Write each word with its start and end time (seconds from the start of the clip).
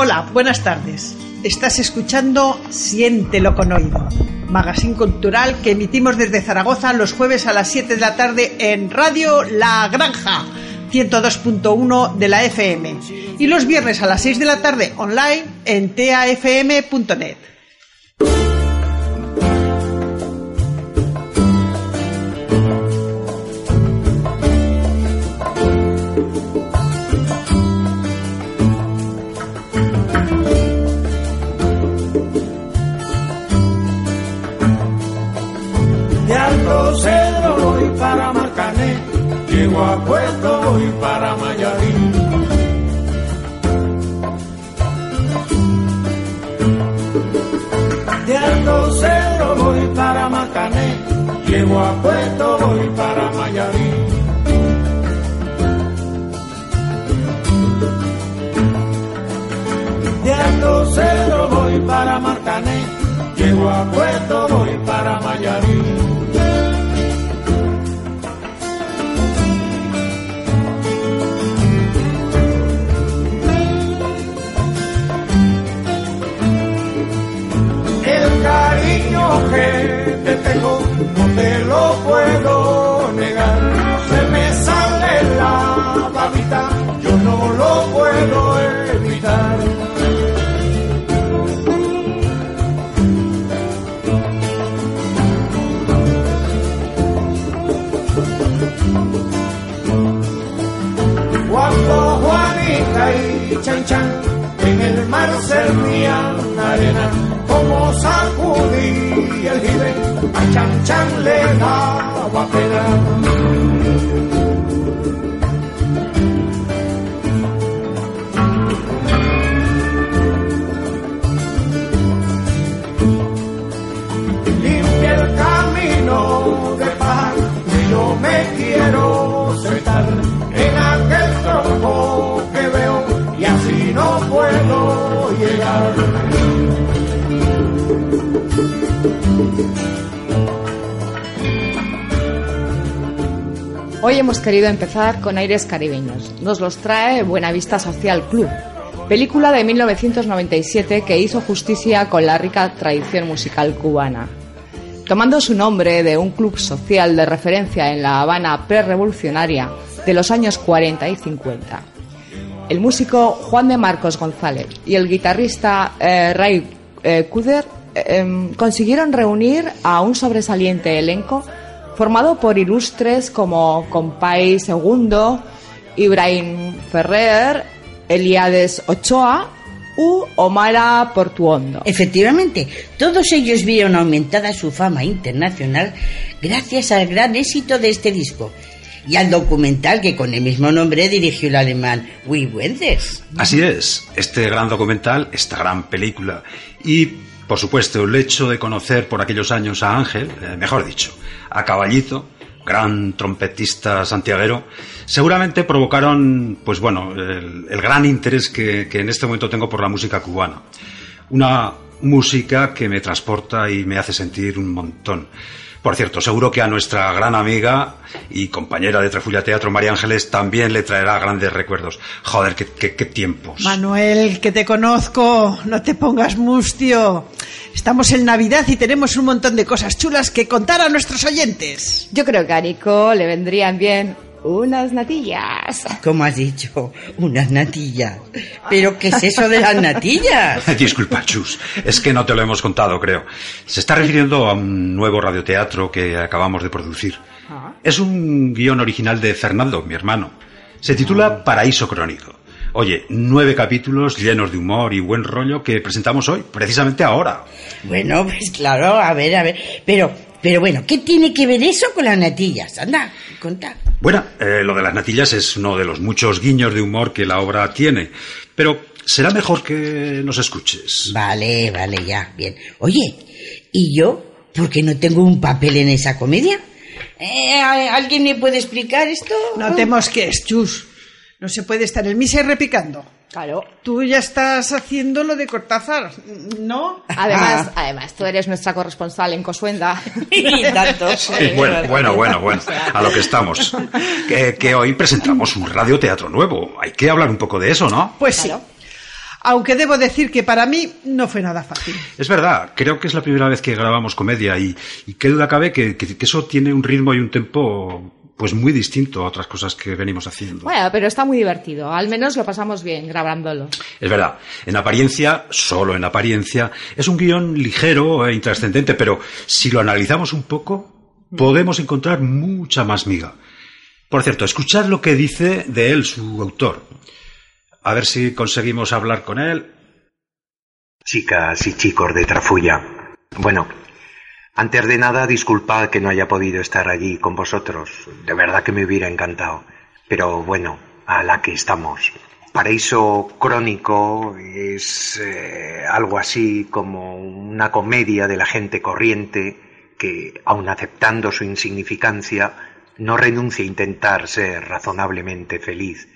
Hola, 0.00 0.28
buenas 0.32 0.62
tardes. 0.62 1.16
Estás 1.42 1.80
escuchando 1.80 2.60
Siéntelo 2.70 3.56
con 3.56 3.72
oído, 3.72 4.08
magazine 4.46 4.94
cultural 4.94 5.60
que 5.60 5.72
emitimos 5.72 6.16
desde 6.16 6.40
Zaragoza 6.40 6.92
los 6.92 7.12
jueves 7.12 7.48
a 7.48 7.52
las 7.52 7.66
7 7.72 7.96
de 7.96 8.00
la 8.00 8.14
tarde 8.14 8.54
en 8.60 8.92
Radio 8.92 9.42
La 9.42 9.88
Granja 9.88 10.44
102.1 10.92 12.14
de 12.14 12.28
la 12.28 12.44
FM 12.44 12.96
y 13.40 13.48
los 13.48 13.66
viernes 13.66 14.00
a 14.00 14.06
las 14.06 14.22
6 14.22 14.38
de 14.38 14.44
la 14.44 14.62
tarde 14.62 14.92
online 14.98 15.46
en 15.64 15.92
tafm.net. 15.96 17.57
llego 39.78 39.84
a 39.84 40.04
Puerto 40.04 40.60
voy 40.62 40.92
para 41.00 41.36
Mayarín. 41.36 42.12
De 48.26 48.36
Alto 48.36 48.92
Cedro 48.92 49.56
voy 49.56 49.86
para 49.94 50.28
Marcané, 50.28 50.96
llego 51.46 51.78
a 51.80 51.92
Puerto 52.02 52.58
voy 52.60 52.88
para 52.96 53.30
Mayarín. 53.30 54.06
De 60.24 60.32
Alto 60.32 60.86
Cedro 60.86 61.48
voy 61.48 61.80
para 61.80 62.18
Marcané, 62.18 62.84
llego 63.36 63.70
a 63.70 63.84
Puerto 63.84 64.48
voy 64.48 64.78
para 64.84 65.20
Mayarín. 65.20 66.17
Tengo 80.38 80.80
no 81.16 81.24
te 81.34 81.58
lo 81.64 81.94
puedo 82.06 83.12
negar. 83.12 83.58
Se 84.08 84.22
me 84.32 84.52
sale 84.64 85.34
la 85.36 86.10
babita, 86.14 86.68
yo 87.02 87.16
no 87.16 87.52
lo 87.52 87.86
puedo 87.92 88.60
evitar. 88.94 89.58
Cuando 101.50 101.94
Juanita 102.22 103.12
y 103.12 103.58
Chan 103.62 103.84
Chan 103.84 104.08
en 104.64 104.80
el 104.80 105.08
mar 105.08 105.30
servían 105.42 106.58
arena, 106.58 107.10
como 107.48 107.92
sacudí 107.94 108.27
el 109.48 109.60
jibe, 109.60 109.94
a 110.34 110.52
Chan 110.52 110.84
Chan 110.84 111.24
le 111.24 111.38
daba 111.58 112.46
pena. 112.52 113.57
Hoy 144.00 144.14
hemos 144.14 144.38
querido 144.38 144.68
empezar 144.68 145.20
con 145.20 145.38
aires 145.38 145.66
caribeños. 145.66 146.32
Nos 146.40 146.60
los 146.60 146.76
trae 146.76 147.24
Buenavista 147.24 147.78
Social 147.78 148.22
Club, 148.28 148.48
película 149.08 149.50
de 149.50 149.64
1997 149.64 151.02
que 151.02 151.18
hizo 151.18 151.40
justicia 151.40 152.08
con 152.08 152.24
la 152.24 152.38
rica 152.38 152.74
tradición 152.74 153.26
musical 153.26 153.74
cubana. 153.74 154.28
Tomando 155.04 155.40
su 155.40 155.54
nombre 155.54 156.02
de 156.02 156.16
un 156.16 156.30
club 156.30 156.58
social 156.58 157.16
de 157.16 157.26
referencia 157.26 157.92
en 157.92 158.02
La 158.02 158.20
Habana 158.20 158.68
prerevolucionaria 158.68 159.68
de 160.06 160.14
los 160.14 160.30
años 160.30 160.58
40 160.58 161.08
y 161.08 161.16
50. 161.16 161.82
El 162.68 162.80
músico 162.80 163.32
Juan 163.32 163.68
de 163.68 163.78
Marcos 163.78 164.18
González 164.18 164.68
y 164.86 164.94
el 164.94 165.08
guitarrista 165.08 165.92
eh, 165.98 166.32
Ray 166.34 166.66
eh, 167.02 167.26
Kuder 167.28 167.77
eh, 167.94 168.18
em, 168.18 168.54
consiguieron 168.54 169.12
reunir 169.12 169.64
a 169.82 170.00
un 170.00 170.14
sobresaliente 170.14 170.98
elenco 170.98 171.44
formado 171.96 172.38
por 172.38 172.58
ilustres 172.58 173.30
como 173.30 173.86
Compay 173.90 174.60
Segundo, 174.60 175.42
Ibrahim 175.96 176.74
Ferrer, 176.92 177.64
Eliades 178.08 178.82
Ochoa 178.86 179.50
u 179.96 180.24
Omara 180.36 181.10
Portuondo. 181.12 181.82
Efectivamente, 181.84 182.68
todos 182.98 183.32
ellos 183.32 183.64
vieron 183.64 183.96
aumentada 183.96 184.52
su 184.52 184.70
fama 184.70 185.02
internacional 185.02 185.92
gracias 186.40 186.92
al 186.92 187.08
gran 187.08 187.34
éxito 187.34 187.78
de 187.80 187.90
este 187.90 188.12
disco 188.12 188.52
y 189.08 189.16
al 189.16 189.30
documental 189.30 190.00
que 190.00 190.14
con 190.14 190.34
el 190.34 190.42
mismo 190.42 190.70
nombre 190.70 191.08
dirigió 191.08 191.48
el 191.48 191.56
alemán 191.56 192.08
Wim 192.26 192.54
Wenders. 192.54 193.24
Así 193.36 193.60
es, 193.60 194.06
este 194.14 194.42
gran 194.48 194.68
documental, 194.68 195.28
esta 195.32 195.56
gran 195.56 195.88
película 195.88 196.44
y, 196.84 197.08
por 197.48 197.58
supuesto, 197.58 198.04
el 198.04 198.14
hecho 198.14 198.48
de 198.48 198.58
conocer 198.58 199.08
por 199.08 199.22
aquellos 199.22 199.50
años 199.50 199.82
a 199.82 199.96
Ángel, 199.96 200.30
eh, 200.42 200.56
mejor 200.56 200.84
dicho, 200.84 201.12
a 201.50 201.64
Caballito, 201.64 202.28
gran 202.64 203.14
trompetista 203.14 204.04
santiaguero, 204.04 204.64
seguramente 205.06 205.64
provocaron, 205.64 206.58
pues 206.62 206.78
bueno, 206.78 207.12
el, 207.12 207.66
el 207.68 207.80
gran 207.80 208.04
interés 208.04 208.50
que, 208.50 208.86
que 208.88 209.00
en 209.00 209.08
este 209.08 209.24
momento 209.24 209.48
tengo 209.48 209.68
por 209.68 209.80
la 209.80 209.88
música 209.88 210.20
cubana. 210.20 210.62
Una 211.30 211.72
música 212.02 212.74
que 212.74 212.88
me 212.88 213.00
transporta 213.00 213.70
y 213.70 213.84
me 213.84 213.98
hace 213.98 214.12
sentir 214.12 214.58
un 214.58 214.72
montón. 214.72 215.28
Por 215.88 215.96
cierto, 215.96 216.20
seguro 216.20 216.50
que 216.50 216.60
a 216.60 216.66
nuestra 216.66 217.10
gran 217.14 217.34
amiga 217.34 217.94
y 218.28 218.48
compañera 218.48 219.00
de 219.00 219.08
Trefulla 219.08 219.42
Teatro, 219.42 219.70
María 219.70 219.92
Ángeles, 219.92 220.30
también 220.30 220.70
le 220.74 220.82
traerá 220.82 221.18
grandes 221.18 221.50
recuerdos. 221.50 221.98
Joder, 222.24 222.54
qué, 222.54 222.66
qué- 222.66 222.94
qué 222.94 223.06
tiempos. 223.06 223.62
Manuel, 223.62 224.38
que 224.38 224.52
te 224.52 224.66
conozco, 224.66 225.58
no 225.64 225.80
te 225.80 225.94
pongas 225.94 226.36
mustio. 226.36 227.24
Estamos 227.74 228.12
en 228.12 228.26
Navidad 228.26 228.66
y 228.68 228.76
tenemos 228.76 229.16
un 229.16 229.24
montón 229.24 229.56
de 229.56 229.64
cosas 229.64 229.96
chulas 229.96 230.30
que 230.30 230.46
contar 230.46 230.82
a 230.82 230.90
nuestros 230.90 231.24
oyentes. 231.24 232.10
Yo 232.12 232.22
creo 232.26 232.46
que 232.46 232.52
a 232.52 232.60
Nico 232.60 233.14
le 233.14 233.24
vendrían 233.26 233.78
bien 233.78 234.14
unas 234.44 234.92
natillas. 234.92 235.84
Como 236.02 236.24
has 236.24 236.36
dicho, 236.36 236.92
unas 237.18 237.50
natillas. 237.50 238.18
¿Pero 238.68 238.98
qué 238.98 239.08
es 239.08 239.22
eso 239.22 239.48
de 239.48 239.60
las 239.60 239.80
natillas? 239.80 240.64
Disculpa, 240.78 241.24
Chus, 241.24 241.58
es 241.84 242.00
que 242.00 242.12
no 242.12 242.24
te 242.24 242.34
lo 242.34 242.42
hemos 242.42 242.62
contado, 242.62 242.98
creo. 243.00 243.24
Se 243.66 243.80
está 243.80 243.94
refiriendo 243.94 244.48
a 244.48 244.54
un 244.54 244.94
nuevo 244.94 245.20
radioteatro 245.20 245.90
que 245.90 246.16
acabamos 246.16 246.62
de 246.62 246.70
producir. 246.70 247.16
Es 247.82 247.98
un 247.98 248.52
guion 248.52 248.80
original 248.80 249.20
de 249.20 249.34
Fernando, 249.34 249.82
mi 249.82 249.94
hermano. 249.94 250.30
Se 250.80 250.94
titula 250.94 251.42
Paraíso 251.42 251.88
Crónico. 251.88 252.34
Oye, 252.74 253.06
nueve 253.08 253.54
capítulos 253.54 254.18
llenos 254.18 254.52
de 254.52 254.58
humor 254.58 254.92
y 254.92 255.00
buen 255.00 255.24
rollo 255.24 255.62
que 255.62 255.80
presentamos 255.80 256.28
hoy, 256.28 256.44
precisamente 256.50 257.02
ahora. 257.02 257.44
Bueno, 257.84 258.24
pues 258.24 258.50
claro, 258.50 258.98
a 258.98 259.12
ver, 259.14 259.34
a 259.36 259.42
ver. 259.42 259.56
Pero, 259.84 260.12
pero 260.42 260.60
bueno, 260.60 260.84
¿qué 260.86 260.98
tiene 260.98 261.34
que 261.34 261.46
ver 261.46 261.62
eso 261.62 261.86
con 261.94 262.04
las 262.04 262.16
natillas? 262.16 262.78
Anda, 262.78 263.12
contad. 263.40 263.74
Bueno, 264.00 264.24
eh, 264.38 264.62
lo 264.62 264.74
de 264.74 264.82
las 264.82 264.94
natillas 264.94 265.32
es 265.32 265.56
uno 265.56 265.76
de 265.76 265.84
los 265.84 266.00
muchos 266.00 266.40
guiños 266.40 266.72
de 266.72 266.80
humor 266.80 267.12
que 267.12 267.26
la 267.26 267.40
obra 267.40 267.72
tiene. 267.72 268.10
Pero 268.54 268.86
será 269.04 269.30
mejor 269.30 269.62
que 269.62 270.22
nos 270.24 270.38
escuches. 270.38 271.10
Vale, 271.12 271.70
vale, 271.70 272.04
ya, 272.04 272.32
bien. 272.36 272.54
Oye, 272.78 273.14
¿y 273.72 273.96
yo? 273.98 274.24
¿Por 274.54 274.70
qué 274.70 274.82
no 274.82 274.96
tengo 274.96 275.24
un 275.24 275.40
papel 275.40 275.76
en 275.76 275.88
esa 275.88 276.16
comedia? 276.16 276.60
Eh, 277.18 277.60
¿Alguien 277.60 278.22
me 278.22 278.34
puede 278.36 278.58
explicar 278.58 279.08
esto? 279.08 279.34
No 279.56 279.74
te 279.74 279.86
mosques, 279.86 280.44
chus. 280.44 280.86
No 281.40 281.48
se 281.48 281.62
puede 281.62 281.84
estar 281.84 282.06
el 282.06 282.16
mise 282.16 282.42
repicando. 282.42 283.04
Claro. 283.30 283.62
Tú 283.82 284.02
ya 284.02 284.18
estás 284.18 284.72
haciendo 284.72 285.22
lo 285.22 285.36
de 285.36 285.46
Cortázar, 285.46 286.10
¿no? 286.58 287.04
Además, 287.08 287.70
además, 287.74 288.14
tú 288.14 288.24
eres 288.24 288.48
nuestra 288.48 288.72
corresponsal 288.72 289.34
en 289.34 289.42
Cosuenda. 289.42 290.00
y 290.30 290.62
tanto. 290.72 291.14
Sí, 291.16 291.32
bueno, 291.54 291.86
bueno, 291.88 292.14
bueno, 292.14 292.40
bueno, 292.40 292.62
a 292.94 293.02
lo 293.02 293.12
que 293.12 293.20
estamos. 293.20 293.76
Que, 294.26 294.54
que 294.54 294.74
hoy 294.74 294.94
presentamos 294.94 295.56
un 295.56 295.68
radioteatro 295.68 296.28
nuevo. 296.30 296.78
Hay 296.80 296.92
que 296.92 297.10
hablar 297.10 297.28
un 297.28 297.36
poco 297.36 297.58
de 297.58 297.70
eso, 297.70 297.88
¿no? 297.90 298.14
Pues 298.18 298.34
sí. 298.36 298.48
Claro. 298.48 298.62
Aunque 299.42 299.76
debo 299.76 299.96
decir 299.96 300.30
que 300.32 300.42
para 300.42 300.66
mí 300.66 300.92
no 301.04 301.28
fue 301.28 301.40
nada 301.40 301.62
fácil. 301.62 301.94
Es 302.18 302.28
verdad, 302.28 302.72
creo 302.74 302.98
que 302.98 303.06
es 303.06 303.14
la 303.14 303.22
primera 303.22 303.48
vez 303.48 303.62
que 303.62 303.74
grabamos 303.74 304.14
comedia 304.16 304.58
y, 304.58 304.74
y 305.06 305.14
qué 305.14 305.28
duda 305.28 305.46
cabe 305.48 305.70
que, 305.70 305.96
que- 305.96 306.16
que 306.16 306.24
eso 306.24 306.44
tiene 306.46 306.72
un 306.72 306.82
ritmo 306.82 307.14
y 307.14 307.18
un 307.20 307.30
tempo 307.30 308.17
pues 308.38 308.54
muy 308.54 308.72
distinto 308.72 309.24
a 309.24 309.26
otras 309.26 309.48
cosas 309.48 309.74
que 309.74 309.96
venimos 309.96 310.28
haciendo. 310.28 310.62
Bueno, 310.62 310.88
pero 310.92 311.08
está 311.08 311.24
muy 311.24 311.38
divertido. 311.38 311.92
Al 311.92 312.08
menos 312.08 312.36
lo 312.36 312.44
pasamos 312.44 312.84
bien 312.84 313.08
grabándolo. 313.08 313.68
Es 314.00 314.08
verdad, 314.08 314.38
en 314.64 314.76
apariencia, 314.76 315.46
solo 315.50 315.96
en 315.96 316.04
apariencia, 316.04 316.70
es 316.96 317.08
un 317.08 317.16
guion 317.16 317.58
ligero 317.58 318.28
e 318.28 318.32
intrascendente, 318.32 318.94
pero 318.94 319.18
si 319.44 319.72
lo 319.72 319.80
analizamos 319.80 320.32
un 320.32 320.44
poco, 320.44 321.26
podemos 321.36 321.80
encontrar 321.80 322.20
mucha 322.20 322.84
más 322.84 323.08
miga. 323.08 323.34
Por 324.08 324.22
cierto, 324.22 324.44
escuchad 324.44 324.86
lo 324.86 325.00
que 325.00 325.16
dice 325.16 325.64
de 325.66 325.90
él 325.90 326.04
su 326.04 326.40
autor. 326.40 326.86
A 327.82 327.92
ver 327.92 328.06
si 328.06 328.34
conseguimos 328.34 328.92
hablar 328.92 329.24
con 329.24 329.40
él. 329.40 329.74
Chicas 331.04 331.66
y 331.66 331.76
chicos 331.76 332.14
de 332.14 332.24
Trafulla. 332.24 333.16
Bueno, 333.36 333.66
antes 334.58 334.88
de 334.88 334.98
nada, 334.98 335.28
disculpad 335.28 335.88
que 335.88 336.00
no 336.00 336.08
haya 336.08 336.26
podido 336.26 336.60
estar 336.60 336.88
allí 336.88 337.18
con 337.18 337.36
vosotros. 337.36 338.08
De 338.24 338.34
verdad 338.34 338.64
que 338.64 338.72
me 338.72 338.84
hubiera 338.84 339.06
encantado. 339.06 339.62
Pero 340.08 340.42
bueno, 340.42 340.80
a 341.06 341.22
la 341.22 341.40
que 341.40 341.52
estamos. 341.52 342.12
Paraíso 342.52 343.28
Crónico 343.38 344.36
es 344.36 345.16
eh, 345.22 345.84
algo 345.88 346.18
así 346.18 346.66
como 346.68 347.14
una 347.18 347.70
comedia 347.70 348.26
de 348.26 348.36
la 348.36 348.46
gente 348.46 348.82
corriente 348.82 349.60
que, 349.96 350.42
aun 350.44 350.68
aceptando 350.68 351.30
su 351.30 351.44
insignificancia, 351.44 352.54
no 352.96 353.16
renuncia 353.16 353.64
a 353.64 353.68
intentar 353.68 354.26
ser 354.26 354.68
razonablemente 354.68 355.60
feliz, 355.60 356.08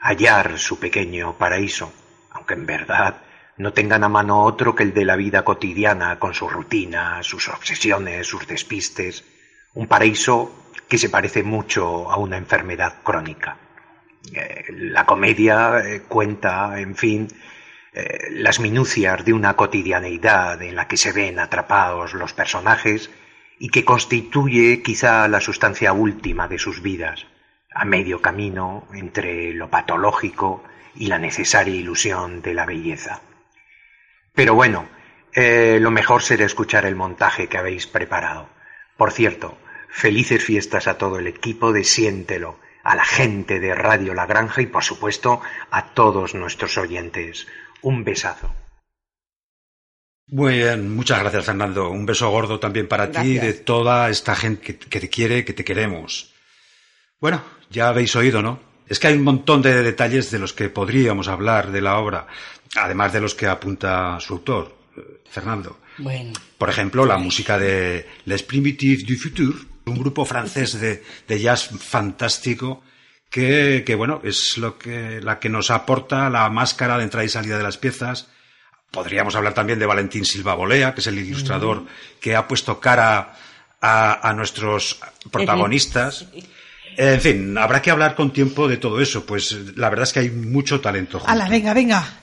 hallar 0.00 0.58
su 0.58 0.80
pequeño 0.80 1.38
paraíso, 1.38 1.92
aunque 2.32 2.54
en 2.54 2.66
verdad 2.66 3.22
no 3.58 3.72
tengan 3.72 4.04
a 4.04 4.08
mano 4.08 4.42
otro 4.42 4.74
que 4.74 4.82
el 4.82 4.92
de 4.92 5.04
la 5.04 5.16
vida 5.16 5.42
cotidiana 5.42 6.18
con 6.18 6.34
su 6.34 6.48
rutina, 6.48 7.22
sus 7.22 7.48
obsesiones, 7.48 8.26
sus 8.26 8.46
despistes, 8.46 9.24
un 9.74 9.86
paraíso 9.86 10.70
que 10.88 10.98
se 10.98 11.08
parece 11.08 11.42
mucho 11.42 12.10
a 12.10 12.16
una 12.16 12.36
enfermedad 12.36 13.02
crónica. 13.02 13.56
Eh, 14.32 14.64
la 14.70 15.06
comedia 15.06 15.80
eh, 15.80 16.02
cuenta, 16.02 16.78
en 16.80 16.96
fin, 16.96 17.28
eh, 17.92 18.28
las 18.30 18.60
minucias 18.60 19.24
de 19.24 19.32
una 19.32 19.54
cotidianeidad 19.54 20.60
en 20.62 20.76
la 20.76 20.86
que 20.86 20.96
se 20.96 21.12
ven 21.12 21.38
atrapados 21.38 22.14
los 22.14 22.34
personajes 22.34 23.10
y 23.58 23.70
que 23.70 23.84
constituye 23.84 24.82
quizá 24.82 25.26
la 25.28 25.40
sustancia 25.40 25.92
última 25.92 26.46
de 26.46 26.58
sus 26.58 26.82
vidas, 26.82 27.26
a 27.74 27.84
medio 27.84 28.20
camino 28.20 28.86
entre 28.92 29.54
lo 29.54 29.70
patológico 29.70 30.62
y 30.94 31.06
la 31.06 31.18
necesaria 31.18 31.74
ilusión 31.74 32.42
de 32.42 32.54
la 32.54 32.66
belleza. 32.66 33.22
Pero 34.36 34.54
bueno, 34.54 34.86
eh, 35.34 35.78
lo 35.80 35.90
mejor 35.90 36.22
será 36.22 36.44
escuchar 36.44 36.84
el 36.84 36.94
montaje 36.94 37.48
que 37.48 37.56
habéis 37.56 37.86
preparado. 37.86 38.50
Por 38.98 39.10
cierto, 39.10 39.56
felices 39.88 40.44
fiestas 40.44 40.86
a 40.86 40.98
todo 40.98 41.18
el 41.18 41.26
equipo 41.26 41.72
de 41.72 41.84
Siéntelo, 41.84 42.60
a 42.84 42.94
la 42.94 43.06
gente 43.06 43.58
de 43.60 43.74
Radio 43.74 44.12
La 44.12 44.26
Granja 44.26 44.60
y 44.60 44.66
por 44.66 44.84
supuesto 44.84 45.40
a 45.70 45.94
todos 45.94 46.34
nuestros 46.34 46.76
oyentes. 46.76 47.46
Un 47.80 48.04
besazo. 48.04 48.54
Muy 50.26 50.58
bien, 50.58 50.94
muchas 50.94 51.20
gracias 51.20 51.46
Fernando. 51.46 51.88
Un 51.88 52.04
beso 52.04 52.28
gordo 52.28 52.60
también 52.60 52.88
para 52.88 53.10
ti 53.10 53.36
y 53.36 53.38
de 53.38 53.54
toda 53.54 54.10
esta 54.10 54.36
gente 54.36 54.62
que, 54.62 54.78
que 54.78 55.00
te 55.00 55.08
quiere, 55.08 55.46
que 55.46 55.54
te 55.54 55.64
queremos. 55.64 56.34
Bueno, 57.20 57.42
ya 57.70 57.88
habéis 57.88 58.14
oído, 58.16 58.42
¿no? 58.42 58.60
Es 58.88 58.98
que 58.98 59.08
hay 59.08 59.14
un 59.14 59.24
montón 59.24 59.62
de 59.62 59.82
detalles 59.82 60.30
de 60.30 60.38
los 60.38 60.52
que 60.52 60.68
podríamos 60.68 61.28
hablar 61.28 61.72
de 61.72 61.80
la 61.80 61.98
obra, 61.98 62.26
además 62.76 63.12
de 63.12 63.20
los 63.20 63.34
que 63.34 63.46
apunta 63.46 64.18
su 64.20 64.34
autor, 64.34 64.76
eh, 64.96 65.20
Fernando. 65.28 65.78
Bueno, 65.98 66.32
Por 66.58 66.68
ejemplo, 66.70 67.06
la 67.06 67.16
música 67.16 67.58
de 67.58 68.06
Les 68.26 68.42
Primitives 68.42 69.06
du 69.06 69.16
Futur, 69.16 69.54
un 69.86 69.98
grupo 69.98 70.24
francés 70.24 70.78
de, 70.80 71.02
de 71.26 71.40
jazz 71.40 71.70
fantástico 71.78 72.82
que, 73.30 73.82
que, 73.84 73.94
bueno, 73.94 74.20
es 74.22 74.56
lo 74.58 74.78
que, 74.78 75.20
la 75.20 75.38
que 75.38 75.48
nos 75.48 75.70
aporta 75.70 76.30
la 76.30 76.48
máscara 76.50 76.96
de 76.98 77.04
entrada 77.04 77.24
y 77.24 77.28
salida 77.28 77.56
de 77.56 77.62
las 77.62 77.78
piezas. 77.78 78.28
Podríamos 78.90 79.34
hablar 79.34 79.52
también 79.54 79.78
de 79.78 79.86
Valentín 79.86 80.24
Silva 80.24 80.54
Bolea, 80.54 80.94
que 80.94 81.00
es 81.00 81.06
el 81.06 81.18
ilustrador 81.18 81.84
que 82.20 82.36
ha 82.36 82.46
puesto 82.46 82.78
cara 82.78 83.34
a, 83.80 84.28
a 84.28 84.32
nuestros 84.32 85.00
protagonistas. 85.30 86.26
En 86.96 87.20
fin, 87.20 87.58
habrá 87.58 87.82
que 87.82 87.90
hablar 87.90 88.14
con 88.14 88.32
tiempo 88.32 88.68
de 88.68 88.78
todo 88.78 89.00
eso, 89.00 89.26
pues 89.26 89.76
la 89.76 89.90
verdad 89.90 90.04
es 90.04 90.12
que 90.12 90.20
hay 90.20 90.30
mucho 90.30 90.80
talento. 90.80 91.18
junto. 91.18 91.30
Ala, 91.30 91.48
venga, 91.48 91.74
venga. 91.74 92.20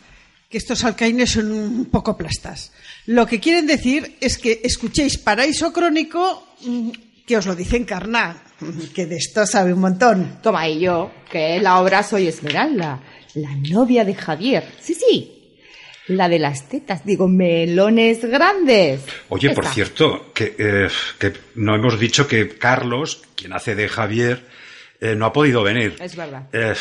Que 0.50 0.58
estos 0.58 0.84
alcaines 0.84 1.32
son 1.32 1.52
un 1.52 1.86
poco 1.86 2.18
plastas. 2.18 2.72
Lo 3.08 3.26
que 3.26 3.40
quieren 3.40 3.68
decir 3.68 4.18
es 4.20 4.38
que 4.38 4.62
escuchéis 4.64 5.18
Paraíso 5.18 5.74
Crónico, 5.74 6.56
mm, 6.66 6.90
que 7.26 7.38
os 7.38 7.46
lo 7.46 7.56
dice 7.56 7.78
Encarná, 7.78 8.44
que 8.96 9.06
de 9.06 9.18
esto 9.18 9.46
sabe 9.46 9.74
un 9.74 9.80
montón. 9.82 10.40
Toma, 10.42 10.68
y 10.68 10.80
yo, 10.80 11.12
que 11.30 11.60
la 11.60 11.80
obra 11.80 12.04
soy 12.04 12.28
Esmeralda, 12.28 13.02
la 13.36 13.56
novia 13.56 14.06
de 14.06 14.16
Javier. 14.16 14.64
Sí, 14.80 14.94
sí. 14.96 15.30
La 16.08 16.28
de 16.28 16.38
las 16.38 16.68
tetas, 16.68 17.06
digo, 17.06 17.30
melones 17.30 18.26
grandes. 18.26 19.02
Oye, 19.30 19.52
por 19.52 19.66
cierto, 19.68 20.34
que, 20.34 20.54
eh, 20.58 20.90
que 21.18 21.32
no 21.56 21.76
hemos 21.76 21.98
dicho 21.98 22.28
que 22.28 22.50
Carlos, 22.58 23.22
quien 23.36 23.54
hace 23.54 23.74
de 23.74 23.88
Javier, 23.88 24.46
eh, 25.04 25.16
no 25.16 25.26
ha 25.26 25.34
podido 25.34 25.62
venir. 25.64 25.98
Es 26.00 26.16
verdad. 26.16 26.48
Eh, 26.54 26.74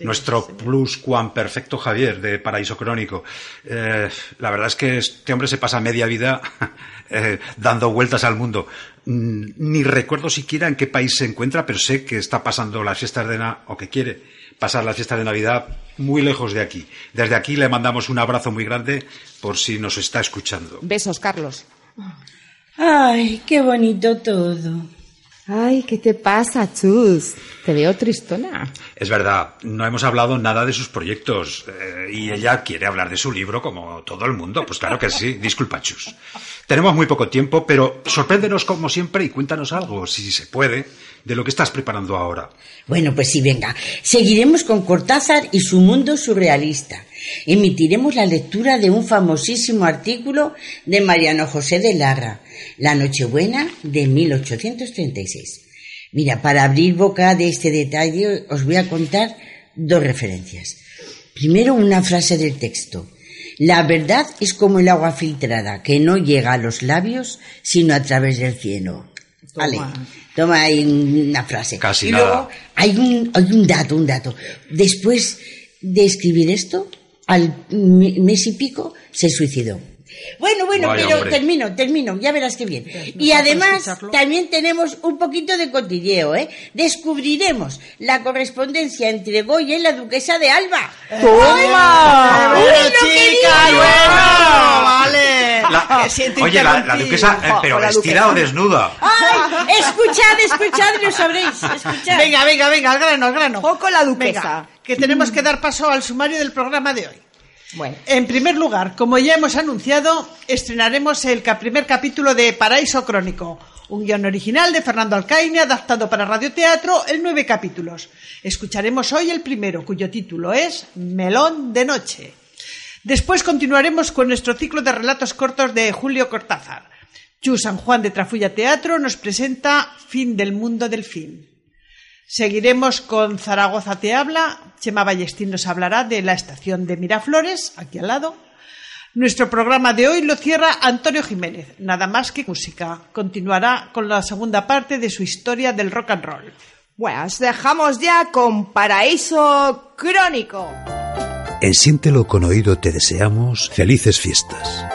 nuestro 0.00 0.46
plus 0.46 0.98
cuan 0.98 1.32
perfecto 1.32 1.78
Javier 1.78 2.20
de 2.20 2.38
Paraíso 2.38 2.76
Crónico. 2.76 3.24
Eh, 3.64 4.10
la 4.38 4.50
verdad 4.50 4.66
es 4.66 4.76
que 4.76 4.98
este 4.98 5.32
hombre 5.32 5.48
se 5.48 5.56
pasa 5.58 5.80
media 5.80 6.06
vida 6.06 6.40
eh, 7.10 7.38
dando 7.56 7.90
vueltas 7.90 8.24
al 8.24 8.36
mundo. 8.36 8.66
Mm, 9.06 9.52
Ni 9.56 9.82
recuerdo 9.82 10.28
siquiera 10.28 10.68
en 10.68 10.76
qué 10.76 10.86
país 10.86 11.16
se 11.16 11.24
encuentra, 11.24 11.64
pero 11.64 11.78
sé 11.78 12.04
que 12.04 12.18
está 12.18 12.42
pasando 12.42 12.82
las 12.82 12.98
fiestas 12.98 13.26
de 13.26 13.38
Navidad, 13.38 13.62
o 13.68 13.76
que 13.76 13.88
quiere 13.88 14.22
pasar 14.58 14.84
las 14.84 14.96
fiestas 14.96 15.18
de 15.18 15.24
Navidad 15.24 15.66
muy 15.98 16.20
lejos 16.22 16.52
de 16.52 16.60
aquí. 16.60 16.86
Desde 17.12 17.34
aquí 17.34 17.56
le 17.56 17.68
mandamos 17.68 18.08
un 18.10 18.18
abrazo 18.18 18.50
muy 18.50 18.64
grande 18.64 19.06
por 19.40 19.56
si 19.56 19.78
nos 19.78 19.96
está 19.96 20.20
escuchando. 20.20 20.78
Besos, 20.82 21.18
Carlos. 21.18 21.64
ay, 22.76 23.42
qué 23.46 23.62
bonito 23.62 24.18
todo. 24.18 24.86
Ay, 25.48 25.82
¿qué 25.82 25.98
te 25.98 26.14
pasa, 26.14 26.72
Chus? 26.72 27.34
Te 27.66 27.72
veo 27.72 27.96
tristona. 27.96 28.72
Es 28.94 29.08
verdad, 29.08 29.54
no 29.62 29.84
hemos 29.84 30.04
hablado 30.04 30.38
nada 30.38 30.64
de 30.64 30.72
sus 30.72 30.88
proyectos 30.88 31.64
eh, 31.66 32.12
y 32.12 32.30
ella 32.30 32.62
quiere 32.62 32.86
hablar 32.86 33.10
de 33.10 33.16
su 33.16 33.32
libro 33.32 33.60
como 33.60 34.02
todo 34.04 34.24
el 34.24 34.34
mundo. 34.34 34.64
Pues 34.64 34.78
claro 34.78 35.00
que 35.00 35.10
sí, 35.10 35.34
disculpa, 35.34 35.80
Chus. 35.80 36.14
Tenemos 36.68 36.94
muy 36.94 37.06
poco 37.06 37.28
tiempo, 37.28 37.66
pero 37.66 38.02
sorpréndenos 38.06 38.64
como 38.64 38.88
siempre 38.88 39.24
y 39.24 39.30
cuéntanos 39.30 39.72
algo, 39.72 40.06
si 40.06 40.30
se 40.30 40.46
puede, 40.46 40.86
de 41.24 41.34
lo 41.34 41.42
que 41.42 41.50
estás 41.50 41.72
preparando 41.72 42.16
ahora. 42.16 42.48
Bueno, 42.86 43.12
pues 43.12 43.30
sí, 43.32 43.40
venga. 43.40 43.74
Seguiremos 44.02 44.62
con 44.62 44.82
Cortázar 44.84 45.48
y 45.50 45.58
su 45.58 45.80
mundo 45.80 46.16
surrealista. 46.16 47.04
Emitiremos 47.46 48.14
la 48.14 48.26
lectura 48.26 48.78
de 48.78 48.90
un 48.90 49.04
famosísimo 49.04 49.84
artículo 49.84 50.54
de 50.86 51.00
Mariano 51.00 51.48
José 51.48 51.80
de 51.80 51.94
Larra, 51.94 52.41
La 52.78 52.94
Nochebuena 52.94 53.68
de 53.82 54.06
1836. 54.06 55.60
Mira, 56.12 56.42
para 56.42 56.64
abrir 56.64 56.94
boca 56.94 57.34
de 57.34 57.48
este 57.48 57.70
detalle 57.70 58.44
os 58.50 58.64
voy 58.64 58.76
a 58.76 58.88
contar 58.88 59.36
dos 59.74 60.02
referencias. 60.02 60.76
Primero, 61.34 61.74
una 61.74 62.02
frase 62.02 62.36
del 62.36 62.56
texto. 62.58 63.08
La 63.58 63.82
verdad 63.82 64.26
es 64.40 64.54
como 64.54 64.80
el 64.80 64.88
agua 64.88 65.12
filtrada, 65.12 65.82
que 65.82 66.00
no 66.00 66.16
llega 66.18 66.52
a 66.52 66.58
los 66.58 66.82
labios, 66.82 67.38
sino 67.62 67.94
a 67.94 68.02
través 68.02 68.38
del 68.38 68.54
cielo. 68.54 69.10
Vale, 69.54 69.78
toma 70.34 70.62
ahí 70.62 70.82
una 70.84 71.44
frase. 71.44 71.78
Casi 71.78 72.08
y 72.08 72.10
luego 72.12 72.26
nada. 72.26 72.48
hay 72.74 72.90
un, 72.96 73.30
hay 73.34 73.44
un 73.44 73.66
dato, 73.66 73.96
un 73.96 74.06
dato. 74.06 74.34
Después 74.70 75.38
de 75.80 76.04
escribir 76.06 76.50
esto, 76.50 76.90
al 77.26 77.66
me- 77.70 78.18
mes 78.20 78.46
y 78.46 78.52
pico, 78.52 78.94
se 79.10 79.28
suicidó. 79.28 79.78
Bueno, 80.38 80.66
bueno, 80.66 80.88
Vaya, 80.88 81.04
pero 81.04 81.16
hombre. 81.18 81.30
termino, 81.30 81.74
termino, 81.74 82.18
ya 82.20 82.32
verás 82.32 82.56
que 82.56 82.64
bien. 82.66 82.84
¿no 83.14 83.22
Y 83.24 83.32
además 83.32 83.88
también 84.10 84.48
tenemos 84.50 84.98
un 85.02 85.18
poquito 85.18 85.56
de 85.56 85.70
cotilleo, 85.70 86.34
¿eh? 86.34 86.48
Descubriremos 86.74 87.80
la 87.98 88.22
correspondencia 88.22 89.08
entre 89.10 89.42
Goya 89.42 89.76
y 89.76 89.80
la 89.80 89.92
duquesa 89.92 90.38
de 90.38 90.50
Alba. 90.50 90.90
¡Toma! 91.20 92.54
¡Uy, 92.56 92.62
Bueno, 92.62 92.78
lo 92.78 92.90
chica, 92.90 93.64
bueno, 93.66 94.82
vale. 94.84 95.62
La- 95.62 96.08
oye, 96.42 96.62
la, 96.62 96.96
duquesa, 96.96 97.38
eh, 97.42 97.52
pero 97.62 97.78
la 97.78 97.86
vestida 97.88 98.22
duquesa. 98.24 98.28
o 98.28 98.34
desnuda. 98.34 98.92
¡Ay! 99.00 99.78
Escuchad, 99.78 100.40
escuchad 100.44 101.02
lo 101.02 101.10
sabréis. 101.10 101.62
Escuchad. 101.62 102.18
Venga, 102.18 102.44
venga, 102.44 102.68
venga, 102.68 102.92
al 102.92 102.98
grano, 102.98 103.26
al 103.26 103.32
grano. 103.32 103.58
Ojo 103.60 103.78
con 103.78 103.92
la 103.92 104.04
duquesa. 104.04 104.40
Venga, 104.40 104.68
que 104.82 104.96
tenemos 104.96 105.30
que 105.30 105.42
dar 105.42 105.60
paso 105.60 105.88
al 105.88 106.02
sumario 106.02 106.38
del 106.38 106.52
programa 106.52 106.92
de 106.92 107.08
hoy. 107.08 107.14
Bueno, 107.74 107.96
En 108.04 108.26
primer 108.26 108.54
lugar, 108.54 108.94
como 108.96 109.16
ya 109.16 109.34
hemos 109.34 109.56
anunciado, 109.56 110.28
estrenaremos 110.46 111.24
el 111.24 111.42
primer 111.42 111.86
capítulo 111.86 112.34
de 112.34 112.52
Paraíso 112.52 113.02
Crónico, 113.06 113.58
un 113.88 114.04
guion 114.04 114.26
original 114.26 114.74
de 114.74 114.82
Fernando 114.82 115.16
Alcaine 115.16 115.60
adaptado 115.60 116.10
para 116.10 116.26
radioteatro 116.26 117.02
en 117.08 117.22
nueve 117.22 117.46
capítulos. 117.46 118.10
Escucharemos 118.42 119.14
hoy 119.14 119.30
el 119.30 119.40
primero, 119.40 119.86
cuyo 119.86 120.10
título 120.10 120.52
es 120.52 120.86
Melón 120.96 121.72
de 121.72 121.86
Noche. 121.86 122.34
Después 123.04 123.42
continuaremos 123.42 124.12
con 124.12 124.28
nuestro 124.28 124.54
ciclo 124.54 124.82
de 124.82 124.92
relatos 124.92 125.32
cortos 125.32 125.72
de 125.74 125.92
Julio 125.92 126.28
Cortázar. 126.28 126.90
Chu 127.40 127.56
San 127.56 127.78
Juan 127.78 128.02
de 128.02 128.10
Trafulla 128.10 128.54
Teatro 128.54 128.98
nos 128.98 129.16
presenta 129.16 129.96
Fin 130.08 130.36
del 130.36 130.52
Mundo 130.52 130.90
del 130.90 131.04
Fin. 131.04 131.51
Seguiremos 132.34 133.02
con 133.02 133.38
Zaragoza 133.38 134.00
te 134.00 134.14
habla. 134.14 134.58
Chema 134.80 135.04
Ballestín 135.04 135.50
nos 135.50 135.66
hablará 135.66 136.04
de 136.04 136.22
la 136.22 136.32
estación 136.32 136.86
de 136.86 136.96
Miraflores, 136.96 137.74
aquí 137.76 137.98
al 137.98 138.06
lado. 138.06 138.34
Nuestro 139.12 139.50
programa 139.50 139.92
de 139.92 140.08
hoy 140.08 140.22
lo 140.22 140.34
cierra 140.36 140.78
Antonio 140.80 141.22
Jiménez, 141.22 141.74
nada 141.78 142.06
más 142.06 142.32
que 142.32 142.46
música. 142.48 143.02
Continuará 143.12 143.90
con 143.92 144.08
la 144.08 144.22
segunda 144.22 144.66
parte 144.66 144.96
de 144.96 145.10
su 145.10 145.22
historia 145.22 145.74
del 145.74 145.90
rock 145.90 146.12
and 146.12 146.24
roll. 146.24 146.52
bueno, 146.96 147.24
os 147.24 147.38
dejamos 147.38 147.98
ya 147.98 148.30
con 148.32 148.72
Paraíso 148.72 149.92
Crónico. 149.98 150.72
En 151.60 151.74
Siéntelo 151.74 152.26
con 152.26 152.44
Oído 152.44 152.78
te 152.78 152.92
deseamos 152.92 153.68
felices 153.68 154.18
fiestas. 154.18 154.86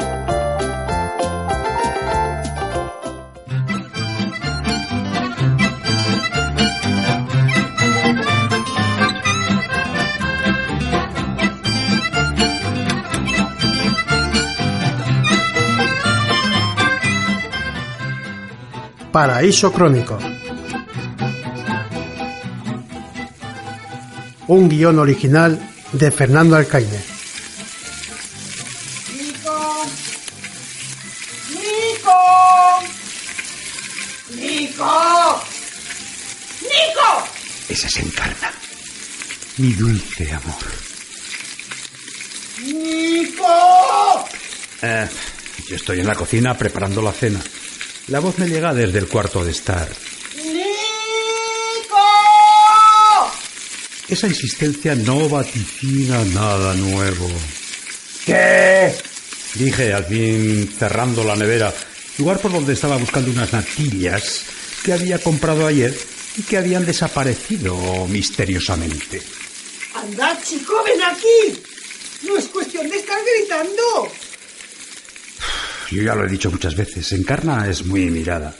Paraíso 19.12 19.72
Crónico. 19.72 20.18
Un 24.48 24.70
guion 24.70 25.00
original 25.00 25.60
de 25.92 26.12
Fernando 26.12 26.56
Alcaine. 26.56 27.00
¡Nico! 29.16 29.86
¡Nico! 31.50 32.14
¡Nico! 34.36 35.42
¡Nico! 36.62 37.28
Esa 37.70 37.90
se 37.90 38.02
encarna. 38.02 38.52
Mi 39.58 39.74
dulce 39.74 40.32
amor. 40.32 40.64
¡Nico! 42.64 44.30
Eh, 44.82 45.08
yo 45.68 45.76
estoy 45.76 46.00
en 46.00 46.08
la 46.08 46.16
cocina 46.16 46.58
preparando 46.58 47.02
la 47.02 47.12
cena. 47.12 47.42
La 48.08 48.22
voz 48.22 48.38
me 48.40 48.48
llega 48.48 48.74
desde 48.74 49.00
el 49.00 49.08
cuarto 49.08 49.44
de 49.44 49.52
estar. 49.52 49.90
¡Nico! 50.38 51.98
Esa 54.08 54.28
insistencia 54.28 54.96
no 54.96 55.28
vaticina 55.28 56.24
nada 56.34 56.74
nuevo. 56.76 57.30
¿Qué? 58.26 58.96
Dije 59.56 59.94
al 59.94 60.06
fin 60.06 60.74
cerrando 60.78 61.26
la 61.26 61.36
nevera, 61.36 61.74
lugar 62.18 62.40
por 62.40 62.54
donde 62.54 62.74
estaba 62.74 62.96
buscando 62.96 63.30
unas 63.30 63.52
natillas 63.52 64.42
que 64.84 64.94
había 64.94 65.20
comprado 65.20 65.68
ayer 65.68 65.94
y 66.38 66.44
que 66.44 66.58
habían 66.58 66.86
desaparecido 66.86 68.08
misteriosamente. 68.08 69.22
Anda, 69.96 70.40
chico, 70.42 70.82
ven 70.86 71.02
aquí. 71.02 71.62
No 72.26 72.38
es 72.38 72.46
cuestión 72.46 72.90
de 72.90 72.98
estar 72.98 73.20
gritando. 73.22 74.10
Yo 75.91 76.03
ya 76.03 76.15
lo 76.15 76.25
he 76.25 76.29
dicho 76.29 76.51
muchas 76.51 76.75
veces, 76.75 77.12
Encarna 77.13 77.67
es 77.67 77.86
muy 77.86 78.10
mirada. 78.10 78.53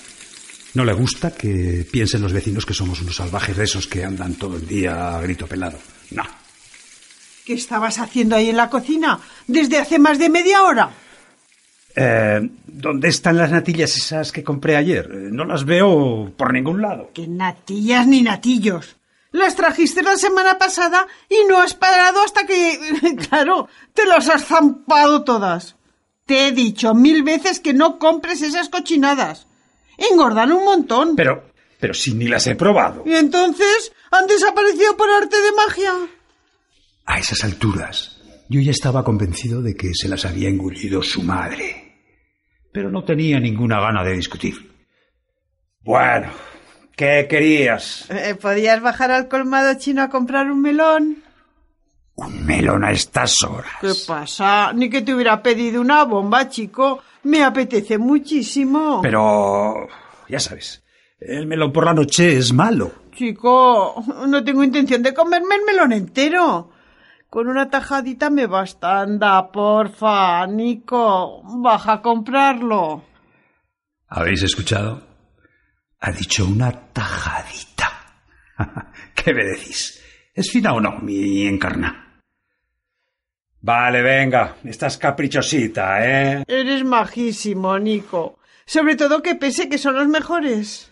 No 0.74 0.86
le 0.86 0.94
gusta 0.94 1.32
que 1.32 1.86
piensen 1.92 2.22
los 2.22 2.34
vecinos 2.34 2.66
que 2.66 2.74
somos 2.74 3.02
unos 3.02 3.16
salvajes 3.16 3.58
de 3.58 3.64
esos 3.64 3.88
que 3.88 4.04
andan 4.06 4.36
todo 4.36 4.58
el 4.58 4.68
día 4.68 5.16
a 5.18 5.22
grito 5.22 5.48
pelado. 5.48 5.80
No. 6.12 6.24
¿Qué 7.46 7.54
estabas 7.54 8.00
haciendo 8.00 8.36
ahí 8.36 8.50
en 8.50 8.58
la 8.58 8.70
cocina 8.70 9.20
desde 9.48 9.78
hace 9.80 9.98
más 10.00 10.20
de 10.20 10.30
media 10.30 10.64
hora? 10.64 10.92
Eh, 11.96 12.48
¿Dónde 12.68 13.08
están 13.08 13.38
las 13.38 13.50
natillas 13.52 13.96
esas 13.98 14.32
que 14.32 14.44
compré 14.44 14.76
ayer? 14.76 15.10
Eh, 15.12 15.30
No 15.32 15.46
las 15.46 15.66
veo 15.66 16.32
por 16.38 16.54
ningún 16.54 16.82
lado. 16.82 17.10
Que 17.14 17.26
natillas 17.28 18.06
ni 18.06 18.22
natillos. 18.22 18.98
Las 19.32 19.56
trajiste 19.56 20.04
la 20.04 20.16
semana 20.18 20.58
pasada 20.58 21.08
y 21.30 21.48
no 21.50 21.60
has 21.60 21.74
parado 21.74 22.22
hasta 22.24 22.46
que, 22.46 22.78
claro, 23.30 23.68
te 23.94 24.06
las 24.06 24.30
has 24.30 24.46
zampado 24.46 25.24
todas. 25.24 25.77
Te 26.28 26.48
he 26.48 26.52
dicho 26.52 26.94
mil 26.94 27.24
veces 27.24 27.62
que 27.62 27.74
no 27.74 27.98
compres 27.98 28.42
esas 28.42 28.68
cochinadas. 28.68 29.48
Engordan 29.98 30.52
un 30.52 30.66
montón. 30.66 31.16
Pero, 31.16 31.52
pero 31.80 31.94
si 31.94 32.14
ni 32.14 32.28
las 32.28 32.46
he 32.48 32.56
probado. 32.56 33.04
Y 33.06 33.14
entonces 33.14 33.94
han 34.12 34.28
desaparecido 34.28 34.98
por 34.98 35.10
arte 35.10 35.38
de 35.38 35.52
magia. 35.54 35.94
A 37.06 37.18
esas 37.18 37.46
alturas, 37.46 38.22
yo 38.50 38.60
ya 38.60 38.72
estaba 38.72 39.06
convencido 39.06 39.62
de 39.62 39.76
que 39.76 39.92
se 39.94 40.10
las 40.10 40.26
había 40.26 40.50
engullido 40.50 41.02
su 41.02 41.24
madre. 41.24 41.96
Pero 42.74 42.92
no 42.92 43.06
tenía 43.06 43.40
ninguna 43.40 43.80
gana 43.80 44.04
de 44.04 44.14
discutir. 44.14 44.56
Bueno, 45.80 46.30
¿qué 46.98 47.26
querías? 47.30 48.06
Eh, 48.10 48.36
¿Podías 48.36 48.82
bajar 48.82 49.12
al 49.12 49.30
colmado 49.30 49.76
chino 49.80 50.02
a 50.04 50.10
comprar 50.10 50.52
un 50.52 50.62
melón? 50.62 51.24
Un 52.18 52.46
melón 52.48 52.84
a 52.84 52.92
estas 52.92 53.36
horas. 53.44 53.74
¿Qué 53.80 53.94
pasa? 54.08 54.74
Ni 54.74 54.90
que 54.90 55.04
te 55.04 55.14
hubiera 55.14 55.42
pedido 55.44 55.80
una 55.80 56.04
bomba, 56.04 56.50
chico. 56.50 57.04
Me 57.24 57.44
apetece 57.44 58.00
muchísimo. 58.00 59.02
Pero, 59.04 59.88
ya 60.28 60.40
sabes, 60.40 60.84
el 61.20 61.46
melón 61.46 61.72
por 61.72 61.86
la 61.86 61.94
noche 61.94 62.36
es 62.36 62.52
malo. 62.52 62.92
Chico, 63.14 64.04
no 64.28 64.44
tengo 64.44 64.64
intención 64.64 65.04
de 65.04 65.14
comerme 65.14 65.56
el 65.56 65.62
melón 65.64 65.94
entero. 65.94 66.72
Con 67.30 67.50
una 67.50 67.70
tajadita 67.70 68.32
me 68.32 68.48
basta. 68.48 69.02
Anda, 69.02 69.52
porfa, 69.52 70.48
Nico, 70.48 71.44
baja 71.62 71.94
a 71.94 72.02
comprarlo. 72.02 73.04
¿Habéis 74.08 74.42
escuchado? 74.42 75.06
Ha 76.00 76.12
dicho 76.12 76.46
una 76.46 76.72
tajadita. 76.72 77.92
¿Qué 79.14 79.36
me 79.36 79.44
decís? 79.44 80.02
¿Es 80.34 80.50
fina 80.50 80.74
o 80.74 80.80
no, 80.80 80.98
mi 81.00 81.46
encarna? 81.46 82.07
Vale, 83.68 84.02
venga, 84.02 84.56
estás 84.64 84.98
caprichosita, 84.98 86.00
¿eh? 86.00 86.44
Eres 86.48 86.86
majísimo, 86.86 87.78
Nico. 87.78 88.40
Sobre 88.66 88.96
todo 88.96 89.22
que 89.22 89.36
pese 89.36 89.68
que 89.68 89.78
son 89.78 89.96
los 89.96 90.08
mejores. 90.08 90.90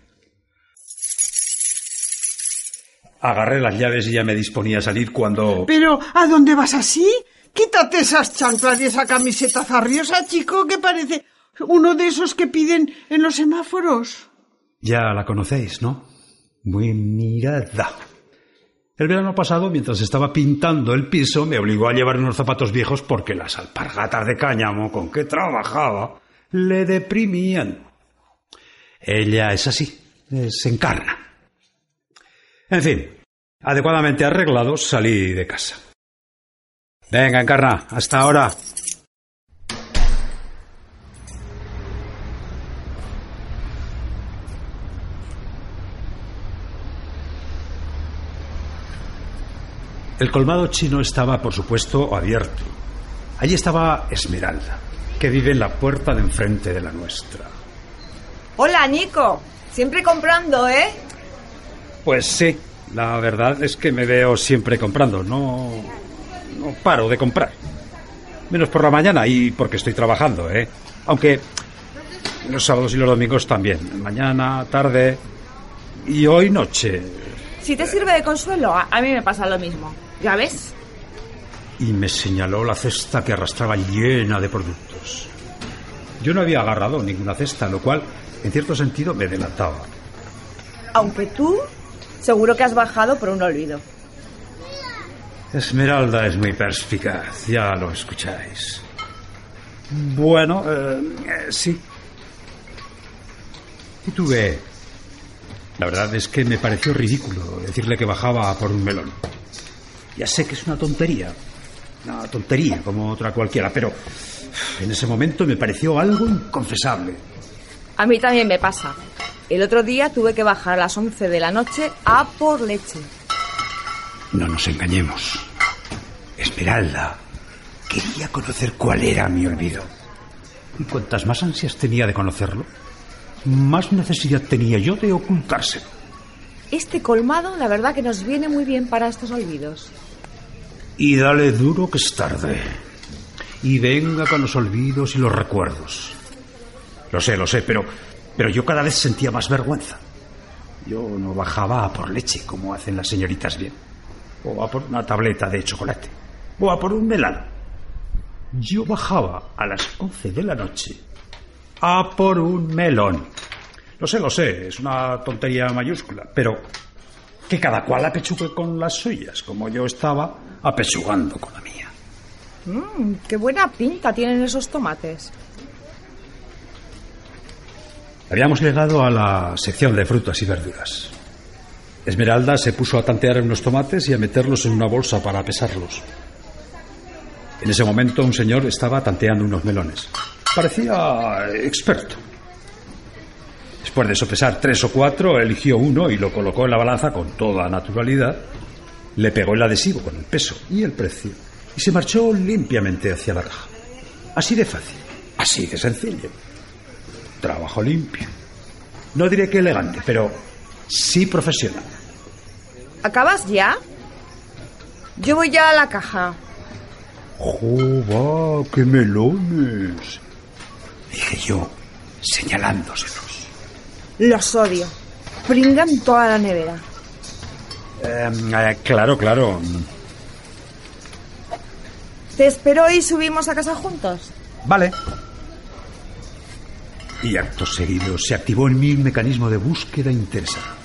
Agarré 3.22 3.62
las 3.62 3.80
llaves 3.80 4.08
y 4.08 4.16
ya 4.16 4.26
me 4.26 4.36
disponía 4.36 4.80
a 4.80 4.82
salir 4.82 5.14
cuando... 5.14 5.64
Pero, 5.66 6.02
¿a 6.14 6.28
dónde 6.28 6.54
vas 6.54 6.74
así? 6.74 7.10
Quítate 7.54 8.00
esas 8.00 8.36
chanclas 8.36 8.82
y 8.82 8.88
esa 8.88 9.06
camiseta 9.06 9.64
zarriosa, 9.64 10.28
chico, 10.28 10.68
que 10.68 10.78
parece 10.78 11.24
uno 11.62 11.96
de 11.96 12.08
esos 12.08 12.36
que 12.36 12.48
piden 12.48 12.94
en 13.10 13.22
los 13.22 13.36
semáforos. 13.36 14.30
Ya 14.82 15.14
la 15.14 15.24
conocéis, 15.24 15.82
¿no? 15.82 16.04
Muy 16.66 16.94
mirada. 16.94 17.96
El 18.98 19.10
verano 19.10 19.36
pasado, 19.36 19.70
mientras 19.70 20.00
estaba 20.00 20.32
pintando 20.32 20.94
el 20.94 21.08
piso, 21.08 21.46
me 21.46 21.60
obligó 21.60 21.90
a 21.90 21.94
llevar 21.94 22.18
unos 22.18 22.38
zapatos 22.38 22.72
viejos 22.72 23.02
porque 23.02 23.36
las 23.36 23.58
alpargatas 23.60 24.26
de 24.26 24.38
cáñamo 24.38 24.90
con 24.90 25.12
que 25.12 25.26
trabajaba 25.26 26.22
le 26.52 26.86
deprimían. 26.86 27.90
Ella 29.00 29.52
es 29.52 29.68
así, 29.68 30.02
se 30.50 30.70
encarna. 30.70 31.18
En 32.70 32.82
fin, 32.82 33.18
adecuadamente 33.62 34.24
arreglado, 34.24 34.78
salí 34.78 35.34
de 35.34 35.46
casa. 35.46 35.76
Venga, 37.12 37.42
encarna, 37.42 37.88
hasta 37.90 38.20
ahora. 38.20 38.50
El 50.20 50.32
colmado 50.32 50.68
chino 50.68 51.02
estaba, 51.02 51.42
por 51.42 51.54
supuesto, 51.54 52.16
abierto. 52.16 52.64
Allí 53.40 53.54
estaba 53.54 54.08
Esmeralda, 54.10 54.78
que 55.20 55.30
vive 55.30 55.52
en 55.52 55.60
la 55.60 55.70
puerta 55.70 56.14
de 56.14 56.22
enfrente 56.22 56.74
de 56.74 56.80
la 56.80 56.92
nuestra. 56.92 57.46
Hola, 58.56 58.88
Nico. 58.88 59.42
Siempre 59.74 60.02
comprando, 60.02 60.70
¿eh? 60.70 60.88
Pues 62.06 62.26
sí, 62.26 62.58
la 62.94 63.20
verdad 63.20 63.62
es 63.62 63.76
que 63.76 63.92
me 63.92 64.06
veo 64.06 64.38
siempre 64.38 64.80
comprando, 64.80 65.22
no, 65.22 65.70
no 66.60 66.68
paro 66.82 67.10
de 67.10 67.18
comprar. 67.18 67.52
Menos 68.52 68.70
por 68.70 68.84
la 68.84 68.92
mañana 68.92 69.28
y 69.28 69.52
porque 69.52 69.76
estoy 69.76 69.94
trabajando, 69.94 70.50
¿eh? 70.50 70.66
Aunque 71.08 71.42
los 72.50 72.64
sábados 72.64 72.94
y 72.94 72.98
los 72.98 73.10
domingos 73.10 73.46
también. 73.46 74.02
Mañana, 74.02 74.66
tarde 74.72 75.18
y 76.08 76.26
hoy 76.26 76.50
noche. 76.50 77.02
Si 77.62 77.76
te 77.76 77.86
sirve 77.86 78.14
de 78.14 78.24
consuelo, 78.24 78.74
a, 78.74 78.88
a 78.90 79.02
mí 79.02 79.12
me 79.12 79.22
pasa 79.22 79.46
lo 79.46 79.60
mismo. 79.60 79.94
¿Ya 80.22 80.36
ves? 80.36 80.74
Y 81.80 81.92
me 81.92 82.08
señaló 82.08 82.64
la 82.64 82.76
cesta 82.76 83.24
que 83.24 83.34
arrastraba 83.34 83.76
llena 83.76 84.40
de 84.40 84.50
productos. 84.50 85.28
Yo 86.24 86.34
no 86.34 86.42
había 86.42 86.62
agarrado 86.62 87.04
ninguna 87.04 87.36
cesta, 87.36 87.68
lo 87.68 87.80
cual, 87.80 88.02
en 88.44 88.52
cierto 88.52 88.76
sentido, 88.76 89.14
me 89.14 89.28
delataba. 89.28 89.82
Aunque 90.94 91.28
tú, 91.28 91.58
seguro 92.22 92.56
que 92.56 92.64
has 92.64 92.74
bajado 92.74 93.20
por 93.20 93.30
un 93.30 93.42
olvido. 93.42 93.80
Esmeralda 95.54 96.26
es 96.28 96.38
muy 96.38 96.54
perspicaz, 96.54 97.48
ya 97.48 97.76
lo 97.76 97.92
escucháis. 97.92 98.82
Bueno, 100.16 100.64
eh, 100.68 101.02
eh, 101.26 101.46
sí. 101.50 101.80
Y 104.08 104.12
tuve. 104.12 104.60
La 105.78 105.86
verdad 105.86 106.14
es 106.16 106.28
que 106.28 106.44
me 106.46 106.58
pareció 106.58 106.94
ridículo 106.94 107.60
decirle 107.66 107.98
que 107.98 108.06
bajaba 108.06 108.54
por 108.58 108.72
un 108.72 108.84
melón. 108.84 109.12
Ya 110.18 110.28
sé 110.28 110.46
que 110.46 110.56
es 110.56 110.66
una 110.68 110.78
tontería. 110.78 111.34
Una 112.06 112.28
tontería 112.28 112.82
como 112.82 113.12
otra 113.12 113.34
cualquiera, 113.34 113.70
pero 113.72 113.92
en 114.80 114.92
ese 114.92 115.08
momento 115.08 115.46
me 115.46 115.58
pareció 115.58 116.00
algo 116.00 116.26
inconfesable. 116.26 117.16
A 117.98 118.06
mí 118.06 118.20
también 118.20 118.48
me 118.48 118.60
pasa. 118.60 118.96
El 119.50 119.62
otro 119.62 119.84
día 119.84 120.12
tuve 120.12 120.34
que 120.34 120.44
bajar 120.44 120.74
a 120.74 120.84
las 120.84 120.98
11 120.98 121.30
de 121.30 121.40
la 121.40 121.52
noche 121.52 121.92
a 122.04 122.26
por 122.26 122.62
leche. 122.62 123.00
No 124.34 124.48
nos 124.48 124.68
engañemos. 124.68 125.40
Esmeralda 126.38 127.18
quería 127.88 128.28
conocer 128.30 128.74
cuál 128.74 129.04
era 129.04 129.30
mi 129.30 129.46
olvido. 129.46 129.84
Y 130.80 130.84
cuantas 130.84 131.26
más 131.26 131.42
ansias 131.44 131.78
tenía 131.78 132.06
de 132.06 132.14
conocerlo, 132.14 132.66
más 133.46 133.92
necesidad 133.92 134.42
tenía 134.42 134.78
yo 134.78 134.96
de 134.96 135.14
ocultárselo. 135.14 135.86
Este 136.72 137.02
colmado, 137.02 137.56
la 137.56 137.68
verdad 137.68 137.94
que 137.94 138.02
nos 138.02 138.24
viene 138.24 138.50
muy 138.50 138.66
bien 138.66 138.88
para 138.88 139.08
estos 139.08 139.32
olvidos. 139.32 139.90
Y 140.98 141.16
dale 141.16 141.52
duro 141.52 141.90
que 141.90 141.98
es 141.98 142.14
tarde. 142.16 142.62
Y 143.64 143.80
venga 143.80 144.26
con 144.26 144.42
los 144.42 144.56
olvidos 144.56 145.16
y 145.16 145.20
los 145.20 145.32
recuerdos. 145.32 146.14
Lo 147.12 147.20
sé, 147.20 147.36
lo 147.36 147.48
sé, 147.48 147.62
pero, 147.62 147.84
pero 148.38 148.50
yo 148.50 148.64
cada 148.66 148.82
vez 148.82 148.96
sentía 148.96 149.32
más 149.32 149.50
vergüenza. 149.50 149.98
Yo 150.86 151.02
no 151.18 151.34
bajaba 151.34 151.86
a 151.86 151.92
por 151.92 152.10
leche 152.10 152.46
como 152.46 152.74
hacen 152.74 152.96
las 152.96 153.08
señoritas 153.08 153.58
bien. 153.58 153.74
O 154.44 154.64
a 154.64 154.70
por 154.70 154.84
una 154.84 155.06
tableta 155.06 155.50
de 155.50 155.64
chocolate. 155.64 156.08
O 156.60 156.72
a 156.72 156.80
por 156.80 156.94
un 156.94 157.08
melón. 157.08 157.40
Yo 158.54 158.86
bajaba 158.86 159.50
a 159.58 159.66
las 159.66 159.90
11 160.00 160.32
de 160.32 160.44
la 160.44 160.56
noche 160.56 160.96
a 161.82 162.10
por 162.10 162.40
un 162.40 162.74
melón. 162.74 163.26
Lo 164.00 164.08
sé, 164.08 164.20
lo 164.20 164.30
sé, 164.30 164.68
es 164.68 164.80
una 164.80 165.22
tontería 165.24 165.68
mayúscula, 165.70 166.28
pero 166.34 166.62
que 167.48 167.60
cada 167.60 167.84
cual 167.84 168.06
apechugue 168.06 168.54
con 168.54 168.80
las 168.80 168.94
suyas, 168.94 169.44
como 169.44 169.70
yo 169.70 169.86
estaba 169.86 170.36
apechugando 170.64 171.36
con 171.38 171.54
la 171.54 171.62
mía. 171.62 171.90
Mmm, 172.66 173.14
qué 173.28 173.38
buena 173.38 173.72
pinta 173.72 174.14
tienen 174.14 174.42
esos 174.44 174.68
tomates. 174.70 175.32
Habíamos 178.30 178.60
llegado 178.60 179.04
a 179.04 179.10
la 179.10 179.54
sección 179.56 179.96
de 179.96 180.06
frutas 180.06 180.42
y 180.42 180.46
verduras. 180.46 181.10
Esmeralda 182.06 182.58
se 182.58 182.74
puso 182.74 182.98
a 182.98 183.04
tantear 183.06 183.42
unos 183.42 183.62
tomates 183.62 184.10
y 184.10 184.14
a 184.14 184.18
meterlos 184.18 184.66
en 184.66 184.74
una 184.74 184.88
bolsa 184.88 185.22
para 185.22 185.44
pesarlos. 185.44 186.02
En 187.62 187.70
ese 187.70 187.84
momento 187.84 188.24
un 188.24 188.34
señor 188.34 188.66
estaba 188.66 189.02
tanteando 189.02 189.46
unos 189.46 189.64
melones. 189.64 190.10
Parecía 190.56 191.48
experto. 191.54 192.16
Después 193.86 194.08
de 194.08 194.16
sopesar 194.16 194.60
tres 194.60 194.84
o 194.84 194.90
cuatro, 194.90 195.40
eligió 195.40 195.78
uno 195.78 196.10
y 196.10 196.18
lo 196.18 196.34
colocó 196.34 196.66
en 196.66 196.72
la 196.72 196.78
balanza 196.78 197.14
con 197.14 197.38
toda 197.38 197.70
naturalidad. 197.70 198.36
Le 199.16 199.32
pegó 199.32 199.54
el 199.54 199.62
adhesivo 199.62 200.02
con 200.02 200.16
el 200.16 200.24
peso 200.24 200.58
y 200.72 200.82
el 200.82 200.92
precio 200.92 201.30
y 201.78 201.80
se 201.80 201.92
marchó 201.92 202.34
limpiamente 202.34 203.14
hacia 203.14 203.36
la 203.36 203.44
caja. 203.44 203.68
Así 204.34 204.56
de 204.56 204.66
fácil, 204.66 204.98
así 205.38 205.68
de 205.68 205.78
sencillo. 205.78 206.32
Trabajo 207.40 207.84
limpio. 207.84 208.28
No 209.14 209.30
diré 209.30 209.48
que 209.48 209.60
elegante, 209.60 210.02
pero 210.04 210.32
sí 210.88 211.28
profesional. 211.28 211.84
¿Acabas 213.04 213.46
ya? 213.46 213.78
Yo 215.18 215.36
voy 215.36 215.52
ya 215.52 215.70
a 215.70 215.74
la 215.74 215.88
caja. 215.88 216.34
¡Jova, 217.38 218.68
qué 218.74 218.84
melones! 218.84 220.20
Dije 221.12 221.38
yo, 221.38 221.70
señalándoselos. 222.22 223.25
Los 224.20 224.56
odio. 224.56 224.88
Pringan 225.48 226.00
toda 226.00 226.28
la 226.28 226.38
nevera. 226.38 226.76
Eh, 228.04 228.32
eh, 228.32 228.78
claro, 228.84 229.18
claro. 229.18 229.60
¿Te 232.38 232.48
espero 232.48 232.90
y 232.90 233.02
subimos 233.02 233.48
a 233.48 233.56
casa 233.56 233.76
juntos? 233.76 234.32
Vale. 234.66 234.92
Y 237.24 237.38
acto 237.38 237.66
seguido 237.66 238.18
se 238.18 238.36
activó 238.36 238.68
en 238.68 238.80
mí 238.80 238.92
un 238.92 239.04
mecanismo 239.04 239.50
de 239.50 239.58
búsqueda 239.58 240.12
interesada. 240.12 240.76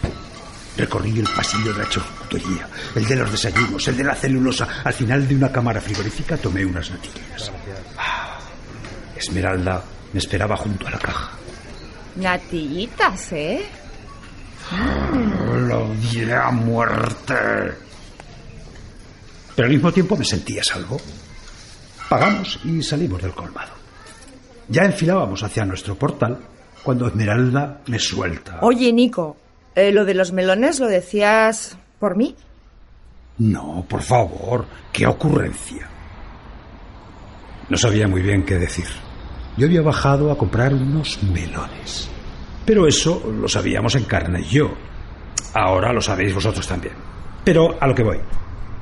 Recorrí 0.77 1.19
el 1.19 1.29
pasillo 1.29 1.73
de 1.75 1.83
la 1.83 1.89
charcutería, 1.89 2.69
el 2.95 3.07
de 3.07 3.17
los 3.17 3.31
desayunos, 3.31 3.87
el 3.89 3.97
de 3.97 4.05
la 4.05 4.15
celulosa. 4.15 4.67
Al 4.85 4.95
final 4.95 5.29
de 5.29 5.35
una 5.35 5.53
cámara 5.53 5.81
frigorífica 5.81 6.37
tomé 6.37 6.65
unas 6.65 6.91
natillas. 6.91 7.53
Ah, 7.99 8.39
Esmeralda 9.17 9.83
me 10.13 10.19
esperaba 10.19 10.57
junto 10.57 10.87
a 10.87 10.91
la 10.93 10.99
caja. 10.99 11.33
Natillitas, 12.17 13.33
¿eh? 13.33 13.63
Lo 15.67 15.85
odié 15.87 16.35
a 16.35 16.51
muerte. 16.51 17.35
Pero 19.55 19.67
al 19.67 19.73
mismo 19.73 19.93
tiempo 19.93 20.17
me 20.17 20.25
sentía 20.25 20.63
salvo. 20.63 21.01
Pagamos 22.09 22.61
y 22.65 22.83
salimos 22.83 23.23
del 23.23 23.33
colmado. 23.33 23.73
Ya 24.69 24.83
enfilábamos 24.83 25.43
hacia 25.43 25.65
nuestro 25.65 25.97
portal 25.97 26.39
cuando 26.83 27.09
Esmeralda 27.09 27.81
me 27.87 27.99
suelta. 27.99 28.59
Oye, 28.63 28.93
Nico, 28.93 29.37
eh, 29.75 29.93
lo 29.93 30.05
de 30.05 30.15
los 30.15 30.33
melones 30.33 30.81
lo 30.81 30.87
decías 30.87 31.77
por 31.99 32.17
mí. 32.17 32.37
No, 33.39 33.85
por 33.89 34.03
favor, 34.03 34.67
qué 34.93 35.07
ocurrencia. 35.07 35.89
No 37.69 37.77
sabía 37.77 38.07
muy 38.09 38.23
bien 38.23 38.45
qué 38.45 38.57
decir. 38.57 38.87
Yo 39.61 39.67
había 39.67 39.83
bajado 39.83 40.33
a 40.33 40.39
comprar 40.39 40.73
unos 40.73 41.23
melones. 41.23 42.09
Pero 42.65 42.87
eso 42.87 43.31
lo 43.31 43.47
sabíamos 43.47 43.95
en 43.95 44.05
carne 44.05 44.41
y 44.41 44.45
yo. 44.45 44.71
Ahora 45.53 45.93
lo 45.93 46.01
sabéis 46.01 46.35
vosotros 46.35 46.67
también. 46.67 46.95
Pero 47.45 47.77
a 47.79 47.87
lo 47.87 47.95
que 47.95 48.03
voy. 48.03 48.19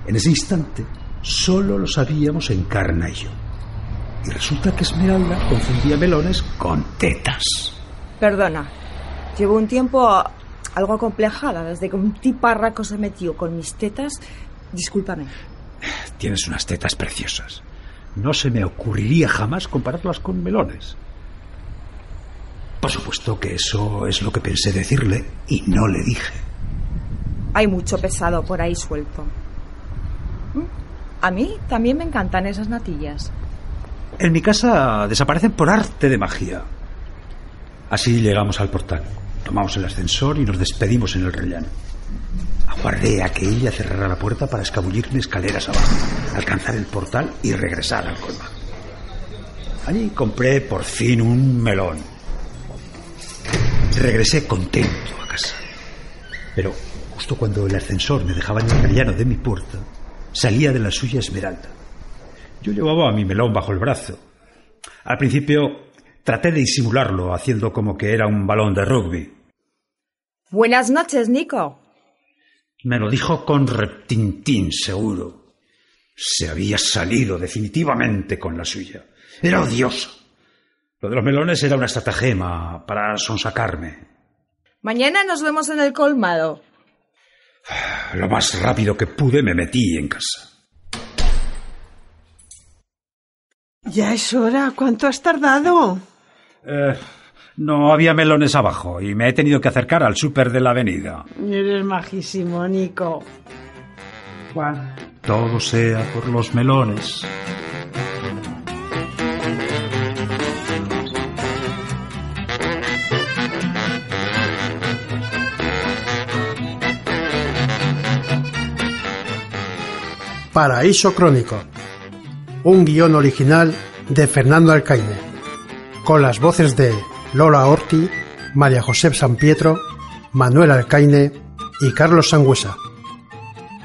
En 0.06 0.14
ese 0.14 0.30
instante 0.30 0.86
solo 1.20 1.78
lo 1.78 1.86
sabíamos 1.88 2.50
en 2.50 2.62
carne 2.62 3.10
y 3.10 3.14
yo. 3.14 3.28
Y 4.24 4.30
resulta 4.30 4.70
que 4.76 4.84
Esmeralda 4.84 5.48
confundía 5.48 5.96
melones 5.96 6.42
con 6.42 6.84
tetas. 6.96 7.42
Perdona, 8.20 8.70
llevo 9.36 9.56
un 9.56 9.66
tiempo 9.66 10.08
algo 10.76 10.94
acomplejada 10.94 11.64
desde 11.64 11.90
que 11.90 11.96
un 11.96 12.12
tiparraco 12.20 12.84
se 12.84 12.98
metió 12.98 13.36
con 13.36 13.56
mis 13.56 13.74
tetas. 13.74 14.12
Discúlpame. 14.72 15.26
Tienes 16.18 16.46
unas 16.46 16.64
tetas 16.64 16.94
preciosas. 16.94 17.64
No 18.20 18.32
se 18.32 18.50
me 18.50 18.64
ocurriría 18.64 19.28
jamás 19.28 19.68
compararlas 19.68 20.18
con 20.18 20.42
melones. 20.42 20.96
Por 22.80 22.90
supuesto 22.90 23.38
que 23.38 23.54
eso 23.54 24.06
es 24.06 24.22
lo 24.22 24.32
que 24.32 24.40
pensé 24.40 24.72
decirle 24.72 25.24
y 25.48 25.62
no 25.66 25.86
le 25.86 26.02
dije. 26.02 26.34
Hay 27.54 27.66
mucho 27.66 27.98
pesado 27.98 28.44
por 28.44 28.60
ahí 28.60 28.74
suelto. 28.74 29.24
A 31.20 31.30
mí 31.30 31.56
también 31.68 31.98
me 31.98 32.04
encantan 32.04 32.46
esas 32.46 32.68
natillas. 32.68 33.32
En 34.18 34.32
mi 34.32 34.40
casa 34.40 35.06
desaparecen 35.08 35.52
por 35.52 35.68
arte 35.68 36.08
de 36.08 36.18
magia. 36.18 36.62
Así 37.90 38.20
llegamos 38.20 38.60
al 38.60 38.68
portal. 38.68 39.02
Tomamos 39.44 39.76
el 39.76 39.84
ascensor 39.84 40.38
y 40.38 40.44
nos 40.44 40.58
despedimos 40.58 41.16
en 41.16 41.24
el 41.24 41.32
rellano. 41.32 41.66
Aguardé 42.68 43.22
a 43.22 43.30
que 43.30 43.48
ella 43.48 43.72
cerrara 43.72 44.08
la 44.08 44.18
puerta 44.18 44.46
para 44.46 44.62
escabullirme 44.62 45.20
escaleras 45.20 45.68
abajo, 45.68 45.96
alcanzar 46.36 46.76
el 46.76 46.84
portal 46.86 47.32
y 47.42 47.52
regresar 47.52 48.06
al 48.06 48.20
colmado. 48.20 48.52
Allí 49.86 50.10
compré 50.10 50.60
por 50.60 50.84
fin 50.84 51.22
un 51.22 51.62
melón. 51.62 51.98
Regresé 53.96 54.46
contento 54.46 55.14
a 55.22 55.26
casa. 55.26 55.54
Pero 56.54 56.72
justo 57.14 57.36
cuando 57.36 57.66
el 57.66 57.74
ascensor 57.74 58.24
me 58.24 58.34
dejaba 58.34 58.60
en 58.60 58.70
el 58.70 58.82
rellano 58.82 59.12
de 59.12 59.24
mi 59.24 59.36
puerta, 59.36 59.78
salía 60.32 60.72
de 60.72 60.78
la 60.78 60.90
suya 60.90 61.20
Esmeralda. 61.20 61.70
Yo 62.60 62.72
llevaba 62.72 63.08
a 63.08 63.12
mi 63.12 63.24
melón 63.24 63.52
bajo 63.52 63.72
el 63.72 63.78
brazo. 63.78 64.18
Al 65.04 65.16
principio 65.16 65.88
traté 66.22 66.52
de 66.52 66.60
disimularlo, 66.60 67.32
haciendo 67.32 67.72
como 67.72 67.96
que 67.96 68.12
era 68.12 68.26
un 68.26 68.46
balón 68.46 68.74
de 68.74 68.84
rugby. 68.84 69.34
Buenas 70.50 70.90
noches, 70.90 71.30
Nico. 71.30 71.78
Me 72.84 72.98
lo 72.98 73.10
dijo 73.10 73.44
con 73.44 73.66
reptintín, 73.66 74.72
seguro. 74.72 75.54
Se 76.14 76.48
había 76.48 76.78
salido 76.78 77.38
definitivamente 77.38 78.38
con 78.38 78.56
la 78.56 78.64
suya. 78.64 79.04
Era 79.42 79.62
odioso. 79.62 80.10
Lo 81.00 81.08
de 81.08 81.16
los 81.16 81.24
melones 81.24 81.62
era 81.62 81.76
una 81.76 81.86
estratagema 81.86 82.84
para 82.84 83.16
sonsacarme. 83.16 84.08
Mañana 84.82 85.24
nos 85.24 85.42
vemos 85.42 85.68
en 85.68 85.80
el 85.80 85.92
colmado. 85.92 86.62
Lo 88.14 88.28
más 88.28 88.60
rápido 88.60 88.96
que 88.96 89.06
pude 89.06 89.42
me 89.42 89.54
metí 89.54 89.96
en 89.96 90.08
casa. 90.08 90.48
Ya 93.82 94.12
es 94.12 94.34
hora. 94.34 94.72
¿Cuánto 94.74 95.06
has 95.06 95.22
tardado? 95.22 95.98
Eh, 96.64 96.94
no 97.58 97.92
había 97.92 98.14
melones 98.14 98.54
abajo 98.54 99.00
y 99.00 99.14
me 99.16 99.28
he 99.28 99.32
tenido 99.32 99.60
que 99.60 99.68
acercar 99.68 100.04
al 100.04 100.16
súper 100.16 100.50
de 100.50 100.60
la 100.60 100.70
avenida. 100.70 101.24
Eres 101.44 101.84
majísimo, 101.84 102.66
Nico. 102.68 103.22
Juan. 104.54 104.94
Todo 105.20 105.58
sea 105.58 106.08
por 106.14 106.28
los 106.28 106.54
melones. 106.54 107.26
Paraíso 120.52 121.14
Crónico. 121.14 121.56
Un 122.64 122.84
guion 122.84 123.14
original 123.16 123.74
de 124.08 124.26
Fernando 124.26 124.72
Alcaine. 124.72 125.28
Con 126.04 126.22
las 126.22 126.40
voces 126.40 126.76
de 126.76 126.92
Lola 127.34 127.66
Orti, 127.66 128.08
María 128.54 128.82
José 128.82 129.12
San 129.14 129.36
Pietro, 129.36 129.78
Manuel 130.32 130.70
Alcaine 130.70 131.32
y 131.80 131.92
Carlos 131.92 132.30
Sangüesa. 132.30 132.76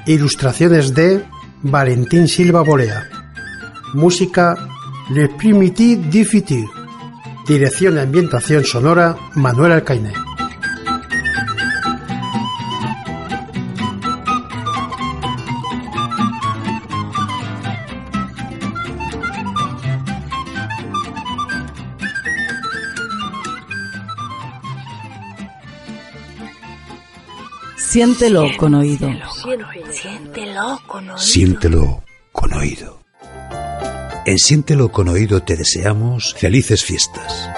Ilustraciones 0.06 0.94
de 0.94 1.24
Valentín 1.62 2.28
Silva 2.28 2.62
Borea. 2.62 3.08
Música 3.94 4.56
Le 5.10 5.28
Primitive 5.28 6.08
du 6.10 6.24
Futur. 6.24 6.68
Dirección 7.46 7.96
y 7.96 8.00
ambientación 8.00 8.64
sonora 8.64 9.16
Manuel 9.34 9.72
Alcaine. 9.72 10.33
Siéntelo 27.94 28.48
con 28.56 28.74
oído. 28.74 29.08
Siéntelo 29.92 30.80
con 30.84 31.10
oído. 31.10 31.16
Siéntelo 31.16 32.02
con 32.32 32.52
oído. 32.52 32.98
En 34.26 34.36
Siéntelo 34.36 34.90
con 34.90 35.06
oído 35.06 35.44
te 35.44 35.54
deseamos 35.54 36.34
felices 36.34 36.82
fiestas. 36.82 37.48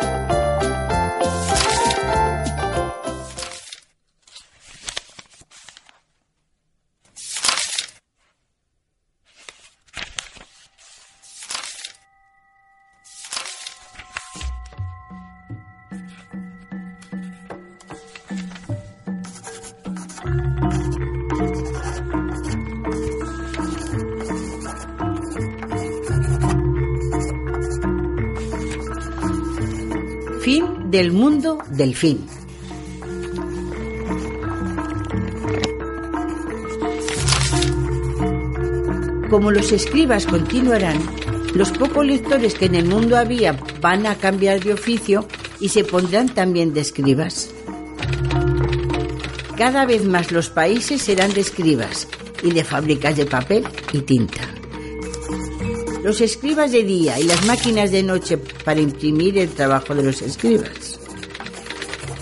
Mundo 31.86 31.92
del 31.92 31.94
fin. 31.94 32.26
Como 39.30 39.50
los 39.50 39.72
escribas 39.72 40.26
continuarán, 40.26 40.98
los 41.54 41.70
pocos 41.72 42.06
lectores 42.06 42.54
que 42.54 42.66
en 42.66 42.74
el 42.74 42.86
mundo 42.86 43.16
había 43.16 43.58
van 43.80 44.06
a 44.06 44.14
cambiar 44.16 44.60
de 44.60 44.74
oficio 44.74 45.26
y 45.60 45.68
se 45.68 45.84
pondrán 45.84 46.28
también 46.28 46.72
de 46.72 46.80
escribas. 46.80 47.50
Cada 49.56 49.86
vez 49.86 50.04
más 50.04 50.32
los 50.32 50.50
países 50.50 51.02
serán 51.02 51.32
de 51.32 51.40
escribas 51.40 52.08
y 52.42 52.52
de 52.52 52.62
fábricas 52.62 53.16
de 53.16 53.24
papel 53.26 53.64
y 53.92 54.00
tinta. 54.00 54.42
Los 56.04 56.20
escribas 56.20 56.70
de 56.70 56.84
día 56.84 57.18
y 57.18 57.24
las 57.24 57.44
máquinas 57.46 57.90
de 57.90 58.02
noche 58.02 58.36
para 58.36 58.80
imprimir 58.80 59.38
el 59.38 59.48
trabajo 59.48 59.94
de 59.94 60.04
los 60.04 60.22
escribas. 60.22 60.85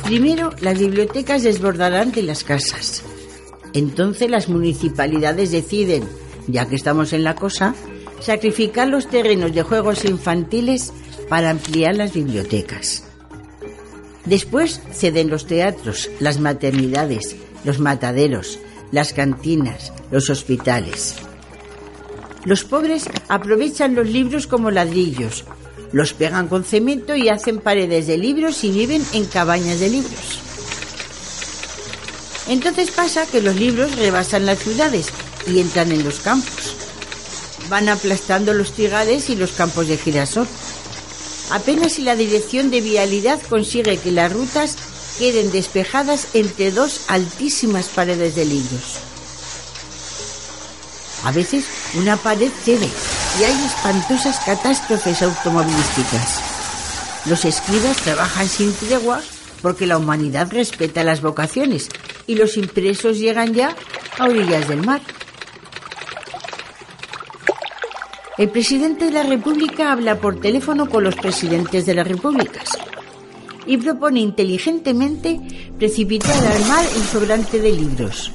Primero, 0.04 0.50
las 0.60 0.78
bibliotecas 0.78 1.42
desbordarán 1.42 2.12
de 2.12 2.22
las 2.22 2.44
casas. 2.44 3.02
Entonces 3.72 4.30
las 4.30 4.48
municipalidades 4.48 5.50
deciden, 5.50 6.04
ya 6.46 6.68
que 6.68 6.76
estamos 6.76 7.14
en 7.14 7.24
la 7.24 7.34
cosa, 7.34 7.74
sacrificar 8.20 8.88
los 8.88 9.08
terrenos 9.08 9.54
de 9.54 9.62
juegos 9.62 10.04
infantiles 10.04 10.92
para 11.28 11.50
ampliar 11.50 11.96
las 11.96 12.12
bibliotecas. 12.12 13.04
Después 14.26 14.80
ceden 14.92 15.30
los 15.30 15.46
teatros, 15.46 16.10
las 16.20 16.38
maternidades, 16.38 17.36
los 17.64 17.78
mataderos, 17.78 18.58
las 18.92 19.14
cantinas, 19.14 19.92
los 20.10 20.28
hospitales. 20.28 21.16
Los 22.44 22.64
pobres 22.64 23.08
aprovechan 23.28 23.94
los 23.94 24.08
libros 24.08 24.46
como 24.46 24.70
ladrillos, 24.70 25.44
los 25.94 26.12
pegan 26.12 26.48
con 26.48 26.64
cemento 26.64 27.14
y 27.14 27.28
hacen 27.28 27.60
paredes 27.60 28.08
de 28.08 28.18
libros 28.18 28.64
y 28.64 28.72
viven 28.72 29.06
en 29.12 29.26
cabañas 29.26 29.78
de 29.78 29.90
libros. 29.90 30.40
Entonces 32.48 32.90
pasa 32.90 33.26
que 33.26 33.40
los 33.40 33.54
libros 33.54 33.94
rebasan 33.94 34.44
las 34.44 34.58
ciudades 34.58 35.06
y 35.46 35.60
entran 35.60 35.92
en 35.92 36.02
los 36.02 36.18
campos. 36.18 36.74
Van 37.70 37.88
aplastando 37.88 38.52
los 38.54 38.72
trigales 38.72 39.30
y 39.30 39.36
los 39.36 39.52
campos 39.52 39.86
de 39.86 39.96
girasol. 39.96 40.48
Apenas 41.52 41.92
si 41.92 42.02
la 42.02 42.16
dirección 42.16 42.72
de 42.72 42.80
vialidad 42.80 43.40
consigue 43.48 43.96
que 43.98 44.10
las 44.10 44.32
rutas 44.32 44.76
queden 45.20 45.52
despejadas 45.52 46.26
entre 46.34 46.72
dos 46.72 47.02
altísimas 47.06 47.86
paredes 47.86 48.34
de 48.34 48.44
libros. 48.46 48.98
A 51.22 51.30
veces 51.30 51.66
una 51.94 52.16
pared 52.16 52.50
cede 52.64 52.90
y 53.38 53.44
hay 53.44 53.64
espantosas 53.64 54.40
catástrofes 54.44 55.22
automovilísticas. 55.22 56.40
Los 57.26 57.44
escribas 57.44 57.96
trabajan 57.98 58.48
sin 58.48 58.72
tregua 58.74 59.20
porque 59.62 59.86
la 59.86 59.98
humanidad 59.98 60.52
respeta 60.52 61.02
las 61.04 61.22
vocaciones 61.22 61.88
y 62.26 62.34
los 62.34 62.56
impresos 62.56 63.18
llegan 63.18 63.54
ya 63.54 63.74
a 64.18 64.24
orillas 64.24 64.68
del 64.68 64.84
mar. 64.84 65.00
El 68.36 68.50
presidente 68.50 69.06
de 69.06 69.12
la 69.12 69.22
República 69.22 69.92
habla 69.92 70.20
por 70.20 70.40
teléfono 70.40 70.88
con 70.88 71.04
los 71.04 71.14
presidentes 71.14 71.86
de 71.86 71.94
las 71.94 72.06
repúblicas 72.06 72.70
y 73.66 73.76
propone 73.78 74.20
inteligentemente 74.20 75.40
precipitar 75.78 76.44
al 76.44 76.64
mar 76.66 76.84
el 76.84 77.02
sobrante 77.04 77.60
de 77.60 77.72
libros. 77.72 78.32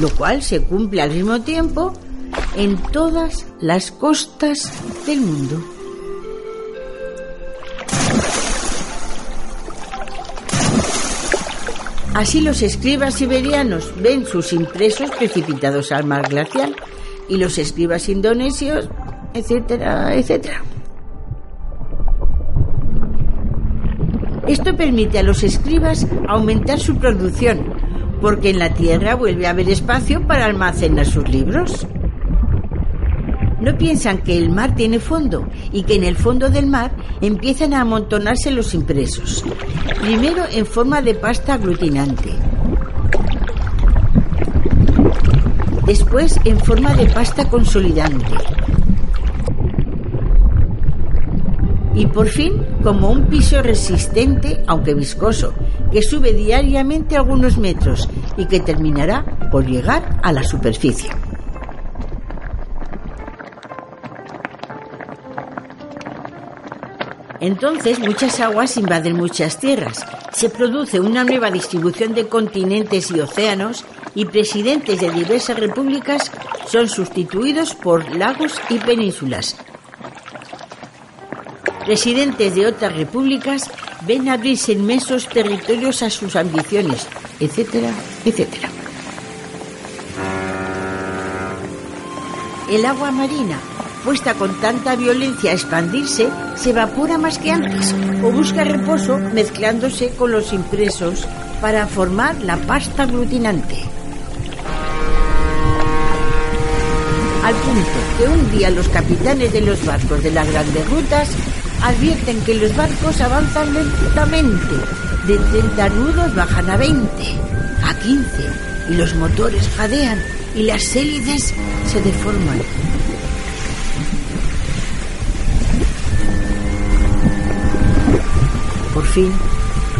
Lo 0.00 0.10
cual 0.10 0.42
se 0.42 0.62
cumple 0.62 1.02
al 1.02 1.10
mismo 1.10 1.40
tiempo 1.40 1.92
en 2.56 2.76
todas 2.92 3.46
las 3.60 3.90
costas 3.90 4.72
del 5.06 5.20
mundo. 5.20 5.62
Así 12.16 12.40
los 12.40 12.62
escribas 12.62 13.14
siberianos 13.14 13.92
ven 14.00 14.24
sus 14.24 14.54
impresos 14.54 15.10
precipitados 15.10 15.92
al 15.92 16.04
mar 16.04 16.26
glacial 16.30 16.74
y 17.28 17.36
los 17.36 17.58
escribas 17.58 18.08
indonesios, 18.08 18.88
etcétera, 19.34 20.14
etcétera. 20.14 20.62
Esto 24.48 24.74
permite 24.76 25.18
a 25.18 25.22
los 25.22 25.42
escribas 25.42 26.06
aumentar 26.26 26.78
su 26.78 26.96
producción, 26.96 27.74
porque 28.20 28.50
en 28.50 28.58
la 28.58 28.74
Tierra 28.74 29.14
vuelve 29.14 29.46
a 29.46 29.50
haber 29.50 29.68
espacio 29.68 30.26
para 30.26 30.46
almacenar 30.46 31.06
sus 31.06 31.28
libros. 31.28 31.86
No 33.60 33.76
piensan 33.78 34.18
que 34.18 34.36
el 34.36 34.50
mar 34.50 34.74
tiene 34.74 35.00
fondo 35.00 35.48
y 35.72 35.82
que 35.82 35.96
en 35.96 36.04
el 36.04 36.16
fondo 36.16 36.50
del 36.50 36.66
mar 36.66 36.92
empiezan 37.20 37.74
a 37.74 37.80
amontonarse 37.80 38.50
los 38.50 38.74
impresos. 38.74 39.44
Primero 40.00 40.44
en 40.52 40.66
forma 40.66 41.02
de 41.02 41.14
pasta 41.14 41.54
aglutinante. 41.54 42.32
después 45.86 46.38
en 46.44 46.58
forma 46.58 46.94
de 46.94 47.06
pasta 47.06 47.48
consolidante. 47.48 48.34
Y 51.94 52.06
por 52.06 52.28
fin 52.28 52.60
como 52.82 53.10
un 53.10 53.26
piso 53.26 53.62
resistente, 53.62 54.62
aunque 54.66 54.94
viscoso, 54.94 55.54
que 55.96 56.02
sube 56.02 56.34
diariamente 56.34 57.16
algunos 57.16 57.56
metros 57.56 58.06
y 58.36 58.44
que 58.44 58.60
terminará 58.60 59.24
por 59.50 59.64
llegar 59.64 60.20
a 60.22 60.30
la 60.30 60.44
superficie. 60.44 61.08
Entonces 67.40 67.98
muchas 67.98 68.40
aguas 68.40 68.76
invaden 68.76 69.16
muchas 69.16 69.58
tierras, 69.58 70.04
se 70.34 70.50
produce 70.50 71.00
una 71.00 71.24
nueva 71.24 71.50
distribución 71.50 72.12
de 72.12 72.28
continentes 72.28 73.10
y 73.10 73.18
océanos 73.18 73.86
y 74.14 74.26
presidentes 74.26 75.00
de 75.00 75.10
diversas 75.10 75.58
repúblicas 75.58 76.30
son 76.68 76.90
sustituidos 76.90 77.74
por 77.74 78.14
lagos 78.14 78.60
y 78.68 78.78
penínsulas. 78.80 79.56
Presidentes 81.86 82.54
de 82.54 82.66
otras 82.66 82.94
repúblicas 82.94 83.70
ven 84.06 84.28
abrirse 84.28 84.72
inmensos 84.72 85.28
territorios 85.28 86.02
a 86.02 86.10
sus 86.10 86.36
ambiciones, 86.36 87.06
etcétera, 87.40 87.90
etcétera. 88.24 88.68
El 92.70 92.84
agua 92.84 93.10
marina 93.10 93.58
puesta 94.06 94.34
con 94.34 94.54
tanta 94.60 94.94
violencia 94.94 95.50
a 95.50 95.54
expandirse, 95.54 96.28
se 96.54 96.70
evapora 96.70 97.18
más 97.18 97.38
que 97.38 97.50
antes 97.50 97.92
o 98.22 98.30
busca 98.30 98.62
reposo 98.62 99.18
mezclándose 99.18 100.10
con 100.10 100.30
los 100.30 100.52
impresos 100.52 101.26
para 101.60 101.88
formar 101.88 102.36
la 102.42 102.56
pasta 102.56 103.02
aglutinante. 103.02 103.74
Al 107.42 107.54
punto 107.56 107.98
que 108.16 108.28
un 108.28 108.50
día 108.52 108.70
los 108.70 108.88
capitanes 108.88 109.52
de 109.52 109.60
los 109.62 109.84
barcos 109.84 110.22
de 110.22 110.30
las 110.30 110.48
grandes 110.52 110.88
rutas 110.88 111.28
advierten 111.82 112.40
que 112.42 112.54
los 112.54 112.74
barcos 112.76 113.20
avanzan 113.20 113.72
lentamente. 113.72 114.74
De 115.26 115.36
30 115.38 115.88
nudos 115.90 116.34
bajan 116.34 116.70
a 116.70 116.76
20, 116.76 117.08
a 117.84 117.94
15, 117.98 118.26
y 118.90 118.94
los 118.94 119.14
motores 119.16 119.68
jadean 119.76 120.18
y 120.54 120.62
las 120.62 120.96
hélices 120.96 121.52
se 121.86 122.00
deforman. 122.02 122.60
Por 128.94 129.04
fin, 129.04 129.32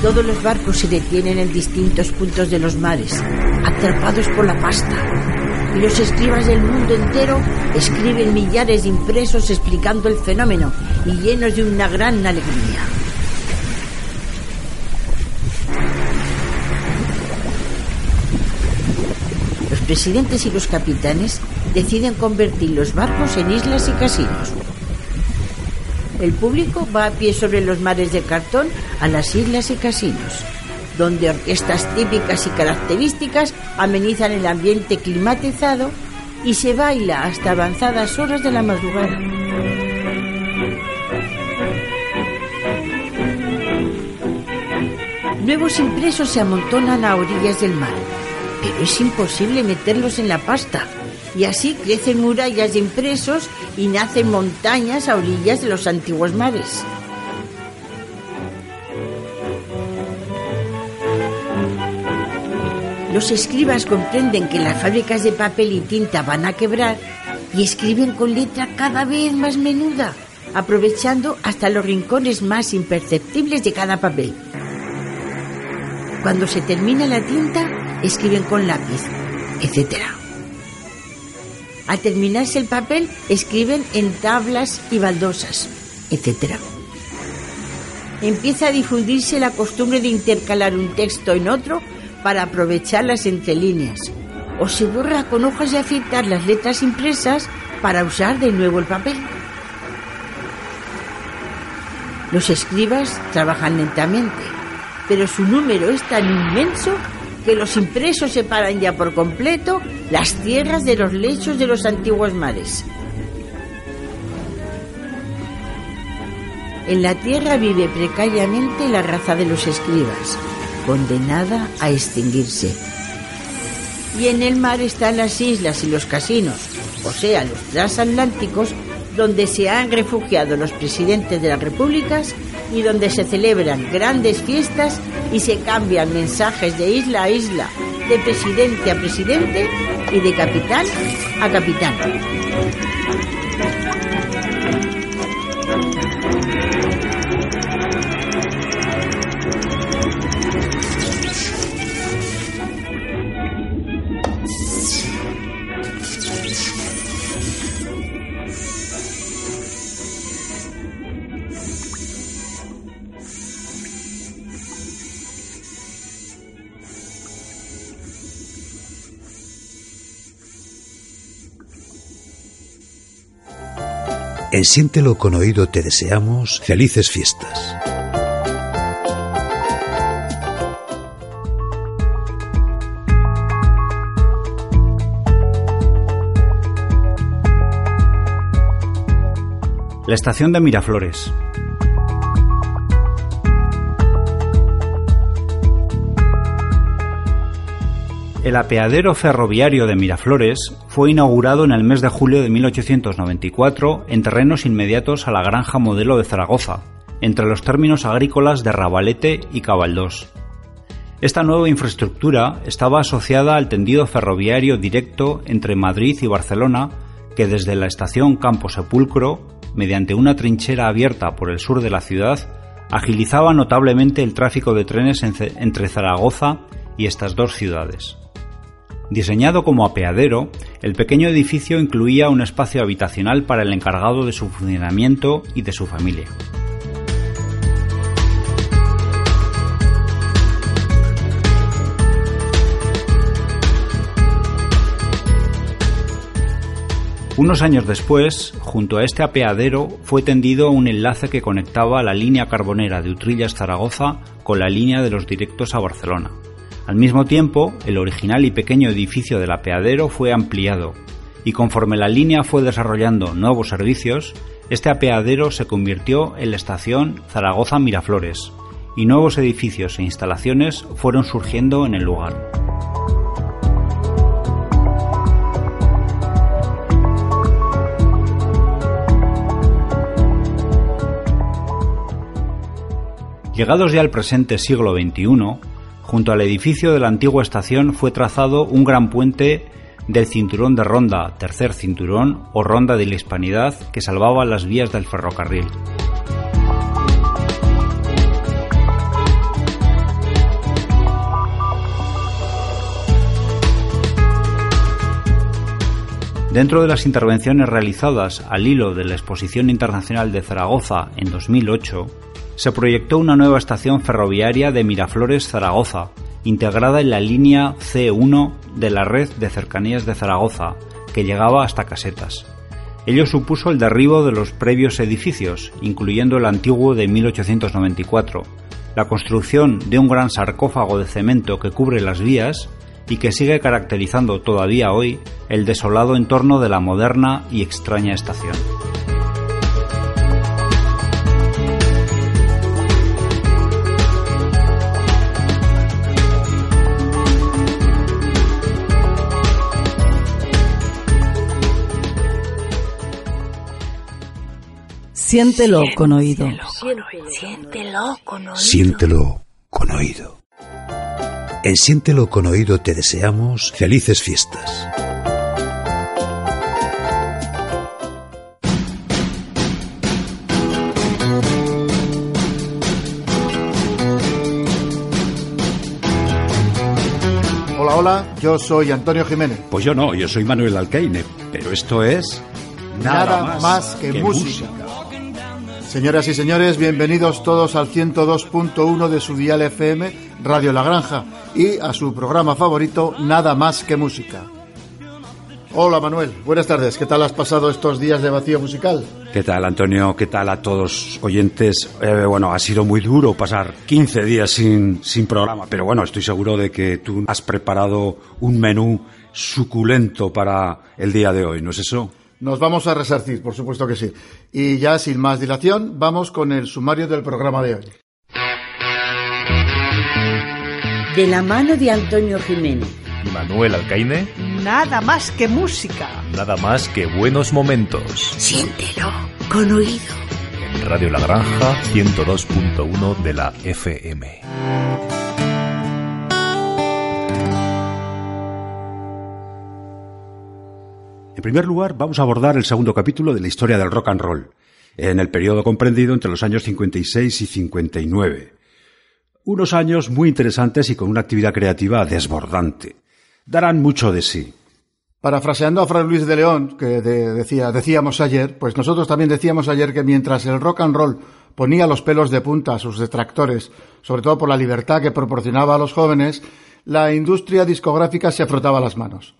todos 0.00 0.24
los 0.24 0.42
barcos 0.42 0.78
se 0.78 0.88
detienen 0.88 1.38
en 1.38 1.52
distintos 1.52 2.10
puntos 2.12 2.50
de 2.50 2.58
los 2.58 2.76
mares, 2.76 3.22
atrapados 3.64 4.28
por 4.28 4.46
la 4.46 4.58
pasta. 4.58 5.45
Y 5.76 5.78
los 5.78 5.98
escribas 5.98 6.46
del 6.46 6.62
mundo 6.62 6.94
entero 6.94 7.38
escriben 7.74 8.32
millares 8.32 8.84
de 8.84 8.88
impresos 8.88 9.50
explicando 9.50 10.08
el 10.08 10.16
fenómeno 10.16 10.72
y 11.04 11.10
llenos 11.10 11.54
de 11.54 11.64
una 11.64 11.86
gran 11.86 12.26
alegría. 12.26 12.80
Los 19.68 19.80
presidentes 19.80 20.46
y 20.46 20.50
los 20.50 20.66
capitanes 20.66 21.42
deciden 21.74 22.14
convertir 22.14 22.70
los 22.70 22.94
barcos 22.94 23.36
en 23.36 23.50
islas 23.50 23.86
y 23.88 23.92
casinos. 23.92 24.52
El 26.22 26.32
público 26.32 26.88
va 26.96 27.04
a 27.04 27.10
pie 27.10 27.34
sobre 27.34 27.60
los 27.60 27.80
mares 27.80 28.12
de 28.12 28.22
cartón 28.22 28.68
a 29.00 29.08
las 29.08 29.34
islas 29.34 29.70
y 29.70 29.74
casinos, 29.74 30.42
donde 30.98 31.30
orquestas 31.30 31.86
típicas 31.94 32.46
y 32.46 32.50
características 32.50 33.54
amenizan 33.76 34.32
el 34.32 34.46
ambiente 34.46 34.98
climatizado 34.98 35.90
y 36.44 36.54
se 36.54 36.74
baila 36.74 37.24
hasta 37.24 37.50
avanzadas 37.50 38.18
horas 38.18 38.42
de 38.42 38.52
la 38.52 38.62
madrugada. 38.62 39.18
Nuevos 45.46 45.78
impresos 45.78 46.28
se 46.28 46.40
amontonan 46.40 47.04
a 47.04 47.14
orillas 47.14 47.60
del 47.60 47.72
mar, 47.72 47.94
pero 48.60 48.82
es 48.82 49.00
imposible 49.00 49.62
meterlos 49.62 50.18
en 50.18 50.28
la 50.28 50.38
pasta 50.38 50.86
y 51.36 51.44
así 51.44 51.74
crecen 51.74 52.20
murallas 52.20 52.72
de 52.72 52.80
impresos 52.80 53.48
y 53.76 53.88
nacen 53.88 54.30
montañas 54.30 55.08
a 55.08 55.16
orillas 55.16 55.60
de 55.60 55.68
los 55.68 55.86
antiguos 55.86 56.32
mares. 56.32 56.84
Los 63.16 63.30
escribas 63.30 63.86
comprenden 63.86 64.46
que 64.46 64.58
las 64.58 64.82
fábricas 64.82 65.24
de 65.24 65.32
papel 65.32 65.72
y 65.72 65.80
tinta 65.80 66.20
van 66.20 66.44
a 66.44 66.52
quebrar 66.52 66.98
y 67.54 67.62
escriben 67.62 68.12
con 68.12 68.34
letra 68.34 68.68
cada 68.76 69.06
vez 69.06 69.32
más 69.32 69.56
menuda, 69.56 70.12
aprovechando 70.52 71.38
hasta 71.42 71.70
los 71.70 71.82
rincones 71.82 72.42
más 72.42 72.74
imperceptibles 72.74 73.64
de 73.64 73.72
cada 73.72 73.96
papel. 73.96 74.34
Cuando 76.22 76.46
se 76.46 76.60
termina 76.60 77.06
la 77.06 77.22
tinta, 77.22 77.66
escriben 78.02 78.42
con 78.42 78.66
lápiz, 78.66 79.00
etcétera. 79.62 80.14
Al 81.86 81.98
terminarse 82.00 82.58
el 82.58 82.66
papel, 82.66 83.08
escriben 83.30 83.82
en 83.94 84.12
tablas 84.12 84.82
y 84.90 84.98
baldosas, 84.98 85.70
etc. 86.10 86.56
Empieza 88.20 88.66
a 88.66 88.72
difundirse 88.72 89.40
la 89.40 89.52
costumbre 89.52 90.02
de 90.02 90.08
intercalar 90.08 90.76
un 90.76 90.94
texto 90.94 91.32
en 91.32 91.48
otro 91.48 91.80
para 92.26 92.42
aprovechar 92.42 93.04
las 93.04 93.24
entrelíneas. 93.24 94.00
O 94.58 94.66
se 94.66 94.84
borra 94.84 95.22
con 95.30 95.44
hojas 95.44 95.70
de 95.70 95.78
afeitar 95.78 96.26
las 96.26 96.44
letras 96.44 96.82
impresas 96.82 97.48
para 97.80 98.02
usar 98.02 98.40
de 98.40 98.50
nuevo 98.50 98.80
el 98.80 98.84
papel. 98.84 99.14
Los 102.32 102.50
escribas 102.50 103.20
trabajan 103.32 103.76
lentamente, 103.76 104.42
pero 105.06 105.28
su 105.28 105.44
número 105.44 105.88
es 105.88 106.02
tan 106.02 106.24
inmenso 106.24 106.96
que 107.44 107.54
los 107.54 107.76
impresos 107.76 108.32
separan 108.32 108.80
ya 108.80 108.96
por 108.96 109.14
completo 109.14 109.80
las 110.10 110.32
tierras 110.42 110.84
de 110.84 110.96
los 110.96 111.12
lechos 111.12 111.60
de 111.60 111.68
los 111.68 111.86
antiguos 111.86 112.34
mares. 112.34 112.84
En 116.88 117.02
la 117.02 117.14
tierra 117.14 117.56
vive 117.56 117.88
precariamente 117.88 118.88
la 118.88 119.02
raza 119.02 119.36
de 119.36 119.46
los 119.46 119.64
escribas, 119.68 120.36
condenada 120.86 121.68
a 121.80 121.90
extinguirse. 121.90 122.74
Y 124.18 124.28
en 124.28 124.42
el 124.42 124.56
mar 124.56 124.80
están 124.80 125.16
las 125.18 125.40
islas 125.40 125.84
y 125.84 125.88
los 125.88 126.06
casinos, 126.06 126.56
o 127.04 127.12
sea, 127.12 127.44
los 127.44 127.58
transatlánticos, 127.72 128.70
donde 129.16 129.46
se 129.46 129.68
han 129.68 129.90
refugiado 129.90 130.56
los 130.56 130.72
presidentes 130.72 131.40
de 131.40 131.48
las 131.48 131.60
repúblicas 131.60 132.34
y 132.74 132.82
donde 132.82 133.10
se 133.10 133.24
celebran 133.24 133.90
grandes 133.90 134.42
fiestas 134.42 135.00
y 135.32 135.40
se 135.40 135.58
cambian 135.60 136.12
mensajes 136.12 136.76
de 136.78 136.90
isla 136.90 137.24
a 137.24 137.30
isla, 137.30 137.68
de 138.08 138.18
presidente 138.18 138.90
a 138.90 138.94
presidente 138.94 139.68
y 140.12 140.20
de 140.20 140.34
capitán 140.34 140.86
a 141.40 141.50
capitán. 141.50 141.94
En 174.56 174.64
Siéntelo 174.64 175.16
con 175.16 175.34
oído 175.34 175.68
te 175.68 175.82
deseamos 175.82 176.60
felices 176.60 177.10
fiestas. 177.10 177.76
La 190.06 190.14
estación 190.14 190.54
de 190.54 190.60
Miraflores. 190.60 191.30
El 198.46 198.54
apeadero 198.54 199.12
ferroviario 199.16 199.88
de 199.88 199.96
Miraflores 199.96 200.72
fue 200.86 201.10
inaugurado 201.10 201.64
en 201.64 201.72
el 201.72 201.82
mes 201.82 202.00
de 202.00 202.08
julio 202.08 202.42
de 202.42 202.48
1894 202.48 204.04
en 204.06 204.22
terrenos 204.22 204.64
inmediatos 204.64 205.26
a 205.26 205.32
la 205.32 205.42
granja 205.42 205.80
modelo 205.80 206.16
de 206.16 206.22
Zaragoza, 206.22 206.84
entre 207.20 207.44
los 207.44 207.62
términos 207.62 208.04
agrícolas 208.04 208.62
de 208.62 208.70
Rabalete 208.70 209.40
y 209.52 209.62
Cabaldós. 209.62 210.32
Esta 211.20 211.42
nueva 211.42 211.68
infraestructura 211.68 212.60
estaba 212.64 213.00
asociada 213.00 213.56
al 213.56 213.68
tendido 213.68 214.06
ferroviario 214.06 214.76
directo 214.76 215.42
entre 215.46 215.74
Madrid 215.74 216.16
y 216.22 216.28
Barcelona, 216.28 216.90
que 217.34 217.48
desde 217.48 217.74
la 217.74 217.86
estación 217.86 218.36
Campo 218.36 218.68
Sepulcro, 218.68 219.58
mediante 219.74 220.14
una 220.14 220.36
trinchera 220.36 220.86
abierta 220.86 221.34
por 221.34 221.50
el 221.50 221.58
sur 221.58 221.80
de 221.80 221.90
la 221.90 222.00
ciudad, 222.00 222.38
agilizaba 222.92 223.52
notablemente 223.54 224.22
el 224.22 224.34
tráfico 224.34 224.72
de 224.72 224.84
trenes 224.84 225.24
entre 225.24 225.88
Zaragoza 225.88 226.60
y 226.96 227.06
estas 227.06 227.34
dos 227.34 227.56
ciudades. 227.56 228.16
Diseñado 229.10 229.62
como 229.62 229.86
apeadero, 229.86 230.50
el 230.82 230.94
pequeño 230.94 231.28
edificio 231.28 231.78
incluía 231.78 232.28
un 232.28 232.40
espacio 232.40 232.82
habitacional 232.82 233.44
para 233.44 233.62
el 233.62 233.72
encargado 233.72 234.26
de 234.26 234.32
su 234.32 234.48
funcionamiento 234.48 235.42
y 235.54 235.62
de 235.62 235.72
su 235.72 235.86
familia. 235.86 236.26
Unos 247.36 247.60
años 247.60 247.86
después, 247.86 248.54
junto 248.60 248.96
a 248.96 249.04
este 249.04 249.22
apeadero, 249.22 249.88
fue 250.02 250.22
tendido 250.22 250.70
un 250.70 250.88
enlace 250.88 251.28
que 251.28 251.42
conectaba 251.42 252.02
la 252.02 252.14
línea 252.14 252.46
carbonera 252.46 253.02
de 253.02 253.10
Utrillas-Zaragoza 253.10 254.20
con 254.42 254.58
la 254.58 254.68
línea 254.68 255.02
de 255.02 255.10
los 255.10 255.26
directos 255.26 255.74
a 255.74 255.78
Barcelona. 255.78 256.30
Al 256.86 256.94
mismo 256.94 257.24
tiempo, 257.24 257.74
el 257.84 257.98
original 257.98 258.44
y 258.44 258.52
pequeño 258.52 258.90
edificio 258.90 259.40
del 259.40 259.50
apeadero 259.50 260.08
fue 260.08 260.32
ampliado, 260.32 260.92
y 261.44 261.50
conforme 261.50 261.96
la 261.96 262.08
línea 262.08 262.44
fue 262.44 262.62
desarrollando 262.62 263.34
nuevos 263.34 263.70
servicios, 263.70 264.34
este 264.70 264.88
apeadero 264.88 265.50
se 265.50 265.66
convirtió 265.66 266.36
en 266.36 266.52
la 266.52 266.56
estación 266.56 267.22
Zaragoza-Miraflores, 267.28 268.52
y 268.96 269.04
nuevos 269.04 269.36
edificios 269.36 269.98
e 269.98 270.04
instalaciones 270.04 270.86
fueron 270.94 271.24
surgiendo 271.24 271.86
en 271.86 271.94
el 271.94 272.04
lugar. 272.04 272.52
Llegados 283.56 283.90
ya 283.90 284.02
al 284.02 284.10
presente 284.10 284.58
siglo 284.58 284.92
XXI, 284.92 285.75
junto 286.06 286.32
al 286.32 286.40
edificio 286.40 286.92
de 286.92 287.00
la 287.00 287.08
antigua 287.08 287.42
estación 287.42 287.92
fue 287.92 288.12
trazado 288.12 288.64
un 288.64 288.84
gran 288.84 289.10
puente 289.10 289.66
del 290.06 290.26
cinturón 290.26 290.76
de 290.76 290.84
ronda, 290.84 291.36
tercer 291.36 291.72
cinturón 291.72 292.44
o 292.52 292.62
ronda 292.62 292.96
de 292.96 293.06
la 293.06 293.16
hispanidad 293.16 293.74
que 293.90 294.00
salvaba 294.00 294.44
las 294.44 294.66
vías 294.66 294.92
del 294.92 295.04
ferrocarril. 295.04 295.66
Dentro 306.52 306.80
de 306.80 306.88
las 306.88 307.04
intervenciones 307.04 307.68
realizadas 307.68 308.42
al 308.48 308.66
hilo 308.66 308.94
de 308.94 309.04
la 309.04 309.12
Exposición 309.12 309.68
Internacional 309.68 310.32
de 310.32 310.40
Zaragoza 310.40 311.10
en 311.16 311.30
2008, 311.30 312.06
se 312.56 312.72
proyectó 312.72 313.18
una 313.18 313.36
nueva 313.36 313.58
estación 313.58 314.00
ferroviaria 314.00 314.72
de 314.72 314.84
Miraflores-Zaragoza, 314.84 316.10
integrada 316.44 317.00
en 317.00 317.10
la 317.10 317.20
línea 317.20 317.74
C1 317.78 318.54
de 318.74 318.90
la 318.90 319.04
red 319.04 319.30
de 319.34 319.50
cercanías 319.50 320.06
de 320.06 320.14
Zaragoza, 320.14 320.74
que 321.12 321.24
llegaba 321.24 321.64
hasta 321.64 321.84
Casetas. 321.84 322.46
Ello 323.06 323.26
supuso 323.26 323.70
el 323.70 323.78
derribo 323.78 324.24
de 324.24 324.32
los 324.32 324.50
previos 324.50 324.98
edificios, 324.98 325.72
incluyendo 325.80 326.38
el 326.38 326.44
antiguo 326.44 326.94
de 326.94 327.06
1894, 327.06 328.42
la 328.96 329.06
construcción 329.06 329.78
de 329.90 329.98
un 329.98 330.08
gran 330.08 330.30
sarcófago 330.30 330.98
de 330.98 331.04
cemento 331.04 331.60
que 331.60 331.70
cubre 331.70 332.00
las 332.00 332.20
vías 332.20 332.68
y 333.08 333.18
que 333.18 333.30
sigue 333.30 333.60
caracterizando 333.60 334.40
todavía 334.40 334.92
hoy 334.92 335.20
el 335.48 335.66
desolado 335.66 336.16
entorno 336.16 336.58
de 336.58 336.68
la 336.68 336.80
moderna 336.80 337.44
y 337.50 337.62
extraña 337.62 338.14
estación. 338.14 338.56
Siéntelo 355.26 355.82
con 355.96 356.12
oído. 356.12 356.48
Siéntelo 357.40 358.16
con 358.22 358.46
oído. 358.46 358.56
Siéntelo 358.56 359.42
con 359.68 359.90
oído. 359.90 360.38
En 361.64 361.74
Siéntelo 361.74 362.30
con 362.30 362.46
oído 362.46 362.80
te 362.80 362.94
deseamos 362.94 363.72
felices 363.72 364.22
fiestas. 364.22 364.86
Hola, 377.80 377.96
hola, 377.96 378.34
yo 378.40 378.60
soy 378.60 378.92
Antonio 378.92 379.24
Jiménez. 379.24 379.58
Pues 379.72 379.84
yo 379.84 379.92
no, 379.92 380.14
yo 380.14 380.28
soy 380.28 380.44
Manuel 380.44 380.76
Alcaine, 380.76 381.24
pero 381.50 381.72
esto 381.72 382.04
es 382.04 382.40
nada, 383.02 383.58
más, 383.60 383.96
que, 383.96 384.12
música. 384.12 384.66
Señoras 385.96 386.28
y 386.28 386.34
señores, 386.34 386.76
bienvenidos 386.76 387.42
todos 387.42 387.74
al 387.74 387.88
102.1 387.88 389.08
de 389.08 389.18
su 389.18 389.34
dial 389.34 389.62
FM, 389.62 390.12
Radio 390.44 390.70
La 390.70 390.82
Granja, 390.82 391.24
y 391.54 391.78
a 391.78 391.94
su 391.94 392.12
programa 392.12 392.54
favorito, 392.54 393.14
Nada 393.18 393.54
más 393.54 393.82
que 393.82 393.96
música. 393.96 394.44
Hola 395.72 395.98
Manuel, 395.98 396.34
buenas 396.44 396.66
tardes. 396.66 396.98
¿Qué 396.98 397.06
tal 397.06 397.22
has 397.22 397.32
pasado 397.32 397.70
estos 397.70 397.98
días 397.98 398.20
de 398.20 398.28
vacío 398.28 398.60
musical? 398.60 399.06
¿Qué 399.32 399.42
tal 399.42 399.64
Antonio? 399.64 400.14
¿Qué 400.14 400.26
tal 400.26 400.50
a 400.50 400.60
todos 400.60 401.18
oyentes? 401.22 401.88
Eh, 402.02 402.26
bueno, 402.26 402.52
ha 402.52 402.58
sido 402.58 402.84
muy 402.84 403.00
duro 403.00 403.32
pasar 403.32 403.72
15 403.86 404.22
días 404.22 404.50
sin, 404.50 405.02
sin 405.02 405.26
programa, 405.26 405.64
pero 405.66 405.86
bueno, 405.86 406.02
estoy 406.02 406.20
seguro 406.20 406.58
de 406.58 406.70
que 406.70 406.98
tú 406.98 407.24
has 407.26 407.40
preparado 407.40 408.18
un 408.40 408.60
menú 408.60 409.00
suculento 409.32 410.30
para 410.30 410.78
el 410.98 411.10
día 411.10 411.32
de 411.32 411.46
hoy, 411.46 411.62
¿no 411.62 411.70
es 411.70 411.78
eso? 411.78 412.10
Nos 412.40 412.58
vamos 412.58 412.86
a 412.86 412.94
resarcir, 412.94 413.42
por 413.42 413.54
supuesto 413.54 413.86
que 413.86 413.96
sí. 413.96 414.12
Y 414.52 414.78
ya 414.78 414.98
sin 414.98 415.18
más 415.18 415.40
dilación, 415.40 415.98
vamos 415.98 416.30
con 416.30 416.52
el 416.52 416.66
sumario 416.66 417.08
del 417.08 417.22
programa 417.22 417.62
de 417.62 417.76
hoy. 417.76 417.84
De 421.16 421.26
la 421.26 421.42
mano 421.42 421.76
de 421.76 421.90
Antonio 421.90 422.38
Jiménez. 422.38 422.88
Y 423.24 423.30
Manuel 423.30 423.74
Alcaine. 423.74 424.28
Nada 424.62 425.00
más 425.00 425.30
que 425.30 425.48
música. 425.48 426.08
Nada 426.36 426.56
más 426.58 426.88
que 426.90 427.06
buenos 427.06 427.54
momentos. 427.54 428.34
Siéntelo 428.36 429.10
con 429.50 429.72
oído. 429.72 430.14
En 430.60 430.86
Radio 430.86 431.08
La 431.08 431.20
Granja 431.20 431.82
102.1 431.94 433.16
de 433.22 433.32
la 433.32 433.54
FM. 433.64 434.40
Primer 441.46 441.64
lugar, 441.64 441.96
vamos 441.96 442.18
a 442.18 442.22
abordar 442.22 442.56
el 442.56 442.64
segundo 442.64 442.92
capítulo 442.92 443.32
de 443.32 443.40
la 443.40 443.46
historia 443.46 443.78
del 443.78 443.92
rock 443.92 444.08
and 444.08 444.20
roll, 444.20 444.50
en 444.96 445.20
el 445.20 445.30
periodo 445.30 445.62
comprendido 445.62 446.12
entre 446.12 446.28
los 446.28 446.42
años 446.42 446.64
56 446.64 447.40
y 447.40 447.46
59. 447.46 448.52
Unos 449.44 449.72
años 449.72 450.10
muy 450.10 450.28
interesantes 450.28 450.90
y 450.90 450.96
con 450.96 451.08
una 451.08 451.20
actividad 451.20 451.54
creativa 451.54 452.04
desbordante. 452.04 452.96
Darán 453.44 453.80
mucho 453.80 454.10
de 454.10 454.22
sí. 454.22 454.52
Parafraseando 455.20 455.82
a 455.82 455.86
Fray 455.86 456.02
Luis 456.02 456.26
de 456.26 456.34
León, 456.34 456.76
que 456.76 457.00
decía, 457.00 457.70
decíamos 457.70 458.20
ayer, 458.20 458.58
pues 458.58 458.76
nosotros 458.76 459.06
también 459.06 459.30
decíamos 459.30 459.68
ayer 459.68 459.94
que 459.94 460.02
mientras 460.02 460.46
el 460.46 460.60
rock 460.60 460.80
and 460.80 460.96
roll 460.96 461.18
ponía 461.54 461.86
los 461.86 462.02
pelos 462.02 462.32
de 462.32 462.40
punta 462.40 462.74
a 462.74 462.80
sus 462.80 462.98
detractores, 462.98 463.70
sobre 464.02 464.22
todo 464.22 464.36
por 464.36 464.48
la 464.48 464.56
libertad 464.56 465.00
que 465.00 465.12
proporcionaba 465.12 465.76
a 465.76 465.78
los 465.78 465.92
jóvenes, 465.92 466.42
la 466.84 467.14
industria 467.14 467.64
discográfica 467.64 468.32
se 468.32 468.46
frotaba 468.46 468.80
las 468.80 468.96
manos. 468.96 469.36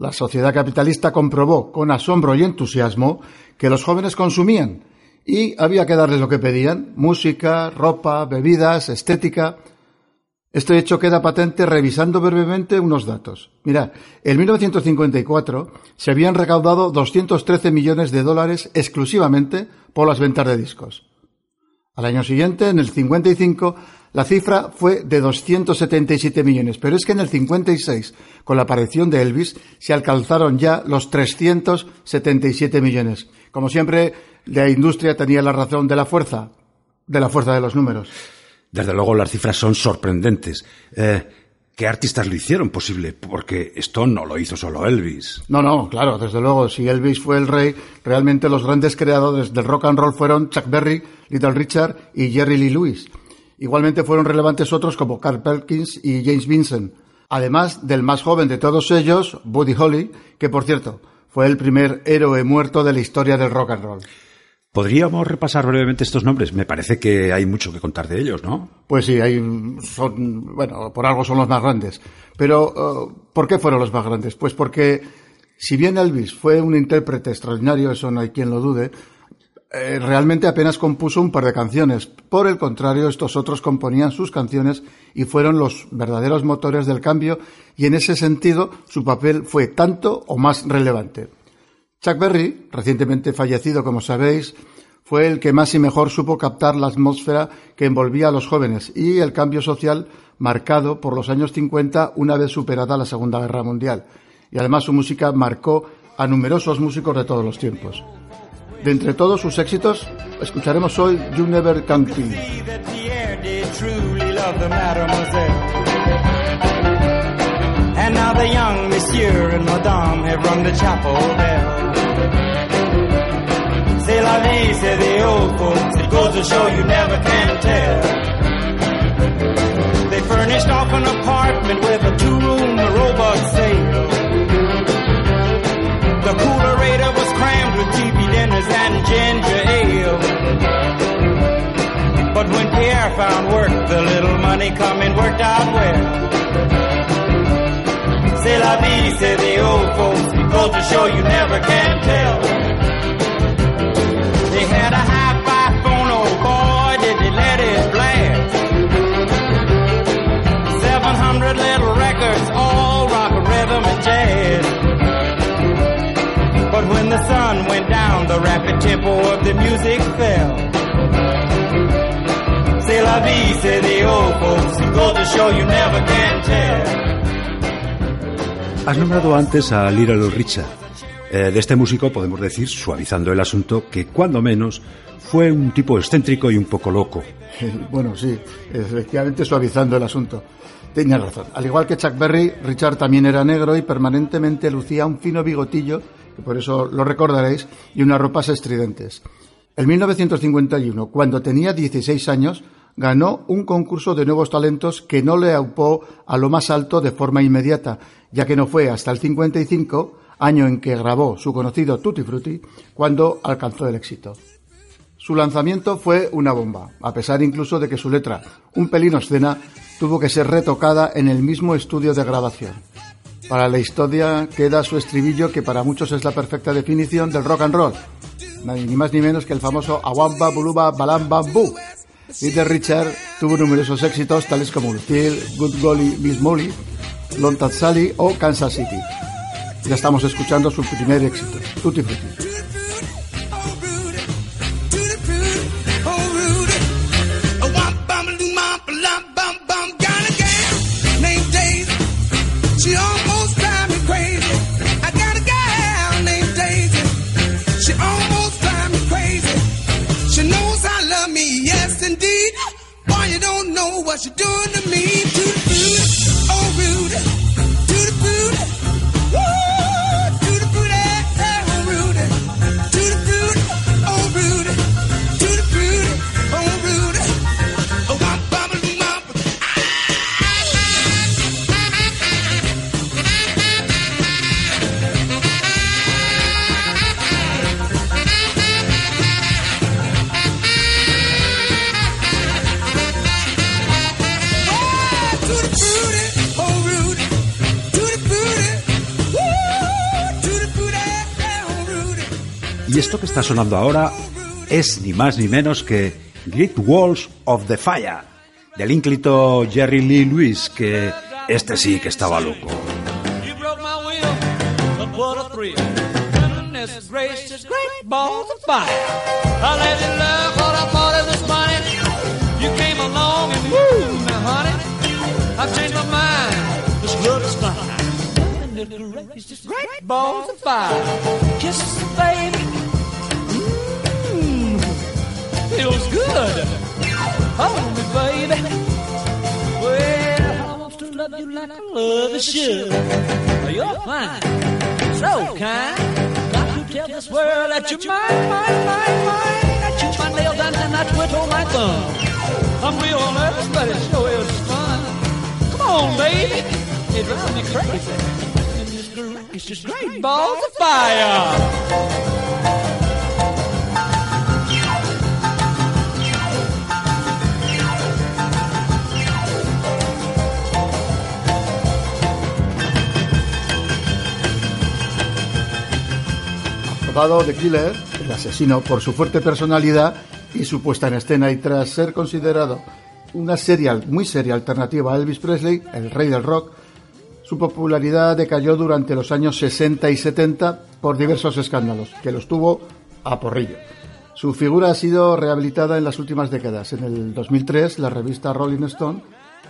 La 0.00 0.14
sociedad 0.14 0.54
capitalista 0.54 1.12
comprobó 1.12 1.70
con 1.70 1.90
asombro 1.90 2.34
y 2.34 2.42
entusiasmo 2.42 3.20
que 3.58 3.68
los 3.68 3.84
jóvenes 3.84 4.16
consumían 4.16 4.82
y 5.26 5.54
había 5.60 5.84
que 5.84 5.94
darles 5.94 6.20
lo 6.20 6.28
que 6.30 6.38
pedían, 6.38 6.94
música, 6.96 7.68
ropa, 7.68 8.24
bebidas, 8.24 8.88
estética. 8.88 9.58
Este 10.54 10.78
hecho 10.78 10.98
queda 10.98 11.20
patente 11.20 11.66
revisando 11.66 12.18
brevemente 12.22 12.80
unos 12.80 13.04
datos. 13.04 13.50
Mira, 13.62 13.92
en 14.24 14.38
1954 14.38 15.70
se 15.98 16.10
habían 16.10 16.34
recaudado 16.34 16.90
213 16.90 17.70
millones 17.70 18.10
de 18.10 18.22
dólares 18.22 18.70
exclusivamente 18.72 19.68
por 19.92 20.08
las 20.08 20.18
ventas 20.18 20.46
de 20.46 20.56
discos. 20.56 21.10
Al 21.94 22.06
año 22.06 22.24
siguiente, 22.24 22.70
en 22.70 22.78
el 22.78 22.88
55, 22.88 23.76
la 24.12 24.24
cifra 24.24 24.70
fue 24.74 25.02
de 25.04 25.20
277 25.20 26.42
millones, 26.42 26.78
pero 26.78 26.96
es 26.96 27.04
que 27.04 27.12
en 27.12 27.20
el 27.20 27.28
56, 27.28 28.14
con 28.42 28.56
la 28.56 28.64
aparición 28.64 29.08
de 29.08 29.22
Elvis, 29.22 29.56
se 29.78 29.92
alcanzaron 29.92 30.58
ya 30.58 30.82
los 30.84 31.10
377 31.10 32.80
millones. 32.80 33.28
Como 33.52 33.68
siempre, 33.68 34.12
la 34.46 34.68
industria 34.68 35.16
tenía 35.16 35.42
la 35.42 35.52
razón 35.52 35.86
de 35.86 35.96
la 35.96 36.06
fuerza, 36.06 36.50
de 37.06 37.20
la 37.20 37.28
fuerza 37.28 37.54
de 37.54 37.60
los 37.60 37.76
números. 37.76 38.08
Desde 38.72 38.92
luego 38.92 39.14
las 39.14 39.30
cifras 39.30 39.56
son 39.56 39.74
sorprendentes. 39.74 40.64
Eh, 40.94 41.28
¿Qué 41.76 41.86
artistas 41.86 42.26
lo 42.26 42.34
hicieron 42.34 42.70
posible? 42.70 43.12
Porque 43.12 43.72
esto 43.74 44.06
no 44.06 44.26
lo 44.26 44.38
hizo 44.38 44.56
solo 44.56 44.86
Elvis. 44.86 45.42
No, 45.48 45.62
no, 45.62 45.88
claro, 45.88 46.18
desde 46.18 46.40
luego, 46.40 46.68
si 46.68 46.86
Elvis 46.88 47.20
fue 47.20 47.38
el 47.38 47.48
rey, 47.48 47.74
realmente 48.04 48.48
los 48.48 48.64
grandes 48.64 48.96
creadores 48.96 49.54
del 49.54 49.64
rock 49.64 49.86
and 49.86 49.98
roll 49.98 50.12
fueron 50.12 50.50
Chuck 50.50 50.68
Berry, 50.68 51.02
Little 51.30 51.52
Richard 51.52 52.10
y 52.12 52.30
Jerry 52.32 52.58
Lee 52.58 52.70
Lewis. 52.70 53.06
Igualmente 53.60 54.04
fueron 54.04 54.24
relevantes 54.24 54.72
otros 54.72 54.96
como 54.96 55.20
Carl 55.20 55.42
Perkins 55.42 56.00
y 56.02 56.24
James 56.24 56.46
Vincent, 56.46 56.94
además 57.28 57.86
del 57.86 58.02
más 58.02 58.22
joven 58.22 58.48
de 58.48 58.56
todos 58.56 58.90
ellos, 58.90 59.38
Buddy 59.44 59.74
Holly, 59.78 60.10
que 60.38 60.48
por 60.48 60.64
cierto, 60.64 61.02
fue 61.28 61.46
el 61.46 61.58
primer 61.58 62.02
héroe 62.06 62.42
muerto 62.42 62.82
de 62.82 62.94
la 62.94 63.00
historia 63.00 63.36
del 63.36 63.50
rock 63.50 63.70
and 63.72 63.84
roll. 63.84 64.00
Podríamos 64.72 65.26
repasar 65.26 65.66
brevemente 65.66 66.04
estos 66.04 66.24
nombres. 66.24 66.52
Me 66.54 66.64
parece 66.64 66.98
que 66.98 67.32
hay 67.34 67.44
mucho 67.44 67.70
que 67.70 67.80
contar 67.80 68.08
de 68.08 68.20
ellos, 68.20 68.42
¿no? 68.42 68.68
Pues 68.86 69.04
sí, 69.04 69.20
hay, 69.20 69.42
son, 69.82 70.54
bueno, 70.54 70.92
por 70.92 71.04
algo 71.06 71.24
son 71.24 71.38
los 71.38 71.48
más 71.48 71.60
grandes. 71.60 72.00
Pero, 72.38 72.72
eh, 72.74 73.12
¿por 73.34 73.46
qué 73.46 73.58
fueron 73.58 73.80
los 73.80 73.92
más 73.92 74.06
grandes? 74.06 74.36
Pues 74.36 74.54
porque, 74.54 75.02
si 75.58 75.76
bien 75.76 75.98
Elvis 75.98 76.32
fue 76.32 76.62
un 76.62 76.76
intérprete 76.76 77.30
extraordinario, 77.30 77.90
eso 77.90 78.10
no 78.10 78.20
hay 78.20 78.30
quien 78.30 78.48
lo 78.48 78.60
dude, 78.60 78.92
eh, 79.72 80.00
realmente 80.00 80.48
apenas 80.48 80.78
compuso 80.78 81.20
un 81.20 81.30
par 81.30 81.44
de 81.44 81.52
canciones. 81.52 82.06
Por 82.06 82.48
el 82.48 82.58
contrario, 82.58 83.08
estos 83.08 83.36
otros 83.36 83.60
componían 83.62 84.10
sus 84.10 84.32
canciones 84.32 84.82
y 85.14 85.24
fueron 85.24 85.58
los 85.58 85.86
verdaderos 85.92 86.42
motores 86.42 86.86
del 86.86 87.00
cambio 87.00 87.38
y 87.76 87.86
en 87.86 87.94
ese 87.94 88.16
sentido 88.16 88.70
su 88.88 89.04
papel 89.04 89.44
fue 89.44 89.68
tanto 89.68 90.24
o 90.26 90.36
más 90.36 90.66
relevante. 90.66 91.28
Chuck 92.00 92.18
Berry, 92.18 92.68
recientemente 92.72 93.32
fallecido 93.32 93.84
como 93.84 94.00
sabéis, 94.00 94.54
fue 95.04 95.28
el 95.28 95.38
que 95.38 95.52
más 95.52 95.74
y 95.74 95.78
mejor 95.78 96.10
supo 96.10 96.36
captar 96.36 96.74
la 96.74 96.88
atmósfera 96.88 97.50
que 97.76 97.84
envolvía 97.84 98.28
a 98.28 98.32
los 98.32 98.48
jóvenes 98.48 98.92
y 98.96 99.18
el 99.18 99.32
cambio 99.32 99.62
social 99.62 100.08
marcado 100.38 101.00
por 101.00 101.14
los 101.14 101.28
años 101.28 101.52
50 101.52 102.14
una 102.16 102.36
vez 102.36 102.50
superada 102.50 102.96
la 102.96 103.06
Segunda 103.06 103.38
Guerra 103.38 103.62
Mundial. 103.62 104.06
Y 104.50 104.58
además 104.58 104.84
su 104.84 104.92
música 104.92 105.30
marcó 105.30 105.84
a 106.16 106.26
numerosos 106.26 106.80
músicos 106.80 107.14
de 107.16 107.24
todos 107.24 107.44
los 107.44 107.58
tiempos. 107.58 108.02
De 108.84 108.90
entre 108.90 109.12
todos 109.12 109.40
sus 109.42 109.58
éxitos, 109.58 110.06
escucharemos 110.40 110.98
hoy 110.98 111.20
You 111.36 111.46
Never 111.46 111.84
Can 111.84 112.06
And 117.96 118.14
now 118.14 118.32
the 118.32 118.48
young 118.48 118.88
monsieur 118.88 119.50
and 119.50 119.64
madame 119.66 120.24
have 120.24 120.42
rung 120.42 120.62
the 120.62 120.72
chapel 120.72 121.12
bell. 121.36 121.92
C'est 124.06 124.22
la 124.22 124.40
vie, 124.40 124.74
say 124.74 124.96
the 124.96 125.24
old 125.26 125.58
folks. 125.58 125.96
It 125.96 126.10
goes 126.10 126.34
to 126.34 126.42
show 126.42 126.66
you 126.68 126.84
never 126.84 127.18
can 127.22 127.60
tell. 127.60 128.00
They 130.10 130.20
furnished 130.22 130.68
off 130.68 130.92
an 130.92 131.04
apartment 131.04 131.80
with 131.80 132.02
a 132.02 132.16
two-room 132.16 132.76
robot 132.78 133.38
sale. 133.52 134.09
TV 137.96 138.18
dinners 138.34 138.68
and 138.82 138.94
ginger 139.10 139.60
ale. 139.78 140.18
But 142.34 142.46
when 142.48 142.66
Pierre 142.76 143.10
found 143.16 143.52
work, 143.52 143.72
the 143.88 144.00
little 144.02 144.38
money 144.38 144.70
coming 144.70 145.14
worked 145.16 145.40
out 145.40 145.72
well. 145.74 146.30
C'est 148.42 148.58
la 148.58 148.76
vie, 148.82 149.10
say 149.18 149.36
the 149.36 149.60
old 149.60 149.96
folks. 149.96 150.30
To 150.70 150.82
show 150.82 151.06
you 151.06 151.22
never 151.22 151.58
can 151.60 152.00
tell. 152.02 152.40
They 154.52 154.64
had 154.66 154.92
a 154.92 155.19
when 166.90 167.08
the 167.08 167.18
sun 167.28 167.66
went 167.68 167.88
down, 167.88 168.26
the 168.26 168.38
rapid 168.40 168.80
tempo 168.80 169.12
of 169.32 169.44
the 169.44 169.54
music 169.54 170.00
fell. 170.18 170.50
C'est 172.86 173.02
la 173.02 173.20
vie, 173.20 173.54
say 173.62 173.80
the 173.80 174.04
old 174.04 174.34
folks. 174.40 174.80
It 174.80 174.94
goes 174.94 175.12
to 175.14 175.24
show 175.24 175.48
you 175.50 175.64
never 175.64 176.00
can 176.06 176.42
tell. 176.42 177.00
Has 178.86 178.98
nombrado 178.98 179.34
antes 179.36 179.72
a 179.72 179.90
Little 179.90 180.30
Richard. 180.30 180.66
Eh, 181.30 181.52
de 181.52 181.60
este 181.60 181.76
músico 181.76 182.10
podemos 182.10 182.40
decir, 182.40 182.66
suavizando 182.68 183.32
el 183.32 183.38
asunto, 183.38 183.84
que 183.88 184.06
cuando 184.06 184.42
menos 184.42 184.82
fue 185.18 185.52
un 185.52 185.70
tipo 185.70 185.96
excéntrico 185.96 186.50
y 186.50 186.56
un 186.56 186.64
poco 186.64 186.90
loco. 186.90 187.22
Bueno, 187.90 188.16
sí, 188.16 188.36
efectivamente 188.72 189.44
suavizando 189.44 189.96
el 189.96 190.02
asunto. 190.02 190.42
Tenía 190.92 191.18
razón. 191.18 191.46
Al 191.54 191.64
igual 191.64 191.86
que 191.86 191.96
Chuck 191.96 192.18
Berry, 192.18 192.52
Richard 192.64 192.96
también 192.96 193.26
era 193.26 193.44
negro 193.44 193.76
y 193.76 193.82
permanentemente 193.82 194.68
lucía 194.72 195.06
un 195.06 195.20
fino 195.20 195.44
bigotillo, 195.44 196.02
por 196.44 196.56
eso 196.56 196.86
lo 196.86 197.04
recordaréis, 197.04 197.66
y 197.94 198.02
unas 198.02 198.20
ropas 198.20 198.48
estridentes. 198.48 199.22
En 199.76 199.86
1951, 199.86 201.06
cuando 201.06 201.40
tenía 201.40 201.72
16 201.72 202.28
años, 202.28 202.64
ganó 202.96 203.44
un 203.48 203.64
concurso 203.64 204.14
de 204.14 204.26
nuevos 204.26 204.50
talentos 204.50 205.00
que 205.00 205.22
no 205.22 205.36
le 205.36 205.54
aupó 205.54 206.02
a 206.26 206.36
lo 206.36 206.50
más 206.50 206.70
alto 206.70 207.00
de 207.00 207.12
forma 207.12 207.42
inmediata, 207.42 207.98
ya 208.32 208.44
que 208.46 208.56
no 208.56 208.66
fue 208.66 208.90
hasta 208.90 209.10
el 209.10 209.18
55, 209.18 210.18
año 210.38 210.66
en 210.66 210.80
que 210.80 210.96
grabó 210.96 211.36
su 211.38 211.52
conocido 211.52 211.98
Tutti 211.98 212.22
Frutti, 212.22 212.60
cuando 212.94 213.40
alcanzó 213.42 213.88
el 213.88 213.94
éxito. 213.94 214.34
Su 215.16 215.34
lanzamiento 215.34 215.98
fue 215.98 216.30
una 216.32 216.52
bomba, 216.52 216.90
a 217.02 217.12
pesar 217.12 217.42
incluso 217.42 217.78
de 217.78 217.88
que 217.88 217.98
su 217.98 218.08
letra, 218.08 218.42
un 218.74 218.88
pelín 218.88 219.14
escena, 219.14 219.58
tuvo 219.98 220.18
que 220.18 220.30
ser 220.30 220.46
retocada 220.46 221.12
en 221.14 221.28
el 221.28 221.42
mismo 221.42 221.74
estudio 221.74 222.14
de 222.14 222.24
grabación. 222.24 222.72
Para 223.50 223.68
la 223.68 223.80
historia 223.80 224.48
queda 224.56 224.84
su 224.84 224.96
estribillo 224.96 225.50
que 225.50 225.60
para 225.60 225.82
muchos 225.82 226.12
es 226.12 226.22
la 226.22 226.30
perfecta 226.30 226.72
definición 226.72 227.32
del 227.32 227.42
rock 227.42 227.62
and 227.62 227.74
roll, 227.74 227.92
ni 228.64 228.94
más 228.94 229.12
ni 229.12 229.20
menos 229.20 229.44
que 229.44 229.52
el 229.52 229.58
famoso 229.58 230.00
Awamba 230.04 230.50
Buluba 230.50 230.92
Balam 230.92 231.28
Bamboo, 231.28 231.74
Little 232.40 232.62
Richard 232.62 233.08
tuvo 233.40 233.56
numerosos 233.56 234.04
éxitos 234.04 234.46
tales 234.46 234.70
como 234.70 234.92
Lucille, 234.92 235.36
Good 235.56 235.82
Golly 235.82 236.16
Miss 236.20 236.40
Molly, 236.40 236.72
Lontan 237.40 237.72
Sally 237.72 238.14
o 238.18 238.32
Kansas 238.34 238.72
City. 238.72 239.00
Ya 239.84 239.96
estamos 239.96 240.22
escuchando 240.22 240.70
su 240.70 240.82
primer 240.84 241.24
éxito, 241.24 241.58
Tutti 241.82 242.02
Frutti. 242.02 242.79
Está 303.40 303.54
sonando 303.54 303.74
ahora 303.74 304.12
es 304.68 305.00
ni 305.00 305.14
más 305.14 305.38
ni 305.38 305.48
menos 305.48 305.82
que 305.82 306.12
Great 306.44 306.72
Walls 306.76 307.30
of 307.46 307.66
the 307.68 307.78
Fire, 307.78 308.18
del 308.76 308.90
ínclito 308.90 309.66
Jerry 309.70 310.02
Lee 310.02 310.26
Lewis, 310.26 310.68
que 310.68 311.10
este 311.48 311.78
sí 311.78 311.98
que 312.00 312.10
estaba 312.10 312.38
loco. 312.38 312.68
Great 317.66 318.04
balls 318.04 318.50
of 330.50 330.60
fire. 330.60 332.19
feels 335.80 336.06
good. 336.08 336.66
Hold 337.60 337.90
me, 337.96 338.02
baby. 338.16 338.58
Well, 339.82 340.68
I 340.68 340.70
want 340.76 340.94
to 340.98 341.06
love 341.12 341.32
you 341.38 341.46
like 341.52 341.70
I 341.70 341.72
love 341.94 342.32
a 342.32 342.34
should. 342.40 342.92
You're 343.74 343.94
fine, 344.10 344.42
so 345.22 345.30
kind. 345.56 345.98
Got 346.52 346.66
to 346.76 346.82
tell 346.92 347.08
this 347.08 347.26
world 347.30 347.68
that 347.72 347.90
you're 347.90 348.04
mine, 348.12 348.42
mine, 348.52 348.80
mine, 348.90 349.18
mine. 349.28 349.68
I 349.86 349.88
chew 349.98 350.12
my 350.22 350.28
nails 350.36 350.56
down 350.60 350.74
and 350.74 350.94
I 351.00 351.02
twiddle 351.12 351.46
my 351.46 351.64
thumb. 351.72 352.02
I'm 352.84 352.94
real 353.04 353.24
nervous, 353.38 353.68
but 353.74 353.86
it 353.88 354.00
sure 354.10 354.30
is 354.40 354.50
fun. 354.68 354.98
Come 355.70 355.80
on, 355.80 356.08
baby. 356.18 356.60
It 357.16 357.22
drives 357.26 357.52
me 357.56 357.62
crazy. 357.72 358.16
It's 359.54 359.64
just 359.64 359.82
great 359.86 360.20
balls 360.20 360.60
of 360.66 360.72
fire. 360.74 361.40
Apodado 377.10 377.42
The 377.42 377.54
Killer, 377.54 377.92
el 378.24 378.30
asesino, 378.30 378.82
por 378.82 379.00
su 379.00 379.12
fuerte 379.12 379.40
personalidad 379.40 380.14
y 380.54 380.64
su 380.64 380.80
puesta 380.80 381.08
en 381.08 381.14
escena 381.14 381.50
y 381.50 381.56
tras 381.56 381.90
ser 381.90 382.12
considerado 382.12 382.80
una 383.34 383.56
serial, 383.56 384.04
muy 384.06 384.24
seria 384.24 384.54
alternativa 384.54 385.12
a 385.12 385.16
Elvis 385.16 385.40
Presley, 385.40 385.82
el 385.92 386.12
rey 386.12 386.28
del 386.28 386.44
rock, 386.44 386.70
su 387.42 387.58
popularidad 387.58 388.36
decayó 388.36 388.76
durante 388.76 389.16
los 389.16 389.32
años 389.32 389.58
60 389.58 390.08
y 390.08 390.16
70 390.16 390.82
por 391.00 391.18
diversos 391.18 391.56
escándalos, 391.56 392.10
que 392.22 392.30
los 392.30 392.46
tuvo 392.46 392.80
a 393.24 393.40
porrillo. 393.40 393.76
Su 394.34 394.54
figura 394.54 394.90
ha 394.90 394.94
sido 394.94 395.36
rehabilitada 395.36 395.98
en 395.98 396.04
las 396.04 396.20
últimas 396.20 396.48
décadas. 396.48 396.92
En 396.92 397.02
el 397.02 397.34
2003, 397.34 397.98
la 397.98 398.10
revista 398.10 398.52
Rolling 398.52 398.84
Stone 398.84 399.20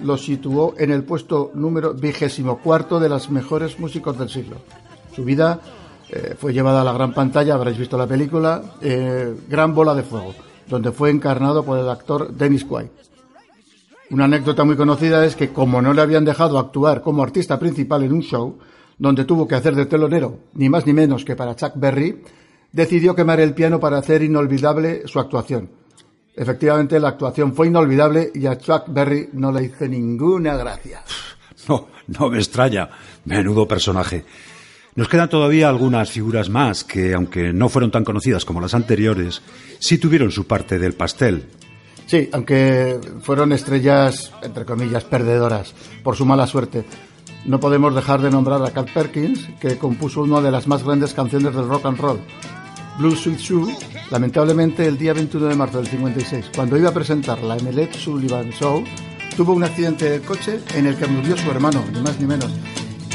lo 0.03 0.18
situó 0.18 0.74
en 0.76 0.91
el 0.91 1.05
puesto 1.05 1.53
número 1.55 1.95
vigésimo 1.95 2.59
cuarto 2.59 3.01
de 3.01 3.09
los 3.09 3.30
mejores 3.30 3.80
músicos 3.80 4.18
del 4.18 4.28
siglo. 4.28 4.57
Su 5.16 5.24
vida 5.24 5.61
eh, 6.12 6.34
fue 6.38 6.52
llevada 6.52 6.80
a 6.80 6.84
la 6.84 6.92
gran 6.92 7.14
pantalla, 7.14 7.54
habréis 7.54 7.78
visto 7.78 7.96
la 7.96 8.06
película, 8.06 8.62
eh, 8.80 9.34
Gran 9.48 9.74
Bola 9.74 9.94
de 9.94 10.02
Fuego, 10.02 10.34
donde 10.66 10.90
fue 10.90 11.11
encarnado 11.11 11.64
por 11.64 11.78
el 11.78 11.88
actor 11.88 12.32
Dennis 12.32 12.64
Quaid. 12.64 12.88
Una 14.11 14.24
anécdota 14.24 14.64
muy 14.64 14.76
conocida 14.76 15.24
es 15.24 15.36
que 15.36 15.50
como 15.52 15.80
no 15.80 15.92
le 15.92 16.02
habían 16.02 16.24
dejado 16.24 16.58
actuar 16.58 17.00
como 17.00 17.22
artista 17.22 17.61
principal 17.61 18.02
en 18.02 18.12
un 18.12 18.22
show, 18.22 18.58
donde 18.98 19.24
tuvo 19.24 19.46
que 19.46 19.54
hacer 19.54 19.76
de 19.76 19.86
telonero, 19.86 20.40
ni 20.54 20.68
más 20.68 20.84
ni 20.84 20.92
menos 20.92 21.24
que 21.24 21.36
para 21.36 21.54
Chuck 21.54 21.74
Berry, 21.76 22.22
decidió 22.72 23.14
quemar 23.14 23.38
el 23.38 23.54
piano 23.54 23.78
para 23.78 23.98
hacer 23.98 24.22
inolvidable 24.22 25.02
su 25.06 25.20
actuación. 25.20 25.70
Efectivamente, 26.34 26.98
la 26.98 27.08
actuación 27.08 27.54
fue 27.54 27.68
inolvidable 27.68 28.32
y 28.34 28.46
a 28.46 28.58
Chuck 28.58 28.84
Berry 28.88 29.28
no 29.32 29.52
le 29.52 29.64
hizo 29.64 29.86
ninguna 29.86 30.56
gracia. 30.56 31.02
No, 31.68 31.88
no 32.06 32.30
me 32.30 32.38
extraña. 32.38 32.88
Menudo 33.26 33.68
personaje. 33.68 34.24
Nos 35.01 35.09
quedan 35.09 35.30
todavía 35.30 35.70
algunas 35.70 36.11
figuras 36.11 36.51
más 36.51 36.84
que, 36.84 37.14
aunque 37.14 37.55
no 37.55 37.70
fueron 37.70 37.90
tan 37.90 38.05
conocidas 38.05 38.44
como 38.44 38.61
las 38.61 38.74
anteriores, 38.74 39.40
sí 39.78 39.96
tuvieron 39.96 40.30
su 40.30 40.46
parte 40.46 40.78
del 40.78 40.92
pastel. 40.92 41.46
Sí, 42.05 42.28
aunque 42.34 43.01
fueron 43.22 43.53
estrellas, 43.53 44.30
entre 44.42 44.66
comillas, 44.66 45.05
perdedoras 45.05 45.72
por 46.05 46.16
su 46.16 46.26
mala 46.26 46.46
suerte. 46.46 46.84
No 47.46 47.59
podemos 47.59 47.94
dejar 47.94 48.20
de 48.20 48.30
nombrar 48.30 48.62
a 48.62 48.72
Carl 48.72 48.92
Perkins, 48.92 49.48
que 49.59 49.78
compuso 49.78 50.20
una 50.20 50.42
de 50.42 50.51
las 50.51 50.66
más 50.66 50.84
grandes 50.84 51.14
canciones 51.14 51.55
del 51.55 51.66
rock 51.66 51.86
and 51.86 51.98
roll, 51.98 52.20
Blue 52.98 53.16
Sweet 53.16 53.38
Shoe, 53.38 53.74
lamentablemente 54.11 54.86
el 54.86 54.98
día 54.98 55.14
21 55.14 55.46
de 55.46 55.57
marzo 55.57 55.78
del 55.78 55.86
56, 55.86 56.51
cuando 56.55 56.76
iba 56.76 56.90
a 56.90 56.92
presentarla 56.92 57.57
en 57.57 57.68
el 57.68 57.94
Sullivan 57.94 58.51
Show, 58.51 58.84
tuvo 59.34 59.55
un 59.55 59.64
accidente 59.64 60.11
de 60.11 60.20
coche 60.20 60.61
en 60.74 60.84
el 60.84 60.96
que 60.96 61.07
murió 61.07 61.38
su 61.38 61.51
hermano, 61.51 61.82
ni 61.90 62.03
más 62.03 62.20
ni 62.20 62.26
menos. 62.26 62.53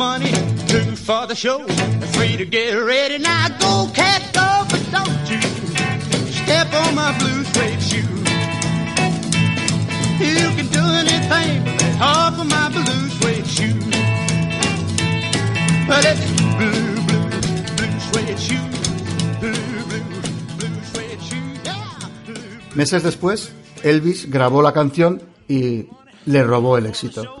money, 0.00 0.32
two 0.66 0.96
for 0.96 1.26
the 1.26 1.34
show, 1.34 1.58
three 2.14 2.34
to 2.34 2.46
get 2.46 2.72
ready. 2.72 3.18
Now 3.18 3.48
go, 3.64 3.92
cat, 3.92 4.22
go, 4.32 4.48
but 4.70 4.82
don't 4.96 5.24
you 5.30 5.42
step 6.40 6.72
on 6.72 6.94
my 6.94 7.12
blue 7.18 7.44
suede 7.52 7.82
shoe. 7.90 8.10
You 10.38 10.48
can 10.56 10.68
do 10.78 10.84
anything 11.02 11.64
but 11.66 11.76
lay 11.82 11.94
off 12.00 12.40
of 12.40 12.46
my 12.48 12.66
blue 12.76 13.02
suede 13.18 13.46
shoe. 13.56 13.80
Well, 15.86 16.04
it's 16.10 16.24
blue, 16.58 16.82
blue, 17.08 17.28
blue 17.76 17.96
suede 18.08 18.38
shoe. 18.46 18.68
Blue, 19.42 19.66
blue, 19.90 20.08
blue 20.56 20.80
suede 20.92 21.18
shoe. 21.28 22.74
Meses 22.74 23.02
después, 23.02 23.52
Elvis 23.82 24.30
grabó 24.30 24.62
la 24.62 24.72
canción 24.72 25.20
y 25.46 25.88
le 26.24 26.42
robó 26.42 26.78
el 26.78 26.86
éxito. 26.86 27.40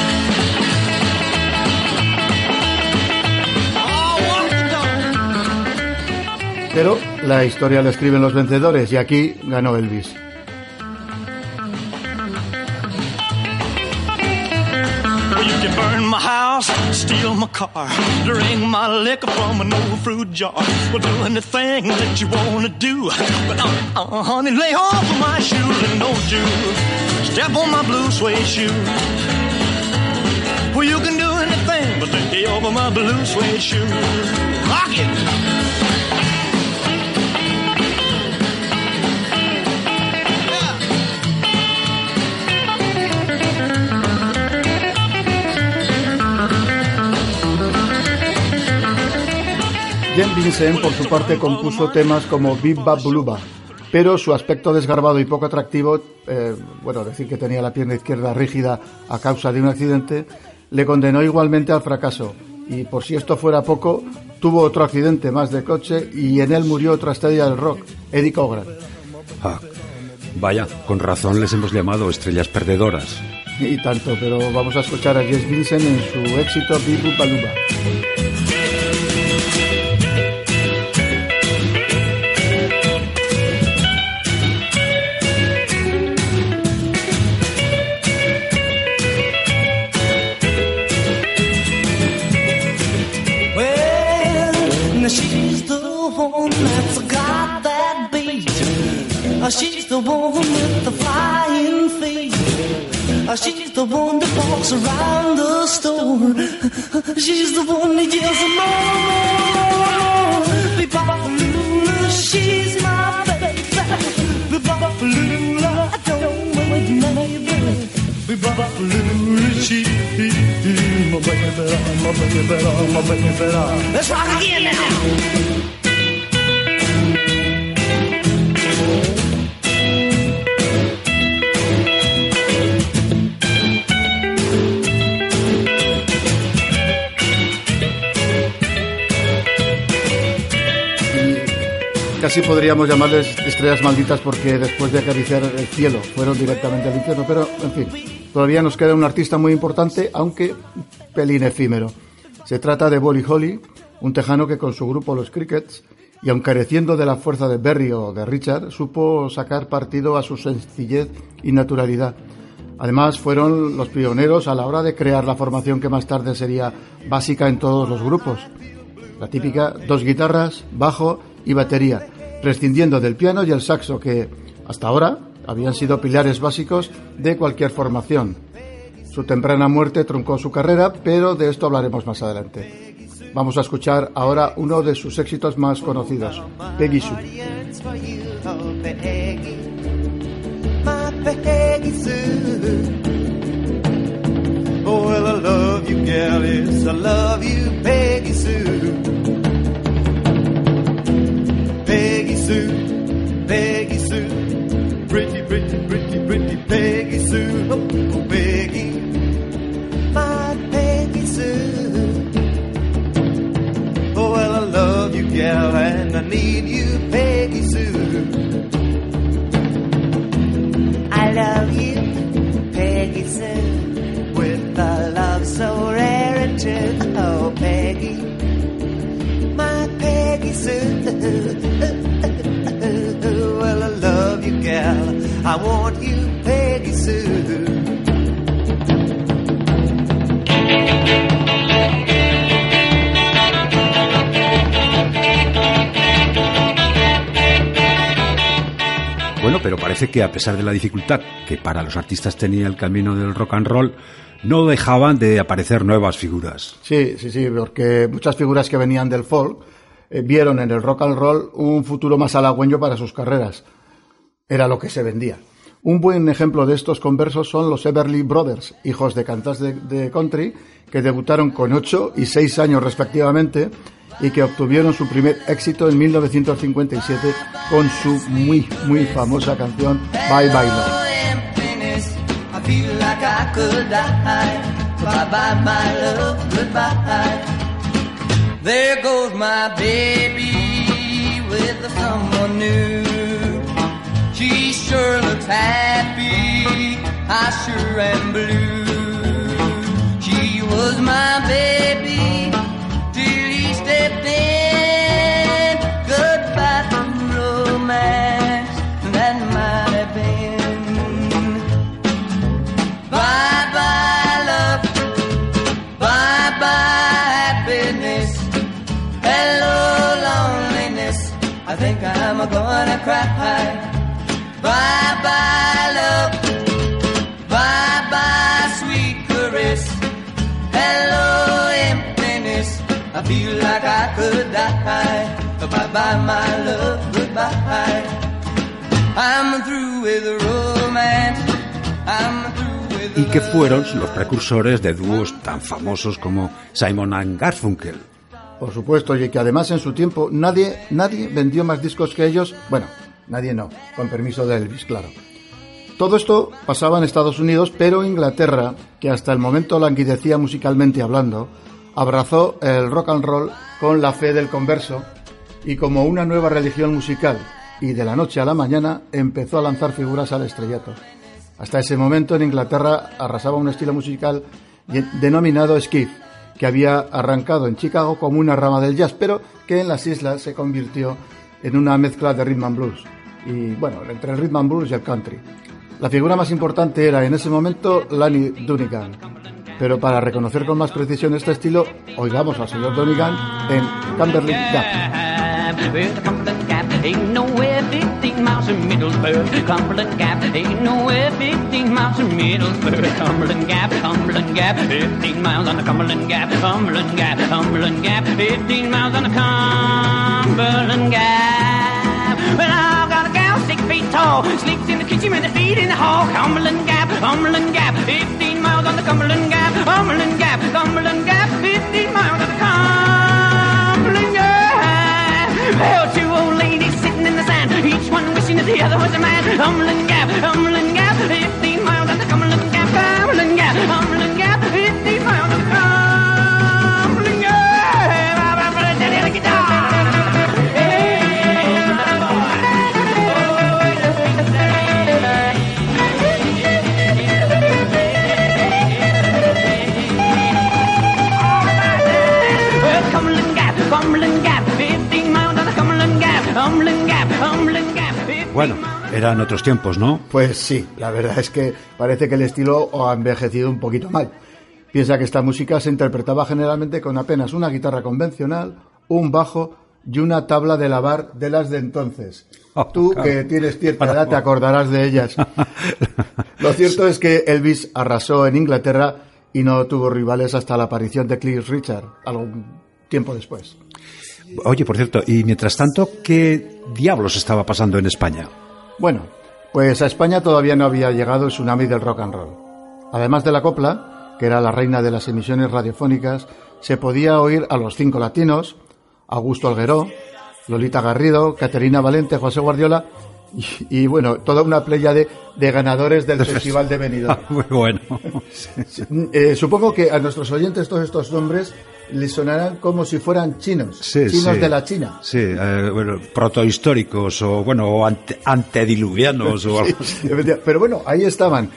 Pero 6.73 6.97
la 7.23 7.43
historia 7.43 7.81
la 7.81 7.89
escriben 7.89 8.21
los 8.21 8.33
vencedores 8.33 8.91
y 8.91 8.97
aquí 8.97 9.35
ganó 9.43 9.75
Elvis. 9.75 10.15
Burn 15.75 16.05
my 16.05 16.19
house, 16.19 16.69
steal 16.91 17.33
my 17.33 17.47
car, 17.47 17.87
drink 18.25 18.59
my 18.59 18.87
liquor 19.03 19.31
from 19.31 19.61
an 19.61 19.73
old 19.73 19.99
fruit 19.99 20.31
jar. 20.33 20.53
Well, 20.91 20.99
do 20.99 21.23
anything 21.23 21.87
that 21.87 22.19
you 22.19 22.27
wanna 22.27 22.67
do, 22.67 23.09
but 23.47 23.57
uh, 23.57 23.67
uh, 23.95 24.21
honey, 24.21 24.51
lay 24.51 24.73
off 24.73 25.01
of 25.01 25.19
my 25.19 25.39
shoes 25.39 25.83
and 25.89 25.99
don't 25.99 26.31
you 26.31 26.45
step 27.31 27.55
on 27.55 27.71
my 27.71 27.83
blue 27.83 28.11
suede 28.11 28.45
shoe. 28.45 28.67
Well, 30.75 30.83
you 30.83 30.99
can 30.99 31.17
do 31.17 31.31
anything 31.45 31.99
but 32.01 32.09
lay 32.11 32.45
over 32.45 32.69
my 32.69 32.89
blue 32.89 33.25
suede 33.25 33.61
shoe. 33.61 33.85
Rock 34.67 34.91
it. 34.91 36.10
Jen 50.15 50.35
Vincent, 50.35 50.81
por 50.81 50.91
su 50.93 51.07
parte, 51.07 51.37
compuso 51.37 51.89
temas 51.89 52.25
como 52.25 52.55
Bip 52.55 52.83
Bap 52.83 53.01
Buluba, 53.01 53.39
pero 53.91 54.17
su 54.17 54.33
aspecto 54.33 54.73
desgarbado 54.73 55.19
y 55.19 55.25
poco 55.25 55.45
atractivo, 55.45 56.01
eh, 56.27 56.55
bueno, 56.83 57.03
decir 57.03 57.27
que 57.27 57.37
tenía 57.37 57.61
la 57.61 57.73
pierna 57.73 57.95
izquierda 57.95 58.33
rígida 58.33 58.79
a 59.09 59.19
causa 59.19 59.51
de 59.51 59.61
un 59.61 59.67
accidente, 59.67 60.25
le 60.69 60.85
condenó 60.85 61.23
igualmente 61.23 61.71
al 61.71 61.81
fracaso. 61.81 62.33
Y 62.67 62.83
por 62.83 63.03
si 63.03 63.15
esto 63.15 63.37
fuera 63.37 63.63
poco, 63.63 64.03
tuvo 64.39 64.61
otro 64.61 64.83
accidente 64.83 65.31
más 65.31 65.51
de 65.51 65.63
coche 65.63 66.09
y 66.13 66.41
en 66.41 66.51
él 66.51 66.65
murió 66.65 66.93
otra 66.93 67.13
estrella 67.13 67.45
del 67.45 67.57
rock, 67.57 67.79
Eddie 68.11 68.33
Cochran. 68.33 68.65
Ah, 69.43 69.59
Vaya, 70.35 70.67
con 70.87 70.99
razón 70.99 71.39
les 71.39 71.53
hemos 71.53 71.71
llamado 71.71 72.09
estrellas 72.09 72.47
perdedoras. 72.47 73.19
Y 73.59 73.81
tanto, 73.81 74.15
pero 74.19 74.39
vamos 74.51 74.75
a 74.75 74.79
escuchar 74.79 75.17
a 75.17 75.23
Jess 75.23 75.47
Vincent 75.49 75.83
en 75.83 75.99
su 75.99 76.39
éxito 76.39 76.79
Bibu 76.79 77.09
Baluba. 77.17 78.30
She's 99.51 99.85
the 99.87 99.99
one 99.99 100.33
with 100.33 100.85
the 100.85 100.91
flying 100.91 101.89
feet. 101.99 102.33
Uh, 103.29 103.35
She's 103.35 103.71
the 103.73 103.83
one 103.83 104.19
that 104.19 104.31
walks 104.49 104.71
around 104.71 105.35
the 105.37 105.67
store. 105.67 106.33
She's 107.19 107.53
the 107.53 107.65
one 107.65 107.95
that 107.97 108.13
yells 108.15 108.41
more, 108.57 108.87
more, 109.11 109.75
more. 109.81 110.77
Be-bop-a-lula, 110.79 112.09
she's 112.11 112.81
my 112.81 113.23
baby. 113.27 113.61
Be-bop-a-lula, 114.51 115.71
I 115.91 115.99
don't 116.05 116.55
wait, 116.71 116.89
maybe. 117.03 117.87
Be-bop-a-lula, 118.27 119.51
she, 119.65 119.83
my 121.11 121.19
baby, 121.27 121.51
my 122.03 122.11
baby, 122.15 122.53
my 122.93 123.01
baby. 123.03 123.45
Let's 123.93 124.09
rock 124.09 124.29
again 124.41 124.63
now. 124.63 125.80
Casi 142.21 142.43
podríamos 142.43 142.87
llamarles 142.87 143.35
estrellas 143.39 143.81
malditas 143.81 144.19
porque 144.19 144.59
después 144.59 144.91
de 144.91 144.99
acariciar 144.99 145.41
el 145.41 145.65
cielo 145.65 145.99
fueron 146.15 146.37
directamente 146.37 146.87
al 146.87 146.97
infierno, 146.97 147.25
pero 147.27 147.49
en 147.63 147.71
fin, 147.71 147.87
todavía 148.31 148.61
nos 148.61 148.77
queda 148.77 148.93
un 148.93 149.03
artista 149.03 149.39
muy 149.39 149.51
importante, 149.51 150.11
aunque 150.13 150.53
pelín 151.15 151.41
efímero. 151.41 151.91
Se 152.45 152.59
trata 152.59 152.91
de 152.91 152.99
Bolly 152.99 153.25
Holly, 153.27 153.59
un 154.01 154.13
tejano 154.13 154.45
que 154.45 154.59
con 154.59 154.73
su 154.73 154.87
grupo 154.87 155.15
Los 155.15 155.31
Crickets, 155.31 155.83
y 156.21 156.29
aun 156.29 156.41
careciendo 156.41 156.95
de 156.95 157.07
la 157.07 157.15
fuerza 157.15 157.47
de 157.47 157.57
Berry 157.57 157.91
o 157.91 158.13
de 158.13 158.23
Richard, 158.23 158.69
supo 158.69 159.27
sacar 159.31 159.67
partido 159.67 160.15
a 160.15 160.21
su 160.21 160.37
sencillez 160.37 161.09
y 161.41 161.51
naturalidad. 161.51 162.13
Además, 162.77 163.19
fueron 163.19 163.75
los 163.75 163.89
pioneros 163.89 164.47
a 164.47 164.53
la 164.53 164.67
hora 164.67 164.83
de 164.83 164.93
crear 164.93 165.25
la 165.25 165.35
formación 165.35 165.79
que 165.79 165.89
más 165.89 166.05
tarde 166.05 166.35
sería 166.35 166.71
básica 167.09 167.47
en 167.47 167.57
todos 167.57 167.89
los 167.89 168.03
grupos. 168.03 168.39
La 169.19 169.27
típica 169.27 169.73
dos 169.87 170.03
guitarras, 170.03 170.65
bajo 170.71 171.19
y 171.45 171.53
batería, 171.53 172.07
prescindiendo 172.41 172.99
del 172.99 173.15
piano 173.15 173.43
y 173.43 173.51
el 173.51 173.61
saxo 173.61 173.99
que, 173.99 174.29
hasta 174.67 174.87
ahora, 174.87 175.19
habían 175.47 175.73
sido 175.73 176.01
pilares 176.01 176.39
básicos 176.39 176.91
de 177.17 177.37
cualquier 177.37 177.71
formación. 177.71 178.35
Su 179.09 179.23
temprana 179.23 179.67
muerte 179.67 180.05
truncó 180.05 180.37
su 180.37 180.51
carrera, 180.51 180.93
pero 180.93 181.35
de 181.35 181.49
esto 181.49 181.65
hablaremos 181.65 182.05
más 182.05 182.21
adelante. 182.21 183.07
Vamos 183.33 183.57
a 183.57 183.61
escuchar 183.61 184.11
ahora 184.15 184.53
uno 184.57 184.81
de 184.81 184.95
sus 184.95 185.17
éxitos 185.19 185.57
más 185.57 185.81
conocidos, 185.81 186.41
Peggy 186.77 186.99
Sue. 186.99 187.17
Peggy 197.83 198.31
Sue. 198.33 199.20
Peggy 202.21 202.35
Sue, 202.35 203.45
Peggy 203.47 203.97
Sue, 203.97 205.07
pretty, 205.09 205.41
pretty, 205.41 205.87
pretty, 205.87 206.25
pretty 206.27 206.63
Peggy 206.65 207.17
Sue. 207.17 207.67
Oh, 207.71 207.87
oh, 208.13 208.27
Peggy, 208.29 208.91
my 210.13 210.55
Peggy 210.69 211.25
Sue. 211.25 212.31
Oh, 214.15 214.31
well, 214.33 214.53
I 214.53 214.59
love 214.59 215.15
you, 215.15 215.31
gal, 215.31 215.75
and 215.75 216.15
I 216.15 216.21
need 216.21 216.65
you, 216.65 217.09
Peggy 217.09 217.63
Sue. 217.63 218.69
I 221.11 221.31
love 221.31 221.71
you, 221.71 222.71
Peggy 222.71 223.25
Sue, 223.25 224.33
with 224.35 224.77
a 224.77 225.09
love 225.09 225.47
so 225.47 225.91
rare 225.91 226.35
and 226.37 226.59
true. 226.61 226.99
Oh, 227.17 227.51
Peggy, 227.55 228.21
my 229.55 229.89
Peggy 229.97 230.53
Sue. 230.53 232.00
I 234.73 235.55
want 235.61 236.01
you, 236.01 236.43
Peggy 236.43 236.93
Sue. 236.93 237.91
Bueno, 249.41 249.59
pero 249.61 249.75
parece 249.75 250.09
que 250.09 250.23
a 250.23 250.31
pesar 250.31 250.55
de 250.55 250.63
la 250.63 250.71
dificultad 250.71 251.19
que 251.47 251.57
para 251.57 251.81
los 251.81 251.97
artistas 251.97 252.37
tenía 252.37 252.67
el 252.67 252.77
camino 252.77 253.15
del 253.15 253.33
rock 253.33 253.55
and 253.55 253.67
roll, 253.67 253.95
no 254.43 254.67
dejaban 254.67 255.17
de 255.19 255.39
aparecer 255.39 255.83
nuevas 255.83 256.17
figuras. 256.17 256.77
Sí, 256.83 257.17
sí, 257.17 257.29
sí, 257.31 257.47
porque 257.49 258.07
muchas 258.09 258.35
figuras 258.35 258.69
que 258.69 258.77
venían 258.77 259.09
del 259.09 259.23
folk 259.23 259.59
eh, 260.09 260.21
vieron 260.21 260.59
en 260.59 260.71
el 260.71 260.81
rock 260.81 261.01
and 261.01 261.17
roll 261.17 261.49
un 261.53 261.83
futuro 261.83 262.17
más 262.17 262.35
halagüeño 262.35 262.79
para 262.79 262.95
sus 262.95 263.11
carreras. 263.11 263.65
Era 264.51 264.67
lo 264.67 264.77
que 264.77 264.89
se 264.89 265.01
vendía. 265.01 265.39
Un 265.81 266.01
buen 266.01 266.27
ejemplo 266.27 266.65
de 266.65 266.75
estos 266.75 266.99
conversos 266.99 267.49
son 267.49 267.69
los 267.69 267.85
Everly 267.85 268.21
Brothers, 268.21 268.75
hijos 268.83 269.15
de 269.15 269.23
cantantes 269.23 269.87
de, 269.87 270.11
country, 270.11 270.53
que 270.91 271.01
debutaron 271.01 271.51
con 271.51 271.71
8 271.71 272.15
y 272.17 272.25
6 272.25 272.59
años 272.59 272.83
respectivamente 272.83 273.71
y 274.19 274.29
que 274.29 274.43
obtuvieron 274.43 274.93
su 274.93 275.07
primer 275.07 275.37
éxito 275.47 275.87
en 275.87 275.97
1957 275.97 277.33
con 277.69 277.89
su 277.89 278.19
muy, 278.29 278.67
muy 278.87 279.05
famosa 279.05 279.55
canción 279.55 280.01
Bye 280.11 280.49
Bye 280.49 280.67
Love. 280.67 281.01
Sure 294.91 295.21
looks 295.21 295.45
happy. 295.45 296.99
I 297.41 297.45
sure 297.63 297.99
am 298.11 298.25
blue. 298.35 298.83
She 300.25 300.61
was 300.73 300.95
my 300.99 301.33
baby 301.53 302.51
till 303.15 303.47
he 303.57 303.73
stepped 303.81 304.25
in. 304.25 305.73
Goodbye 306.13 306.85
to 306.91 307.01
romance. 307.37 308.75
That 309.15 309.37
might 309.55 309.93
have 309.99 310.13
been. 310.19 310.59
Bye 313.15 313.65
bye 313.77 314.39
love. 314.51 314.83
Bye 316.03 316.51
bye 316.63 317.21
happiness. 317.39 318.31
Hello 319.29 319.77
loneliness. 320.27 321.19
I 321.71 321.73
think 321.81 321.97
I'm 322.03 322.39
gonna 322.55 322.99
cry. 323.05 323.90
Bye 324.61 325.13
bye 325.25 325.87
love. 325.97 326.33
Bye 327.49 328.01
bye 328.13 328.67
sweet 328.79 329.17
caress. 329.27 329.83
Hello 330.71 331.69
emptiness. 331.89 332.69
I 333.13 333.21
feel 333.23 333.53
like 333.57 333.83
I 333.83 334.13
could 334.15 334.51
die. 334.51 335.23
Bye 335.59 335.87
bye 335.93 336.17
my 336.25 336.49
love. 336.65 336.99
Goodbye. 337.13 338.03
I'm 339.15 339.61
through 339.63 340.01
with 340.01 340.25
romance. 340.43 341.39
I'm 342.05 342.53
through 342.53 342.97
with 342.97 343.17
Y 343.17 343.23
que 343.31 343.41
fueron 343.41 343.83
los 343.99 344.09
precursores 344.11 344.81
de 344.81 344.93
dúos 344.93 345.33
tan 345.43 345.59
famosos 345.59 346.17
como 346.17 346.49
Simon 346.73 347.13
and 347.13 347.39
Garfunkel. 347.39 347.99
Por 348.59 348.71
supuesto, 348.73 349.17
y 349.17 349.27
que 349.29 349.39
además 349.39 349.71
en 349.71 349.79
su 349.79 349.91
tiempo 349.91 350.29
nadie, 350.31 350.85
nadie 350.91 351.27
vendió 351.27 351.63
más 351.63 351.81
discos 351.81 352.13
que 352.13 352.25
ellos. 352.27 352.53
Bueno, 352.69 352.85
nadie 353.31 353.55
no, 353.55 353.69
con 353.95 354.09
permiso 354.09 354.45
de 354.45 354.57
Elvis, 354.57 354.85
claro. 354.85 355.09
Todo 355.97 356.17
esto 356.17 356.51
pasaba 356.65 356.97
en 356.97 357.03
Estados 357.03 357.39
Unidos, 357.39 357.71
pero 357.75 358.03
Inglaterra, 358.03 358.75
que 358.99 359.09
hasta 359.09 359.31
el 359.31 359.39
momento 359.39 359.79
languidecía 359.79 360.37
musicalmente 360.37 361.01
hablando, 361.01 361.47
abrazó 361.95 362.57
el 362.61 362.91
rock 362.91 363.09
and 363.09 363.23
roll 363.23 363.51
con 363.79 364.01
la 364.01 364.11
fe 364.11 364.33
del 364.33 364.49
converso 364.49 365.03
y 365.63 365.75
como 365.75 366.05
una 366.05 366.25
nueva 366.25 366.49
religión 366.49 366.93
musical, 366.93 367.39
y 367.79 367.93
de 367.93 368.03
la 368.03 368.15
noche 368.15 368.41
a 368.41 368.45
la 368.45 368.53
mañana 368.53 369.01
empezó 369.11 369.59
a 369.59 369.61
lanzar 369.61 369.93
figuras 369.93 370.31
al 370.31 370.43
estrellato. 370.43 370.93
Hasta 371.57 371.79
ese 371.79 371.95
momento 371.97 372.35
en 372.35 372.43
Inglaterra 372.43 373.11
arrasaba 373.17 373.57
un 373.57 373.69
estilo 373.69 373.93
musical 373.93 374.43
denominado 375.21 375.79
skiff, 375.79 376.09
que 376.57 376.65
había 376.65 376.99
arrancado 376.99 377.67
en 377.67 377.75
Chicago 377.75 378.19
como 378.19 378.39
una 378.39 378.55
rama 378.55 378.81
del 378.81 378.95
jazz, 378.95 379.13
pero 379.13 379.41
que 379.67 379.79
en 379.79 379.87
las 379.87 380.05
islas 380.05 380.41
se 380.41 380.53
convirtió 380.53 381.15
en 381.63 381.77
una 381.77 381.97
mezcla 381.97 382.33
de 382.33 382.43
rhythm 382.43 382.63
and 382.63 382.77
blues, 382.77 383.03
y 383.45 383.75
bueno, 383.75 384.01
entre 384.09 384.31
el 384.33 384.37
rhythm 384.37 384.57
and 384.57 384.69
blues 384.69 384.91
y 384.91 384.93
el 384.93 385.01
country. 385.01 385.39
La 385.99 386.09
figura 386.09 386.35
más 386.35 386.49
importante 386.51 387.07
era 387.07 387.23
en 387.25 387.33
ese 387.33 387.49
momento 387.49 388.07
Lanny 388.09 388.49
Dunigan, 388.65 389.11
pero 389.77 389.99
para 389.99 390.19
reconocer 390.19 390.65
con 390.65 390.77
más 390.77 390.91
precisión 390.91 391.33
este 391.35 391.51
estilo, 391.51 391.85
oigamos 392.17 392.59
al 392.59 392.67
señor 392.67 392.95
Dunigan 392.95 393.35
en. 393.69 393.83
Cumberland 410.51 411.11
Gap 411.11 412.90
tall, 414.11 414.43
sleeps 414.59 414.87
in 414.89 414.99
the 414.99 415.05
kitchen 415.05 415.31
with 415.31 415.43
her 415.43 415.53
feet 415.55 415.77
in 415.77 415.87
the 415.87 415.95
hall. 415.95 416.27
Cumberland 416.35 416.85
Gap, 416.85 417.09
Cumberland 417.19 417.73
Gap, 417.73 417.95
15 418.05 418.61
miles 418.61 418.85
on 418.85 418.95
the 418.97 419.01
Cumberland 419.01 419.49
Gap. 419.49 419.73
Cumberland 419.85 420.37
Gap, 420.37 420.59
Cumberland 420.75 421.25
Gap, 421.25 421.49
15 421.61 422.13
miles 422.13 422.41
on 422.43 422.49
the 422.51 422.59
Cumberland 422.59 424.33
Gap. 424.35 425.49
Well, 425.79 426.05
two 426.13 426.29
old 426.29 426.55
ladies 426.59 426.93
sitting 427.01 427.25
in 427.25 427.35
the 427.35 427.43
sand, 427.43 427.71
each 427.85 428.11
one 428.11 428.27
wishing 428.35 428.57
that 428.57 428.65
the 428.65 428.81
other 428.83 428.97
was 428.97 429.13
a 429.15 429.19
man. 429.19 429.41
Cumberland 429.57 430.07
Gap, 430.07 430.29
Cumberland 430.43 430.93
Gap, 430.93 431.15
15 431.27 431.83
miles 431.83 432.09
on 432.09 432.17
the 432.19 432.25
Cumberland 432.25 432.71
Gap, 432.71 432.87
Cumberland 432.91 433.55
Gap, 433.55 433.75
Cumberland 433.87 434.19
Gap, 434.19 434.20
Bueno, 458.61 458.75
eran 459.11 459.41
otros 459.41 459.63
tiempos, 459.63 459.97
¿no? 459.97 460.19
Pues 460.29 460.55
sí, 460.55 460.87
la 460.99 461.09
verdad 461.09 461.39
es 461.39 461.49
que 461.49 461.73
parece 461.97 462.29
que 462.29 462.35
el 462.35 462.43
estilo 462.43 462.91
ha 462.93 463.11
envejecido 463.11 463.67
un 463.71 463.79
poquito 463.79 464.11
mal. 464.11 464.29
Piensa 464.91 465.17
que 465.17 465.23
esta 465.23 465.41
música 465.41 465.79
se 465.79 465.89
interpretaba 465.89 466.45
generalmente 466.45 467.01
con 467.01 467.17
apenas 467.17 467.53
una 467.53 467.69
guitarra 467.69 468.03
convencional, 468.03 468.75
un 469.07 469.31
bajo 469.31 469.75
y 470.05 470.19
una 470.19 470.45
tabla 470.45 470.77
de 470.77 470.89
lavar 470.89 471.33
de 471.33 471.49
las 471.49 471.71
de 471.71 471.79
entonces. 471.79 472.45
Tú, 472.93 473.15
que 473.15 473.45
tienes 473.45 473.79
cierta 473.79 474.05
edad, 474.05 474.27
te 474.27 474.35
acordarás 474.35 474.91
de 474.91 475.05
ellas. 475.05 475.35
Lo 476.59 476.71
cierto 476.73 477.07
es 477.07 477.17
que 477.17 477.43
Elvis 477.47 477.89
arrasó 477.95 478.45
en 478.45 478.57
Inglaterra 478.57 479.23
y 479.53 479.63
no 479.63 479.87
tuvo 479.87 480.11
rivales 480.11 480.53
hasta 480.53 480.77
la 480.77 480.83
aparición 480.83 481.27
de 481.27 481.39
Cliff 481.39 481.67
Richard, 481.67 482.05
algún 482.25 482.79
tiempo 483.09 483.33
después. 483.33 483.75
Oye, 484.65 484.85
por 484.85 484.97
cierto, 484.97 485.21
y 485.25 485.43
mientras 485.43 485.75
tanto, 485.77 486.09
¿qué 486.23 486.81
diablos 486.93 487.35
estaba 487.35 487.65
pasando 487.65 487.97
en 487.97 488.05
España? 488.05 488.47
Bueno, 488.99 489.21
pues 489.71 490.01
a 490.01 490.05
España 490.05 490.41
todavía 490.41 490.75
no 490.75 490.85
había 490.85 491.11
llegado 491.11 491.45
el 491.45 491.51
tsunami 491.51 491.85
del 491.85 492.01
rock 492.01 492.19
and 492.19 492.33
roll. 492.33 492.55
Además 493.13 493.43
de 493.43 493.51
la 493.51 493.61
copla, 493.61 494.35
que 494.39 494.45
era 494.45 494.61
la 494.61 494.71
reina 494.71 495.01
de 495.01 495.11
las 495.11 495.27
emisiones 495.27 495.71
radiofónicas, 495.71 496.47
se 496.81 496.97
podía 496.97 497.39
oír 497.39 497.65
a 497.69 497.77
los 497.77 497.95
cinco 497.95 498.19
latinos, 498.19 498.75
Augusto 499.27 499.69
Algueró, 499.69 500.07
Lolita 500.67 501.01
Garrido, 501.01 501.55
Caterina 501.55 502.01
Valente, 502.01 502.37
José 502.37 502.59
Guardiola 502.59 503.05
y, 503.55 504.03
y, 504.03 504.07
bueno, 504.07 504.37
toda 504.37 504.61
una 504.61 504.83
playa 504.83 505.13
de, 505.13 505.27
de 505.55 505.71
ganadores 505.71 506.25
del 506.25 506.45
Festival 506.45 506.87
de 506.87 506.97
Benidorm. 506.97 507.41
Muy 507.49 507.65
bueno. 507.69 507.99
Eh, 509.33 509.55
supongo 509.55 509.93
que 509.93 510.11
a 510.11 510.19
nuestros 510.19 510.51
oyentes 510.51 510.87
todos 510.87 511.03
estos 511.05 511.31
nombres 511.31 511.73
les 512.13 512.31
sonarán 512.33 512.77
como 512.77 513.03
si 513.05 513.17
fueran 513.19 513.57
chinos, 513.59 513.97
Sí, 513.99 514.27
chinos 514.29 514.53
sí. 514.55 514.59
de 514.59 514.69
la 514.69 514.83
China. 514.83 515.19
Sí, 515.21 515.39
eh, 515.39 515.89
bueno, 515.93 516.19
protohistóricos 516.33 517.41
o, 517.41 517.63
bueno, 517.63 518.05
ante- 518.05 518.39
antediluvianos 518.45 519.65
o 519.65 519.79
algo 519.83 519.97
así. 519.99 520.29
Pero 520.65 520.79
bueno, 520.79 521.01
ahí 521.05 521.23
estaban. 521.23 521.69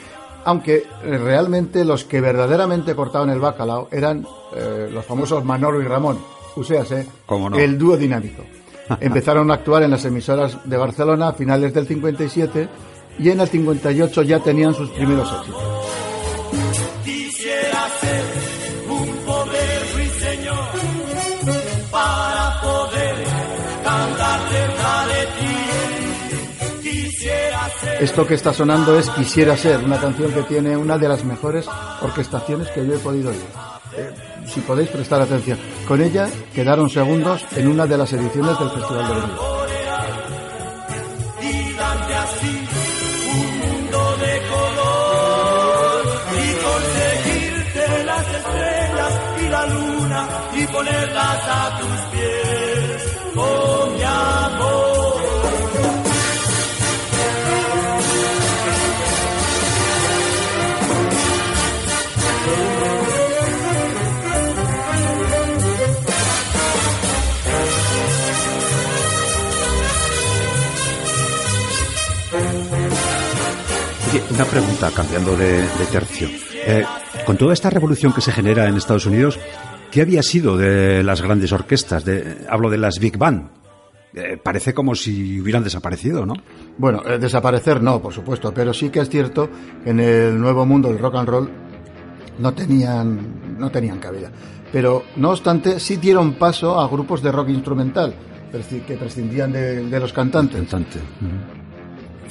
Aunque 0.47 0.77
eh, 1.05 1.19
realmente 1.19 1.85
los 1.85 2.05
que 2.05 2.21
verdaderamente 2.21 2.95
cortaban 2.95 3.31
el 3.31 3.41
bacalao 3.41 3.89
eran 3.91 4.27
eh, 4.55 4.89
los 4.93 5.05
famosos 5.07 5.43
Manolo 5.45 5.81
y 5.81 5.85
Ramón, 5.87 6.19
uséase, 6.57 7.07
¿Cómo 7.27 7.49
no? 7.49 7.59
el 7.59 7.79
dúo 7.79 7.97
dinámico. 7.97 8.43
Empezaron 9.01 9.51
a 9.51 9.55
actuar 9.55 9.83
en 9.85 9.91
las 9.93 10.05
emisoras 10.05 10.59
de 10.65 10.77
Barcelona 10.77 11.29
a 11.29 11.33
finales 11.33 11.73
del 11.73 11.87
57 11.87 12.69
y 13.19 13.31
en 13.31 13.41
el 13.41 13.49
58 13.49 14.23
ya 14.23 14.41
tenían 14.41 14.75
sus 14.75 14.91
primeros 14.91 15.33
éxitos. 15.33 15.63
Esto 28.01 28.27
que 28.27 28.35
está 28.35 28.53
sonando 28.53 28.99
es 28.99 29.09
Quisiera 29.11 29.57
ser, 29.57 29.79
una 29.79 30.01
canción 30.01 30.33
que 30.33 30.43
tiene 30.43 30.77
una 30.77 30.99
de 30.99 31.09
las 31.09 31.25
mejores 31.25 31.67
orquestaciones 32.01 32.69
que 32.71 32.87
yo 32.87 32.95
he 32.95 32.99
podido 32.99 33.31
oír. 33.31 33.45
Eh, 33.97 34.11
si 34.47 34.61
podéis 34.61 34.91
prestar 34.91 35.21
atención. 35.21 35.59
Con 35.87 36.03
ella 36.03 36.29
quedaron 36.55 36.91
segundos 36.91 37.45
en 37.57 37.69
una 37.69 37.87
de 37.87 37.99
las 37.99 38.13
ediciones 38.13 38.59
del 38.59 38.71
Festival 38.71 39.09
de 39.09 39.15
Benidorm. 39.15 39.64
Oye, 74.15 74.23
una 74.33 74.45
pregunta, 74.45 74.93
cambiando 74.95 75.37
de, 75.37 75.63
de 75.63 75.87
tercio. 75.91 76.29
Eh, 76.65 76.85
con 77.27 77.37
toda 77.37 77.53
esta 77.53 77.69
revolución 77.69 78.13
que 78.13 78.21
se 78.21 78.31
genera 78.31 78.69
en 78.69 78.77
Estados 78.77 79.07
Unidos, 79.07 79.41
¿qué 79.91 80.03
había 80.03 80.23
sido 80.23 80.57
de 80.57 81.03
las 81.03 81.21
grandes 81.21 81.51
orquestas? 81.51 82.05
De, 82.05 82.47
hablo 82.49 82.71
de 82.71 82.79
las 82.79 83.01
Big 83.01 83.19
Band. 83.19 83.49
Eh, 84.15 84.39
parece 84.41 84.73
como 84.73 84.95
si 84.95 85.41
hubieran 85.41 85.65
desaparecido, 85.65 86.25
¿no? 86.25 86.35
Bueno, 86.79 87.03
eh, 87.05 87.19
desaparecer 87.19 87.83
no, 87.83 88.01
por 88.01 88.13
supuesto, 88.13 88.55
pero 88.55 88.73
sí 88.73 88.89
que 88.89 89.01
es 89.01 89.09
cierto 89.09 89.51
que 89.83 89.91
en 89.91 89.99
el 89.99 90.41
nuevo 90.41 90.65
mundo 90.65 90.91
del 90.91 91.01
rock 91.01 91.17
and 91.17 91.29
roll 91.29 91.51
no 92.39 92.55
tenían, 92.55 93.59
no 93.59 93.69
tenían 93.73 93.99
cabida. 93.99 94.31
Pero, 94.71 95.03
no 95.17 95.31
obstante, 95.31 95.81
sí 95.81 95.97
dieron 95.97 96.35
paso 96.35 96.79
a 96.79 96.87
grupos 96.87 97.21
de 97.21 97.33
rock 97.33 97.49
instrumental, 97.49 98.15
que 98.87 98.97
prescindían 98.97 99.51
de, 99.51 99.85
de 99.89 99.99
los 99.99 100.13
cantantes. 100.13 100.61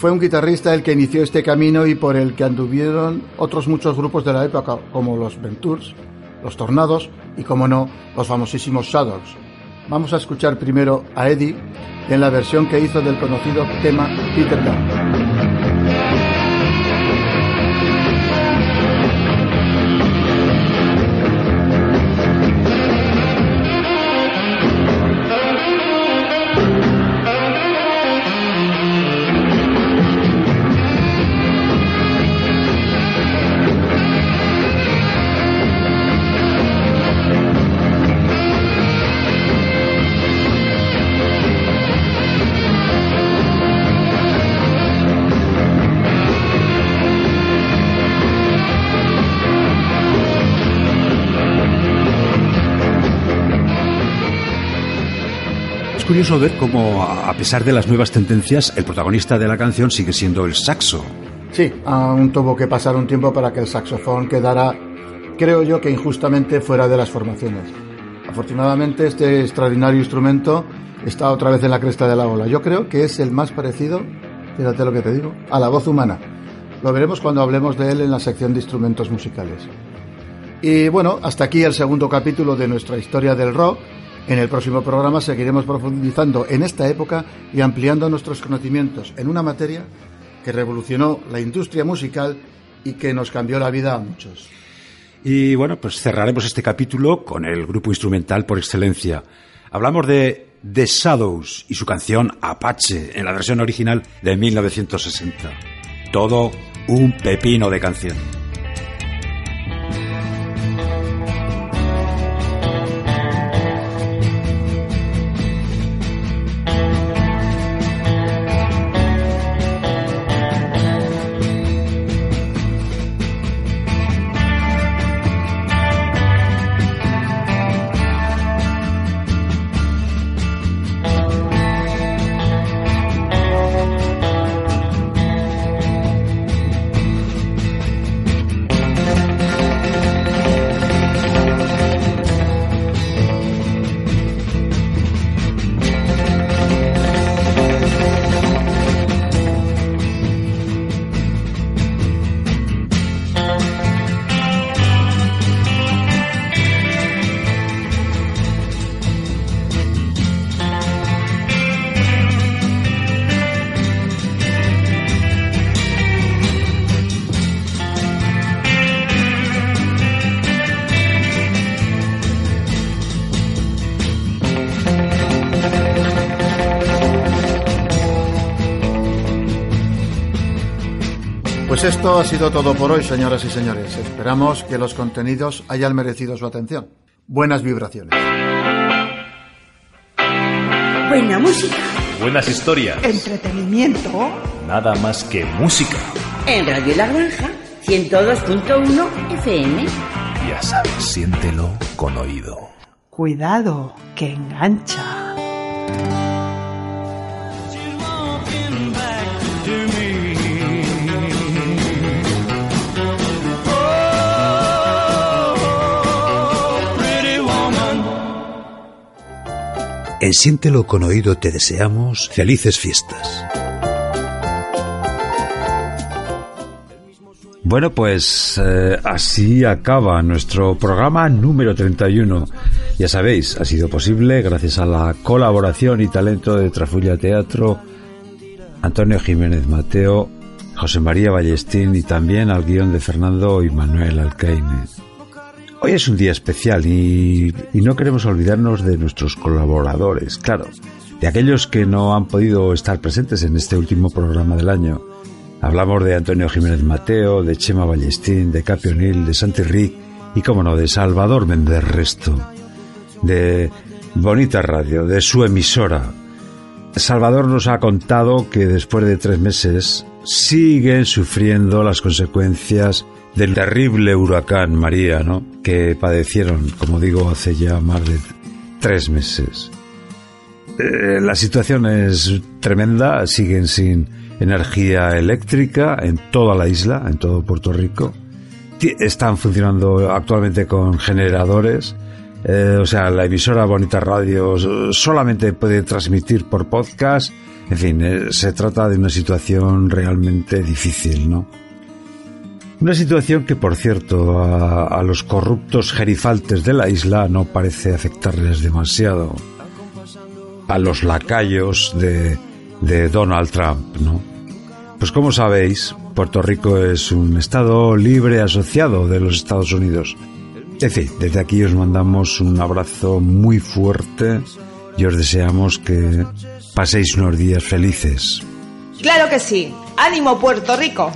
Fue 0.03 0.11
un 0.11 0.19
guitarrista 0.19 0.73
el 0.73 0.83
que 0.83 0.91
inició 0.91 1.23
este 1.23 1.43
camino 1.43 1.87
y 1.87 1.95
por 1.95 2.17
el 2.17 2.35
que 2.35 2.43
anduvieron 2.43 3.23
otros 3.37 3.69
muchos 3.69 3.95
grupos 3.95 4.25
de 4.25 4.33
la 4.33 4.43
época, 4.43 4.77
como 4.91 5.15
los 5.15 5.41
Ventures, 5.41 5.95
los 6.43 6.57
Tornados 6.57 7.09
y, 7.37 7.43
como 7.43 7.69
no, 7.69 7.89
los 8.13 8.27
famosísimos 8.27 8.85
Shadows. 8.87 9.37
Vamos 9.87 10.11
a 10.11 10.17
escuchar 10.17 10.59
primero 10.59 11.05
a 11.15 11.29
Eddie 11.29 11.55
en 12.09 12.19
la 12.19 12.29
versión 12.29 12.67
que 12.67 12.81
hizo 12.81 12.99
del 12.99 13.17
conocido 13.17 13.65
tema 13.81 14.09
Peter 14.35 14.61
Gunn. 14.61 15.12
Curioso 56.13 56.39
ver 56.39 56.55
cómo, 56.59 57.01
a 57.01 57.33
pesar 57.33 57.63
de 57.63 57.73
las 57.73 57.87
nuevas 57.87 58.11
tendencias, 58.11 58.71
el 58.77 58.85
protagonista 58.85 59.39
de 59.39 59.47
la 59.47 59.57
canción 59.57 59.89
sigue 59.89 60.13
siendo 60.13 60.45
el 60.45 60.53
saxo. 60.53 61.03
Sí, 61.51 61.73
aún 61.85 62.31
tuvo 62.31 62.55
que 62.55 62.67
pasar 62.67 62.95
un 62.95 63.07
tiempo 63.07 63.33
para 63.33 63.51
que 63.51 63.61
el 63.61 63.65
saxofón 63.65 64.29
quedara, 64.29 64.77
creo 65.39 65.63
yo 65.63 65.81
que 65.81 65.89
injustamente 65.89 66.61
fuera 66.61 66.87
de 66.87 66.97
las 66.97 67.09
formaciones. 67.09 67.63
Afortunadamente 68.29 69.07
este 69.07 69.41
extraordinario 69.41 69.99
instrumento 69.99 70.63
está 71.03 71.31
otra 71.31 71.49
vez 71.49 71.63
en 71.63 71.71
la 71.71 71.79
cresta 71.79 72.07
de 72.07 72.15
la 72.15 72.27
ola. 72.27 72.45
Yo 72.45 72.61
creo 72.61 72.87
que 72.87 73.05
es 73.05 73.19
el 73.19 73.31
más 73.31 73.51
parecido, 73.51 73.99
fíjate 74.55 74.85
lo 74.85 74.93
que 74.93 75.01
te 75.01 75.15
digo, 75.15 75.33
a 75.49 75.59
la 75.59 75.69
voz 75.69 75.87
humana. 75.87 76.19
Lo 76.83 76.93
veremos 76.93 77.21
cuando 77.21 77.41
hablemos 77.41 77.75
de 77.75 77.91
él 77.91 78.01
en 78.01 78.11
la 78.11 78.19
sección 78.19 78.53
de 78.53 78.59
instrumentos 78.59 79.09
musicales. 79.09 79.67
Y 80.61 80.89
bueno, 80.89 81.17
hasta 81.23 81.45
aquí 81.45 81.63
el 81.63 81.73
segundo 81.73 82.07
capítulo 82.07 82.55
de 82.55 82.67
nuestra 82.67 82.99
historia 82.99 83.33
del 83.33 83.55
rock. 83.55 83.79
En 84.27 84.39
el 84.39 84.47
próximo 84.47 84.81
programa 84.81 85.19
seguiremos 85.19 85.65
profundizando 85.65 86.45
en 86.49 86.63
esta 86.63 86.87
época 86.87 87.25
y 87.53 87.59
ampliando 87.59 88.09
nuestros 88.09 88.41
conocimientos 88.41 89.13
en 89.17 89.27
una 89.27 89.43
materia 89.43 89.83
que 90.43 90.51
revolucionó 90.51 91.19
la 91.31 91.39
industria 91.39 91.83
musical 91.83 92.37
y 92.85 92.93
que 92.93 93.13
nos 93.13 93.31
cambió 93.31 93.59
la 93.59 93.69
vida 93.69 93.93
a 93.93 93.99
muchos. 93.99 94.49
Y 95.23 95.55
bueno, 95.55 95.79
pues 95.79 96.01
cerraremos 96.01 96.45
este 96.45 96.63
capítulo 96.63 97.23
con 97.23 97.45
el 97.45 97.65
grupo 97.65 97.91
instrumental 97.91 98.45
por 98.45 98.57
excelencia. 98.57 99.23
Hablamos 99.71 100.07
de 100.07 100.53
The 100.71 100.85
Shadows 100.85 101.65
y 101.69 101.75
su 101.75 101.85
canción 101.85 102.37
Apache 102.41 103.17
en 103.17 103.25
la 103.25 103.31
versión 103.31 103.59
original 103.59 104.03
de 104.21 104.37
1960. 104.37 105.51
Todo 106.11 106.51
un 106.87 107.17
pepino 107.17 107.69
de 107.69 107.79
canción. 107.79 108.42
Sido 182.49 182.61
todo 182.61 182.75
por 182.75 182.91
hoy, 182.91 183.01
señoras 183.01 183.45
y 183.45 183.49
señores. 183.49 183.95
Esperamos 183.95 184.63
que 184.65 184.77
los 184.77 184.93
contenidos 184.93 185.63
hayan 185.69 185.95
merecido 185.95 186.35
su 186.35 186.45
atención. 186.45 186.89
Buenas 187.25 187.61
vibraciones. 187.61 188.19
Buena 191.07 191.39
música 191.39 191.77
Buenas 192.19 192.49
historias. 192.49 193.01
Entretenimiento. 193.01 194.29
Nada 194.67 194.93
más 194.95 195.23
que 195.23 195.45
música. 195.45 195.97
en 196.45 196.65
Radio 196.65 196.95
La 196.97 197.07
Granja 197.07 197.49
102.1 197.85 199.33
FM. 199.35 199.85
Ya 200.49 200.61
sabes, 200.61 200.91
siéntelo 200.99 201.69
con 201.95 202.17
oído. 202.17 202.57
Cuidado, 203.09 203.95
que 204.15 204.33
engancha. 204.33 205.22
En 220.23 220.31
Siéntelo 220.31 220.87
con 220.87 221.03
oído 221.03 221.35
te 221.35 221.51
deseamos 221.51 222.29
felices 222.29 222.79
fiestas. 222.79 223.43
Bueno, 227.61 227.91
pues 227.91 228.57
eh, 228.63 228.97
así 229.03 229.65
acaba 229.65 230.21
nuestro 230.21 230.77
programa 230.77 231.27
número 231.27 231.75
31. 231.75 232.45
Ya 232.97 233.09
sabéis, 233.09 233.59
ha 233.59 233.65
sido 233.65 233.89
posible 233.89 234.41
gracias 234.41 234.79
a 234.79 234.85
la 234.85 235.13
colaboración 235.23 235.99
y 235.99 236.07
talento 236.07 236.55
de 236.55 236.69
Trafulla 236.69 237.17
Teatro, 237.17 237.81
Antonio 238.81 239.19
Jiménez 239.19 239.67
Mateo, 239.67 240.29
José 240.77 241.01
María 241.01 241.31
Ballestín 241.31 241.95
y 241.95 242.01
también 242.01 242.49
al 242.49 242.63
guion 242.63 242.93
de 242.93 243.01
Fernando 243.01 243.61
y 243.61 243.69
Manuel 243.69 244.19
Alcaine. 244.19 244.87
Hoy 245.85 245.91
es 245.91 246.07
un 246.07 246.15
día 246.15 246.31
especial 246.31 246.85
y, 246.85 247.53
no 247.73 247.97
queremos 247.97 248.25
olvidarnos 248.25 248.85
de 248.85 248.97
nuestros 248.97 249.35
colaboradores, 249.35 250.37
claro, 250.37 250.67
de 251.19 251.27
aquellos 251.27 251.67
que 251.67 251.85
no 251.85 252.15
han 252.15 252.25
podido 252.29 252.71
estar 252.71 253.01
presentes 253.01 253.43
en 253.43 253.57
este 253.57 253.75
último 253.75 254.09
programa 254.09 254.55
del 254.55 254.69
año. 254.69 255.01
Hablamos 255.59 256.01
de 256.05 256.15
Antonio 256.15 256.47
Jiménez 256.47 256.81
Mateo, 256.83 257.43
de 257.43 257.57
Chema 257.57 257.83
Ballestín, 257.83 258.53
de 258.53 258.63
Capi 258.63 258.87
O'Neill, 258.87 259.25
de 259.25 259.33
Santi 259.33 259.61
y, 260.33 260.41
como 260.41 260.63
no, 260.63 260.77
de 260.77 260.87
Salvador 260.87 261.45
Méndez 261.47 261.83
Resto, 261.83 262.33
de 263.21 263.69
Bonita 264.15 264.61
Radio, 264.61 265.05
de 265.05 265.19
su 265.19 265.43
emisora. 265.43 266.13
Salvador 266.95 267.49
nos 267.49 267.67
ha 267.67 267.79
contado 267.79 268.49
que 268.49 268.67
después 268.67 269.05
de 269.05 269.17
tres 269.17 269.37
meses 269.37 270.05
siguen 270.23 271.03
sufriendo 271.03 271.83
las 271.83 271.99
consecuencias 271.99 273.05
del 273.35 273.53
terrible 273.53 274.15
huracán 274.15 274.75
María, 274.75 275.19
¿no? 275.19 275.43
Que 275.63 275.95
padecieron, 275.99 276.69
como 276.77 276.99
digo, 276.99 277.29
hace 277.29 277.55
ya 277.55 277.79
más 277.79 278.05
de 278.05 278.17
tres 278.79 279.09
meses. 279.09 279.71
Eh, 280.79 281.19
la 281.21 281.35
situación 281.35 281.85
es 281.85 282.41
tremenda, 282.59 283.25
siguen 283.27 283.67
sin 283.67 284.07
energía 284.39 285.17
eléctrica 285.17 285.97
en 286.01 286.19
toda 286.31 286.55
la 286.55 286.67
isla, 286.67 287.03
en 287.07 287.17
todo 287.17 287.43
Puerto 287.43 287.71
Rico. 287.71 288.13
Están 288.99 289.37
funcionando 289.37 290.11
actualmente 290.11 290.65
con 290.67 290.99
generadores. 290.99 291.95
eh, 292.43 292.77
o 292.81 292.85
sea, 292.85 293.09
la 293.09 293.23
emisora 293.23 293.63
Bonita 293.63 294.01
Radio 294.01 294.57
solamente 294.91 295.53
puede 295.53 295.83
transmitir 295.83 296.43
por 296.45 296.67
podcast. 296.67 297.31
En 297.69 297.77
fin, 297.77 298.01
eh, 298.01 298.25
se 298.31 298.51
trata 298.51 298.89
de 298.89 298.97
una 298.97 299.09
situación 299.09 299.89
realmente 299.89 300.61
difícil, 300.61 301.29
¿no? 301.29 301.47
Una 302.83 302.95
situación 302.95 303.45
que, 303.45 303.55
por 303.55 303.77
cierto, 303.77 304.43
a, 304.43 305.01
los 305.03 305.23
corruptos 305.23 305.93
gerifaltes 305.93 306.65
de 306.65 306.73
la 306.73 306.89
isla 306.89 307.29
no 307.29 307.45
parece 307.45 307.95
afectarles 307.95 308.61
demasiado. 308.61 309.33
A 310.67 310.77
los 310.79 311.01
lacayos 311.01 311.95
de, 311.97 312.37
de 312.81 313.07
Donald 313.07 313.51
Trump, 313.51 313.95
¿no? 314.01 314.19
Pues 314.99 315.13
como 315.13 315.31
sabéis, 315.31 315.95
Puerto 316.13 316.41
Rico 316.41 316.77
es 316.77 317.13
un 317.13 317.37
estado 317.37 317.95
libre 317.95 318.41
asociado 318.41 319.07
de 319.07 319.21
los 319.21 319.35
Estados 319.37 319.71
Unidos. 319.71 320.17
En 320.81 320.91
fin, 320.91 321.09
desde 321.21 321.39
aquí 321.39 321.63
os 321.63 321.73
mandamos 321.73 322.41
un 322.41 322.59
abrazo 322.59 323.21
muy 323.21 323.59
fuerte 323.59 324.41
y 324.97 325.05
os 325.05 325.15
deseamos 325.15 325.79
que 325.79 326.25
paséis 326.75 327.15
unos 327.15 327.37
días 327.37 327.63
felices. 327.63 328.43
Claro 329.01 329.29
que 329.29 329.39
sí. 329.39 329.73
¡Ánimo, 329.95 330.37
Puerto 330.37 330.75
Rico! 330.75 331.13